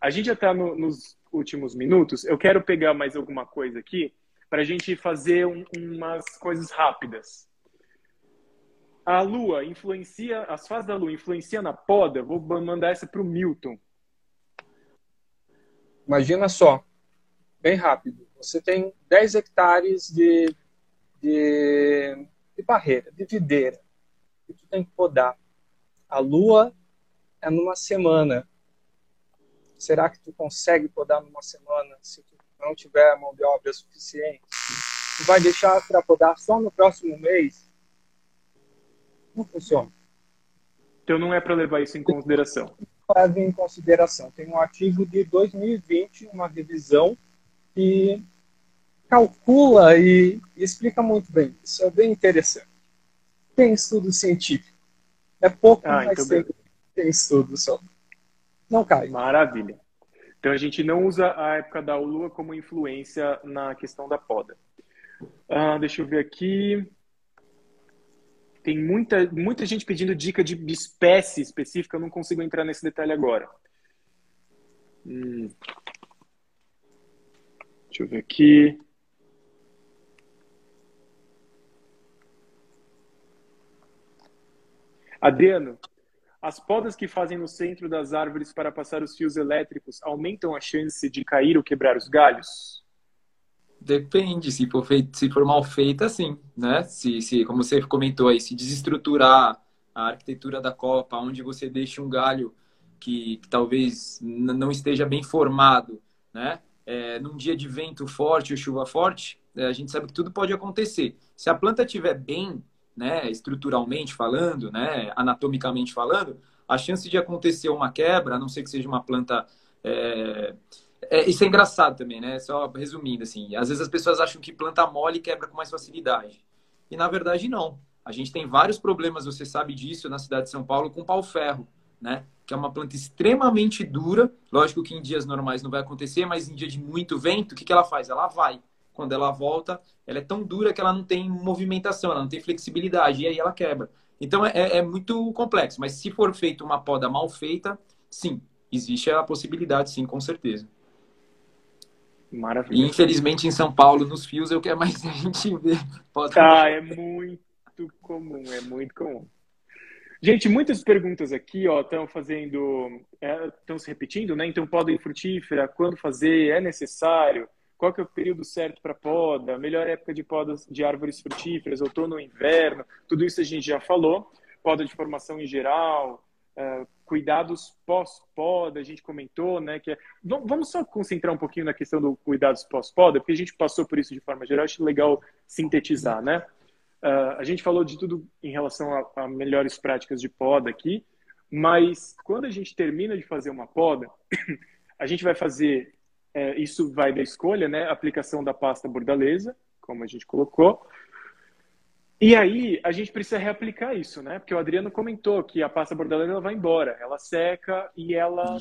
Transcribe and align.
A 0.00 0.10
gente 0.10 0.26
já 0.26 0.32
está 0.32 0.54
no, 0.54 0.74
nos 0.74 1.18
últimos 1.30 1.74
minutos. 1.74 2.24
Eu 2.24 2.38
quero 2.38 2.62
pegar 2.62 2.94
mais 2.94 3.14
alguma 3.14 3.44
coisa 3.44 3.78
aqui 3.78 4.14
para 4.48 4.62
a 4.62 4.64
gente 4.64 4.96
fazer 4.96 5.46
um, 5.46 5.64
umas 5.76 6.24
coisas 6.38 6.70
rápidas. 6.70 7.46
A 9.04 9.20
Lua 9.20 9.64
influencia, 9.64 10.42
as 10.44 10.66
fases 10.66 10.86
da 10.86 10.96
Lua 10.96 11.12
influenciam 11.12 11.62
na 11.62 11.74
poda? 11.74 12.22
Vou 12.22 12.40
mandar 12.40 12.90
essa 12.90 13.06
para 13.06 13.20
o 13.20 13.24
Milton. 13.24 13.78
Imagina 16.06 16.48
só, 16.48 16.82
bem 17.60 17.74
rápido 17.74 18.27
você 18.38 18.62
tem 18.62 18.94
10 19.08 19.34
hectares 19.34 20.08
de, 20.08 20.54
de, 21.20 22.26
de 22.56 22.62
barreira, 22.62 23.10
de 23.12 23.24
videira, 23.24 23.80
e 24.48 24.54
tu 24.54 24.64
tem 24.66 24.84
que 24.84 24.90
podar. 24.92 25.36
A 26.08 26.20
lua 26.20 26.72
é 27.42 27.50
numa 27.50 27.76
semana. 27.76 28.48
Será 29.76 30.08
que 30.08 30.18
tu 30.20 30.32
consegue 30.32 30.88
podar 30.88 31.20
numa 31.22 31.42
semana 31.42 31.96
se 32.00 32.22
tu 32.22 32.36
não 32.58 32.74
tiver 32.74 33.16
mão 33.18 33.34
de 33.34 33.44
obra 33.44 33.72
suficiente? 33.72 34.42
Tu 35.18 35.24
vai 35.24 35.40
deixar 35.40 35.86
para 35.86 36.02
podar 36.02 36.38
só 36.38 36.60
no 36.60 36.70
próximo 36.70 37.18
mês? 37.18 37.70
Não 39.34 39.44
funciona. 39.44 39.92
Então 41.02 41.18
não 41.18 41.34
é 41.34 41.40
para 41.40 41.54
levar 41.54 41.82
isso 41.82 41.98
em 41.98 42.02
consideração. 42.02 42.76
Leve 43.14 43.40
em 43.40 43.52
consideração. 43.52 44.30
Tem 44.30 44.48
um 44.48 44.58
artigo 44.58 45.06
de 45.06 45.24
2020, 45.24 46.28
uma 46.32 46.46
revisão 46.48 47.16
que 47.78 48.20
calcula 49.08 49.96
e, 49.96 50.40
explica 50.56 51.00
muito 51.00 51.30
bem. 51.30 51.56
Isso 51.62 51.84
é 51.84 51.90
bem 51.92 52.10
interessante. 52.10 52.66
Tem 53.54 53.72
estudo 53.72 54.10
científico. 54.10 54.76
É 55.40 55.48
pouco, 55.48 55.86
ah, 55.86 56.04
mas 56.04 56.18
então 56.18 56.26
tem, 56.26 56.54
tem 56.92 57.08
estudo 57.08 57.56
só. 57.56 57.78
Não 58.68 58.84
cai. 58.84 59.08
Maravilha. 59.08 59.78
Então 60.40 60.50
a 60.50 60.56
gente 60.56 60.82
não 60.82 61.06
usa 61.06 61.32
a 61.36 61.58
época 61.58 61.80
da 61.80 61.96
lua 61.96 62.28
como 62.28 62.52
influência 62.52 63.38
na 63.44 63.76
questão 63.76 64.08
da 64.08 64.18
poda. 64.18 64.56
Ah, 65.48 65.78
deixa 65.78 66.02
eu 66.02 66.06
ver 66.06 66.18
aqui. 66.18 66.84
Tem 68.64 68.76
muita, 68.76 69.24
muita 69.30 69.64
gente 69.64 69.84
pedindo 69.84 70.16
dica 70.16 70.42
de 70.42 70.56
espécie 70.66 71.42
específica, 71.42 71.96
eu 71.96 72.00
não 72.00 72.10
consigo 72.10 72.42
entrar 72.42 72.64
nesse 72.64 72.82
detalhe 72.82 73.12
agora. 73.12 73.48
Hum. 75.06 75.48
Deixa 77.98 78.02
eu 78.04 78.08
ver 78.08 78.18
aqui. 78.18 78.78
Adriano, 85.20 85.76
as 86.40 86.60
podas 86.60 86.94
que 86.94 87.08
fazem 87.08 87.36
no 87.36 87.48
centro 87.48 87.88
das 87.88 88.14
árvores 88.14 88.52
para 88.52 88.70
passar 88.70 89.02
os 89.02 89.16
fios 89.16 89.36
elétricos 89.36 90.00
aumentam 90.04 90.54
a 90.54 90.60
chance 90.60 91.10
de 91.10 91.24
cair 91.24 91.56
ou 91.56 91.62
quebrar 91.64 91.96
os 91.96 92.08
galhos? 92.08 92.84
Depende, 93.80 94.52
se 94.52 94.70
for, 94.70 94.86
feito, 94.86 95.16
se 95.18 95.28
for 95.28 95.44
mal 95.44 95.64
feita, 95.64 96.08
sim, 96.08 96.38
né? 96.56 96.84
Se, 96.84 97.20
se, 97.20 97.44
como 97.44 97.64
você 97.64 97.82
comentou 97.82 98.28
aí, 98.28 98.40
se 98.40 98.54
desestruturar 98.54 99.60
a 99.92 100.08
arquitetura 100.08 100.60
da 100.60 100.70
copa, 100.70 101.16
onde 101.16 101.42
você 101.42 101.68
deixa 101.68 102.00
um 102.00 102.08
galho 102.08 102.54
que, 103.00 103.38
que 103.38 103.48
talvez 103.48 104.20
não 104.22 104.70
esteja 104.70 105.04
bem 105.04 105.24
formado, 105.24 106.00
né? 106.32 106.60
É, 106.88 107.20
num 107.20 107.36
dia 107.36 107.54
de 107.54 107.68
vento 107.68 108.06
forte 108.06 108.54
ou 108.54 108.56
chuva 108.56 108.86
forte, 108.86 109.38
é, 109.54 109.66
a 109.66 109.72
gente 109.74 109.92
sabe 109.92 110.06
que 110.06 110.12
tudo 110.14 110.32
pode 110.32 110.54
acontecer. 110.54 111.18
Se 111.36 111.50
a 111.50 111.54
planta 111.54 111.82
estiver 111.82 112.14
bem, 112.14 112.64
né, 112.96 113.30
estruturalmente 113.30 114.14
falando, 114.14 114.72
né, 114.72 115.12
anatomicamente 115.14 115.92
falando, 115.92 116.40
a 116.66 116.78
chance 116.78 117.06
de 117.06 117.18
acontecer 117.18 117.68
uma 117.68 117.92
quebra, 117.92 118.36
a 118.36 118.38
não 118.38 118.48
ser 118.48 118.62
que 118.62 118.70
seja 118.70 118.88
uma 118.88 119.02
planta. 119.02 119.46
É, 119.84 120.54
é, 121.10 121.28
isso 121.28 121.44
é 121.44 121.46
engraçado 121.46 121.98
também, 121.98 122.22
né? 122.22 122.38
Só 122.38 122.66
resumindo, 122.74 123.22
assim, 123.22 123.54
às 123.54 123.68
vezes 123.68 123.82
as 123.82 123.88
pessoas 123.88 124.18
acham 124.18 124.40
que 124.40 124.50
planta 124.50 124.86
mole 124.86 125.20
quebra 125.20 125.46
com 125.46 125.56
mais 125.56 125.70
facilidade. 125.70 126.42
E 126.90 126.96
na 126.96 127.06
verdade, 127.06 127.48
não. 127.48 127.78
A 128.02 128.12
gente 128.12 128.32
tem 128.32 128.46
vários 128.46 128.78
problemas, 128.78 129.26
você 129.26 129.44
sabe 129.44 129.74
disso, 129.74 130.08
na 130.08 130.18
cidade 130.18 130.44
de 130.44 130.50
São 130.50 130.64
Paulo, 130.64 130.90
com 130.90 131.04
pau-ferro, 131.04 131.68
né? 132.00 132.24
Que 132.46 132.54
é 132.54 132.56
uma 132.56 132.72
planta 132.72 132.96
extremamente 132.96 133.84
dura. 133.84 134.32
Lógico 134.50 134.82
que 134.82 134.94
em 134.94 135.02
dias 135.02 135.26
normais 135.26 135.62
não 135.62 135.70
vai 135.70 135.80
acontecer, 135.80 136.24
mas 136.26 136.48
em 136.48 136.54
dia 136.54 136.68
de 136.68 136.80
muito 136.80 137.18
vento, 137.18 137.52
o 137.52 137.54
que, 137.54 137.64
que 137.64 137.72
ela 137.72 137.84
faz? 137.84 138.08
Ela 138.08 138.26
vai. 138.26 138.60
Quando 138.92 139.12
ela 139.12 139.30
volta, 139.30 139.80
ela 140.06 140.18
é 140.18 140.22
tão 140.22 140.42
dura 140.42 140.72
que 140.72 140.80
ela 140.80 140.92
não 140.92 141.04
tem 141.04 141.30
movimentação, 141.30 142.10
ela 142.10 142.20
não 142.20 142.28
tem 142.28 142.40
flexibilidade, 142.40 143.22
e 143.22 143.26
aí 143.26 143.38
ela 143.38 143.52
quebra. 143.52 143.90
Então 144.20 144.44
é, 144.44 144.78
é 144.78 144.82
muito 144.82 145.32
complexo, 145.32 145.80
mas 145.80 145.92
se 145.92 146.10
for 146.10 146.34
feita 146.34 146.64
uma 146.64 146.80
poda 146.80 147.08
mal 147.08 147.28
feita, 147.28 147.78
sim, 148.10 148.40
existe 148.72 149.10
a 149.10 149.22
possibilidade, 149.22 149.90
sim, 149.90 150.04
com 150.04 150.20
certeza. 150.20 150.68
Maravilha. 152.30 152.82
E 152.82 152.86
infelizmente 152.86 153.46
em 153.46 153.50
São 153.50 153.72
Paulo, 153.72 154.06
nos 154.06 154.26
fios, 154.26 154.50
é 154.50 154.56
o 154.56 154.60
que 154.60 154.68
é 154.68 154.74
mais 154.74 155.04
a 155.06 155.10
gente 155.10 155.56
vê. 155.56 155.78
Pode 156.12 156.38
ah, 156.38 156.68
é 156.68 156.80
muito 156.80 157.38
comum, 158.02 158.42
é 158.52 158.60
muito 158.60 158.94
comum. 158.94 159.26
Gente, 160.20 160.48
muitas 160.48 160.82
perguntas 160.82 161.32
aqui, 161.32 161.68
ó, 161.68 161.80
estão 161.80 162.08
fazendo, 162.08 163.00
estão 163.60 163.76
é, 163.76 163.78
se 163.78 163.86
repetindo, 163.86 164.34
né? 164.34 164.46
Então, 164.46 164.66
poda 164.66 164.96
frutífera, 164.98 165.68
quando 165.68 165.96
fazer, 165.96 166.48
é 166.48 166.60
necessário? 166.60 167.48
Qual 167.76 167.92
que 167.92 168.00
é 168.00 168.02
o 168.02 168.08
período 168.08 168.44
certo 168.44 168.82
para 168.82 168.92
poda? 168.92 169.56
Melhor 169.56 169.86
época 169.86 170.12
de 170.12 170.24
podas 170.24 170.66
de 170.68 170.82
árvores 170.82 171.20
frutíferas, 171.20 171.80
outono 171.80 172.16
ou 172.16 172.20
inverno? 172.20 172.84
Tudo 173.06 173.24
isso 173.24 173.40
a 173.40 173.44
gente 173.44 173.64
já 173.64 173.78
falou. 173.78 174.28
Poda 174.60 174.84
de 174.84 174.92
formação 174.92 175.40
em 175.40 175.46
geral, 175.46 176.24
uh, 176.56 176.84
cuidados 177.04 177.76
pós-poda, 177.86 178.80
a 178.80 178.82
gente 178.82 179.00
comentou, 179.00 179.60
né? 179.60 179.78
Que 179.78 179.92
é... 179.92 179.98
Vamos 180.24 180.72
só 180.72 180.84
concentrar 180.84 181.32
um 181.32 181.38
pouquinho 181.38 181.66
na 181.66 181.72
questão 181.72 182.00
do 182.00 182.16
cuidados 182.16 182.64
pós-poda, 182.64 183.20
porque 183.20 183.32
a 183.32 183.36
gente 183.36 183.54
passou 183.54 183.86
por 183.86 184.00
isso 184.00 184.12
de 184.12 184.20
forma 184.20 184.44
geral, 184.44 184.64
acho 184.64 184.82
legal 184.82 185.22
sintetizar, 185.46 186.20
né? 186.20 186.44
Uh, 187.02 187.38
a 187.38 187.44
gente 187.44 187.62
falou 187.62 187.84
de 187.84 187.98
tudo 187.98 188.26
em 188.42 188.50
relação 188.50 188.92
a, 188.92 189.22
a, 189.22 189.28
melhores 189.28 189.78
práticas 189.78 190.20
de 190.20 190.28
poda 190.28 190.68
aqui, 190.68 191.04
mas 191.50 192.16
quando 192.24 192.44
a 192.44 192.50
gente 192.50 192.74
termina 192.74 193.16
de 193.16 193.22
fazer 193.22 193.50
uma 193.50 193.66
poda, 193.66 194.10
a 194.98 195.06
gente 195.06 195.22
vai 195.22 195.34
fazer, 195.34 195.94
é, 196.34 196.58
isso 196.58 196.92
vai 196.92 197.12
da 197.12 197.22
escolha, 197.22 197.68
né? 197.68 197.88
Aplicação 197.88 198.42
da 198.42 198.52
pasta 198.52 198.88
bordaleza, 198.88 199.56
como 199.80 200.02
a 200.02 200.06
gente 200.06 200.26
colocou. 200.26 200.86
E 202.20 202.34
aí 202.34 202.80
a 202.82 202.90
gente 202.90 203.12
precisa 203.12 203.38
reaplicar 203.38 203.96
isso, 203.96 204.20
né? 204.20 204.40
Porque 204.40 204.52
o 204.52 204.58
Adriano 204.58 204.90
comentou 204.90 205.42
que 205.44 205.62
a 205.62 205.68
pasta 205.68 205.94
bordaleza 205.94 206.32
ela 206.32 206.40
vai 206.40 206.54
embora, 206.54 206.98
ela 207.00 207.16
seca 207.16 207.88
e 207.96 208.12
ela, 208.12 208.56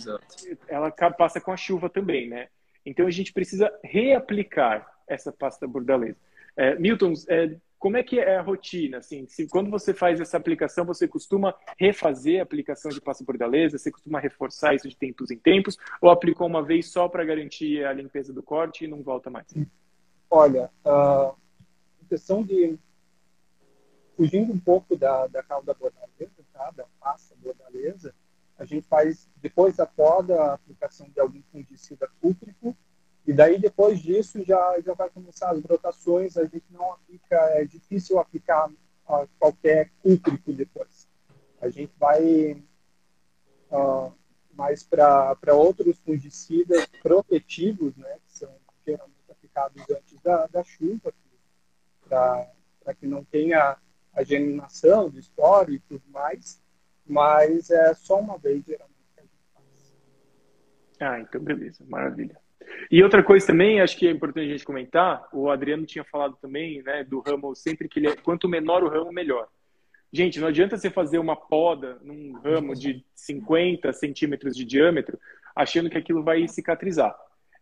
ela 0.68 0.92
passa 0.92 1.42
com 1.42 1.52
a 1.52 1.58
chuva 1.58 1.90
também, 1.90 2.30
né? 2.30 2.50
Então 2.86 3.08
a 3.08 3.12
gente 3.12 3.34
precisa 3.34 3.74
reaplicar 3.84 4.88
essa 5.08 5.32
pasta 5.32 5.68
bordaleza. 5.68 6.18
É, 6.56 6.76
Milton, 6.76 7.14
é, 7.28 7.56
como 7.80 7.98
é 7.98 8.04
que 8.04 8.20
é 8.20 8.38
a 8.38 8.42
rotina? 8.42 8.98
Assim, 8.98 9.28
se 9.28 9.48
quando 9.48 9.70
você 9.70 9.94
faz 9.94 10.20
essa 10.20 10.38
aplicação, 10.38 10.86
você 10.86 11.08
costuma 11.08 11.54
refazer 11.78 12.40
a 12.40 12.44
aplicação 12.44 12.90
de 12.90 13.00
pasta 13.00 13.24
bordaleza? 13.24 13.78
Você 13.78 13.92
costuma 13.92 14.20
reforçar 14.20 14.74
isso 14.74 14.90
de 14.90 14.98
tempos 14.98 15.30
em 15.30 15.38
tempos? 15.38 15.78
Ou 16.02 16.10
aplicou 16.10 16.48
uma 16.48 16.64
vez 16.64 16.92
só 16.92 17.08
para 17.08 17.24
garantir 17.24 17.86
a 17.86 17.94
limpeza 17.94 18.34
do 18.34 18.42
corte 18.42 18.86
e 18.86 18.88
não 18.88 19.04
volta 19.04 19.30
mais? 19.30 19.48
Olha, 20.30 20.72
a 20.84 21.34
questão 22.10 22.44
de 22.44 22.78
fugindo 24.16 24.52
um 24.52 24.60
pouco 24.60 24.98
da, 24.98 25.28
da 25.28 25.44
cauda 25.44 25.76
bordaleza, 25.76 26.44
tá? 26.52 26.72
da 26.72 26.86
pasta 27.00 27.36
bordaleza, 27.36 28.14
a 28.58 28.66
gente 28.66 28.88
faz 28.88 29.30
depois 29.36 29.76
da 29.76 29.86
poda 29.86 30.42
a 30.42 30.54
aplicação 30.56 31.08
de 31.10 31.20
algum 31.20 31.42
fungicida 31.52 32.10
cúprico 32.20 32.76
e 33.28 33.34
daí, 33.34 33.60
depois 33.60 34.00
disso, 34.00 34.42
já, 34.42 34.80
já 34.80 34.94
vai 34.94 35.10
começar 35.10 35.52
as 35.52 35.60
brotações. 35.60 36.38
A 36.38 36.46
gente 36.46 36.64
não 36.72 36.94
aplica, 36.94 37.36
é 37.36 37.66
difícil 37.66 38.18
aplicar 38.18 38.70
uh, 38.70 39.28
qualquer 39.38 39.92
cúprico 40.02 40.54
depois. 40.54 41.10
A 41.60 41.68
gente 41.68 41.92
vai 42.00 42.54
uh, 43.70 44.14
mais 44.54 44.82
para 44.82 45.54
outros 45.54 46.00
fungicidas 46.00 46.86
protetivos, 47.04 47.98
né, 47.98 48.18
que 48.26 48.38
são 48.38 48.56
geralmente 48.86 49.30
aplicados 49.30 49.84
antes 49.90 50.22
da, 50.22 50.48
da 50.48 50.64
chuva, 50.64 51.14
para 52.08 52.96
que 52.98 53.06
não 53.06 53.26
tenha 53.26 53.78
a 54.14 54.24
germinação 54.24 55.10
do 55.10 55.20
esporo 55.20 55.74
e 55.74 55.80
tudo 55.80 56.04
mais. 56.08 56.62
Mas 57.06 57.70
é 57.72 57.94
só 57.94 58.22
uma 58.22 58.38
vez, 58.38 58.64
geralmente, 58.66 58.96
que 59.14 59.20
a 59.20 59.24
gente 59.24 59.44
faz. 59.54 59.96
Ah, 61.02 61.20
então 61.20 61.42
beleza, 61.42 61.84
maravilha. 61.86 62.40
E 62.92 63.04
outra 63.04 63.24
coisa 63.24 63.48
também, 63.48 63.82
acho 63.82 63.98
que 63.98 64.08
é 64.08 64.12
importante 64.12 64.48
a 64.48 64.52
gente 64.52 64.66
comentar, 64.66 65.28
o 65.34 65.50
Adriano 65.50 65.86
tinha 65.86 66.04
falado 66.04 66.38
também, 66.42 66.82
né, 66.84 67.04
do 67.04 67.20
ramo, 67.20 67.56
sempre 67.56 67.88
que 67.88 68.00
ele 68.00 68.08
é, 68.08 68.16
quanto 68.16 68.48
menor 68.48 68.84
o 68.84 68.90
ramo, 68.90 69.12
melhor. 69.12 69.48
Gente, 70.12 70.40
não 70.40 70.48
adianta 70.48 70.78
você 70.78 70.90
fazer 70.90 71.20
uma 71.20 71.36
poda 71.36 71.98
num 72.02 72.34
ramo 72.34 72.74
de 72.74 73.04
50 73.14 73.92
centímetros 73.94 74.56
de 74.56 74.64
diâmetro, 74.64 75.20
achando 75.56 75.90
que 75.90 75.98
aquilo 75.98 76.24
vai 76.24 76.48
cicatrizar 76.48 77.16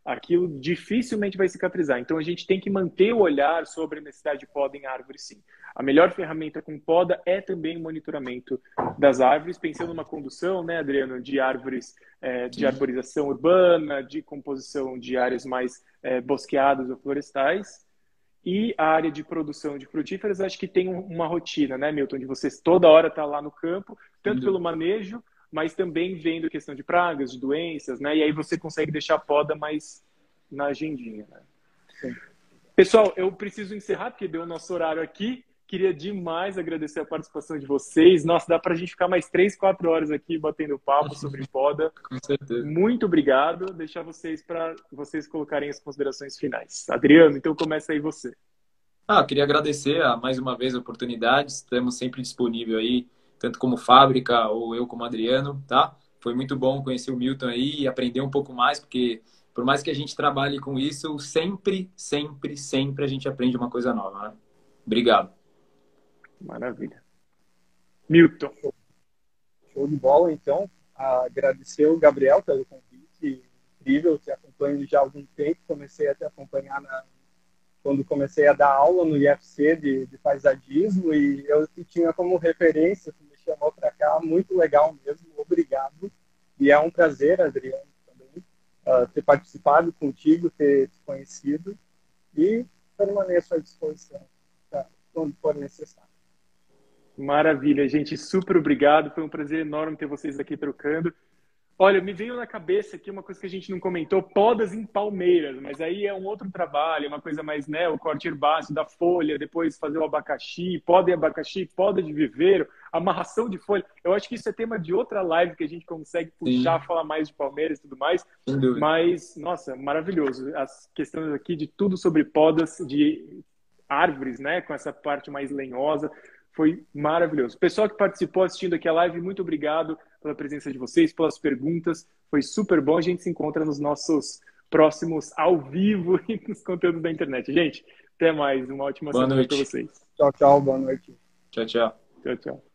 aquilo 0.06 0.48
dificilmente 0.60 1.38
vai 1.38 1.50
cicatrizar. 1.50 2.00
Então 2.00 2.18
a 2.18 2.22
gente 2.22 2.46
tem 2.46 2.60
que 2.60 2.70
manter 2.70 3.12
o 3.12 3.20
olhar 3.20 3.66
sobre 3.66 3.98
a 3.98 4.02
necessidade 4.02 4.42
de 4.42 4.48
poda 4.48 4.78
em 4.78 4.86
árvores, 4.86 5.24
sim. 5.24 5.42
A 5.74 5.82
melhor 5.82 6.12
ferramenta 6.12 6.62
com 6.62 6.80
poda 6.80 7.20
é 7.26 7.42
também 7.42 7.76
o 7.76 7.82
monitoramento 7.82 8.62
das 9.00 9.20
árvores, 9.20 9.58
pensando 9.58 9.90
numa 9.90 10.06
condução, 10.06 10.64
né, 10.64 10.78
Adriano, 10.78 11.20
de 11.20 11.40
árvores, 11.40 11.96
é, 12.22 12.48
de 12.48 12.66
arborização 12.66 13.28
urbana, 13.28 14.02
de 14.02 14.22
composição 14.22 14.98
de 14.98 15.18
áreas 15.18 15.44
mais 15.44 15.84
é, 16.04 16.22
bosqueadas 16.22 16.90
ou 16.90 16.98
florestais. 16.98 17.84
E 18.46 18.76
a 18.78 18.86
área 18.86 19.12
de 19.12 19.24
produção 19.24 19.76
de 19.76 19.88
frutíferas, 19.88 20.40
acho 20.40 20.60
que 20.60 20.68
tem 20.68 20.88
uma 20.88 21.26
rotina, 21.26 21.80
né, 21.80 21.92
Milton, 21.92 22.20
de 22.20 22.28
vocês 22.28 22.62
toda 22.62 22.88
hora 22.88 23.08
estar 23.08 23.24
tá 23.24 23.28
lá 23.28 23.42
no 23.42 23.50
campo, 23.50 23.98
tanto 24.22 24.42
pelo 24.42 24.60
manejo 24.60 25.22
mas 25.56 25.74
também 25.74 26.16
vendo 26.16 26.50
questão 26.50 26.76
de 26.76 26.84
pragas, 26.84 27.32
de 27.32 27.40
doenças, 27.40 28.02
né? 28.02 28.18
E 28.18 28.22
aí 28.22 28.34
você 28.34 28.58
consegue 28.58 28.92
deixar 28.92 29.16
a 29.16 29.20
poda 29.20 29.56
mais 29.56 30.04
na 30.52 30.66
agendinha, 30.66 31.26
né? 31.32 32.14
Pessoal, 32.76 33.14
eu 33.16 33.32
preciso 33.32 33.74
encerrar 33.74 34.12
porque 34.12 34.28
deu 34.28 34.42
o 34.42 34.46
nosso 34.46 34.74
horário 34.74 35.02
aqui. 35.02 35.46
Queria 35.66 35.94
demais 35.94 36.58
agradecer 36.58 37.00
a 37.00 37.06
participação 37.06 37.58
de 37.58 37.66
vocês. 37.66 38.26
Nossa, 38.26 38.48
dá 38.50 38.60
para 38.60 38.74
a 38.74 38.76
gente 38.76 38.90
ficar 38.90 39.08
mais 39.08 39.30
três, 39.30 39.56
quatro 39.56 39.90
horas 39.90 40.12
aqui 40.12 40.38
batendo 40.38 40.78
papo 40.78 41.16
sobre 41.16 41.48
poda. 41.48 41.90
Com 42.04 42.18
certeza. 42.22 42.66
Muito 42.66 43.06
obrigado. 43.06 43.68
Deixar 43.68 44.04
vocês 44.04 44.44
para 44.44 44.76
vocês 44.92 45.26
colocarem 45.26 45.70
as 45.70 45.80
considerações 45.80 46.38
finais. 46.38 46.86
Adriano, 46.90 47.38
então 47.38 47.56
começa 47.56 47.94
aí 47.94 48.00
você. 48.00 48.36
Ah, 49.08 49.24
queria 49.24 49.46
agradecer 49.46 50.02
a, 50.02 50.18
mais 50.18 50.38
uma 50.38 50.58
vez 50.58 50.76
a 50.76 50.80
oportunidade. 50.80 51.54
Estamos 51.54 51.98
sempre 51.98 52.22
disponível 52.22 52.78
aí 52.78 53.08
tanto 53.46 53.60
como 53.60 53.78
fábrica 53.78 54.48
ou 54.48 54.76
eu 54.76 54.88
como 54.88 55.04
Adriano, 55.04 55.64
tá? 55.68 55.96
Foi 56.20 56.34
muito 56.34 56.58
bom 56.58 56.84
conhecer 56.84 57.12
o 57.12 57.16
Milton 57.16 57.46
aí 57.46 57.82
e 57.82 57.88
aprender 57.88 58.20
um 58.20 58.30
pouco 58.32 58.52
mais, 58.52 58.80
porque 58.80 59.22
por 59.54 59.64
mais 59.64 59.84
que 59.84 59.92
a 59.92 59.94
gente 59.94 60.16
trabalhe 60.16 60.60
com 60.60 60.80
isso, 60.80 61.20
sempre, 61.20 61.92
sempre, 61.96 62.58
sempre 62.58 63.06
a 63.06 63.08
gente 63.08 63.30
aprende 63.30 63.56
uma 63.56 63.70
coisa 63.70 63.94
nova, 63.94 64.30
né? 64.30 64.34
Obrigado. 64.84 65.32
Maravilha. 66.42 67.04
Milton. 68.10 68.52
Show 69.72 69.88
de 69.88 69.96
bola, 69.96 70.32
então. 70.32 70.68
Agradecer 70.96 71.86
o 71.86 72.00
Gabriel 72.00 72.42
pelo 72.42 72.66
convite. 72.66 73.44
Incrível, 73.80 74.18
te 74.18 74.32
acompanho 74.32 74.88
já 74.88 74.98
há 74.98 75.02
algum 75.02 75.24
tempo. 75.36 75.60
Comecei 75.68 76.08
a 76.08 76.16
te 76.16 76.24
acompanhar 76.24 76.82
na, 76.82 77.04
quando 77.84 78.04
comecei 78.04 78.48
a 78.48 78.54
dar 78.54 78.74
aula 78.74 79.06
no 79.06 79.16
IFC 79.16 79.76
de, 79.76 80.08
de 80.08 80.18
paisagismo 80.18 81.14
e 81.14 81.46
eu 81.48 81.68
te 81.68 81.84
tinha 81.84 82.12
como 82.12 82.36
referência, 82.38 83.14
chamou 83.46 83.72
para 83.72 83.92
cá, 83.92 84.20
muito 84.22 84.58
legal 84.58 84.96
mesmo, 85.06 85.28
obrigado. 85.38 86.12
E 86.60 86.72
é 86.72 86.80
um 86.80 86.90
prazer, 86.90 87.40
Adriano, 87.40 87.86
também, 88.06 88.44
uh, 88.86 89.08
ter 89.14 89.22
participado 89.22 89.94
contigo, 89.94 90.50
ter 90.50 90.90
te 90.90 91.00
conhecido 91.06 91.78
e 92.36 92.66
permaneço 92.98 93.54
à 93.54 93.60
disposição 93.60 94.22
tá, 94.70 94.88
quando 95.14 95.36
for 95.36 95.56
necessário. 95.56 96.10
Maravilha, 97.18 97.88
gente, 97.88 98.18
super 98.18 98.58
obrigado, 98.58 99.12
foi 99.12 99.24
um 99.24 99.30
prazer 99.30 99.62
enorme 99.62 99.96
ter 99.96 100.06
vocês 100.06 100.40
aqui 100.40 100.58
trocando. 100.58 101.14
Olha, 101.78 102.02
me 102.02 102.14
veio 102.14 102.38
na 102.38 102.48
cabeça 102.48 102.96
aqui 102.96 103.12
uma 103.12 103.22
coisa 103.22 103.40
que 103.40 103.46
a 103.46 103.50
gente 103.50 103.70
não 103.70 103.82
comentou, 103.82 104.24
podas 104.24 104.74
em 104.74 104.86
palmeiras, 104.86 105.60
mas 105.60 105.82
aí 105.82 106.06
é 106.06 106.14
um 106.14 106.24
outro 106.26 106.50
trabalho, 106.50 107.10
uma 107.10 107.20
coisa 107.20 107.44
mais, 107.44 107.68
né, 107.68 107.90
o 107.90 108.00
corte 108.00 108.30
herbáceo 108.30 108.74
da 108.74 108.86
folha, 108.86 109.38
depois 109.38 109.78
fazer 109.78 109.98
o 109.98 110.06
abacaxi, 110.06 110.82
poda 110.86 111.08
de 111.08 111.14
abacaxi, 111.14 111.70
poda 111.76 112.02
de 112.02 112.14
viveiro, 112.14 112.66
amarração 112.94 113.50
de 113.50 113.58
folha. 113.58 113.86
Eu 114.06 114.14
acho 114.14 114.30
que 114.30 114.36
isso 114.36 114.48
é 114.48 114.54
tema 114.54 114.80
de 114.80 114.94
outra 114.94 115.22
live 115.22 115.58
que 115.58 115.66
a 115.66 115.68
gente 115.68 115.86
consegue 115.86 116.32
puxar, 116.40 116.80
Sim. 116.80 116.88
falar 116.88 117.04
mais 117.04 117.28
de 117.28 117.34
palmeiras 117.34 117.80
e 117.80 117.82
tudo 117.82 117.98
mais. 117.98 118.26
Mas, 118.80 119.36
nossa, 119.36 119.76
maravilhoso. 119.76 120.56
As 120.56 120.90
questões 120.96 121.34
aqui 121.34 121.58
de 121.58 121.68
tudo 121.68 121.98
sobre 121.98 122.24
podas 122.24 122.78
de 122.88 123.44
árvores, 123.90 124.40
né, 124.40 124.62
com 124.62 124.74
essa 124.74 124.94
parte 124.94 125.30
mais 125.30 125.52
lenhosa, 125.52 126.10
foi 126.56 126.84
maravilhoso. 126.94 127.58
Pessoal 127.58 127.90
que 127.90 127.98
participou 127.98 128.44
assistindo 128.44 128.74
aqui 128.74 128.88
a 128.88 128.94
live, 128.94 129.22
muito 129.22 129.42
obrigado 129.42 129.98
pela 130.22 130.34
presença 130.34 130.72
de 130.72 130.78
vocês, 130.78 131.14
pelas 131.14 131.38
perguntas. 131.38 132.08
Foi 132.32 132.42
super 132.42 132.82
bom. 132.82 132.98
A 132.98 133.02
gente 133.02 133.22
se 133.22 133.30
encontra 133.30 133.66
nos 133.66 133.80
nossos 133.80 134.40
próximos 134.70 135.32
ao 135.38 135.60
vivo 135.60 136.20
e 136.28 136.42
nos 136.48 136.64
conteúdos 136.64 137.02
da 137.02 137.12
internet. 137.12 137.54
Gente, 137.54 137.86
até 138.16 138.32
mais. 138.32 138.68
Uma 138.70 138.86
ótima 138.86 139.12
boa 139.12 139.26
semana 139.26 139.48
para 139.48 139.58
vocês. 139.58 139.92
Tchau, 140.16 140.32
tchau. 140.34 140.62
Boa 140.62 140.78
noite. 140.78 141.16
Tchau, 141.52 141.66
tchau. 141.66 142.00
Tchau, 142.24 142.38
tchau. 142.38 142.75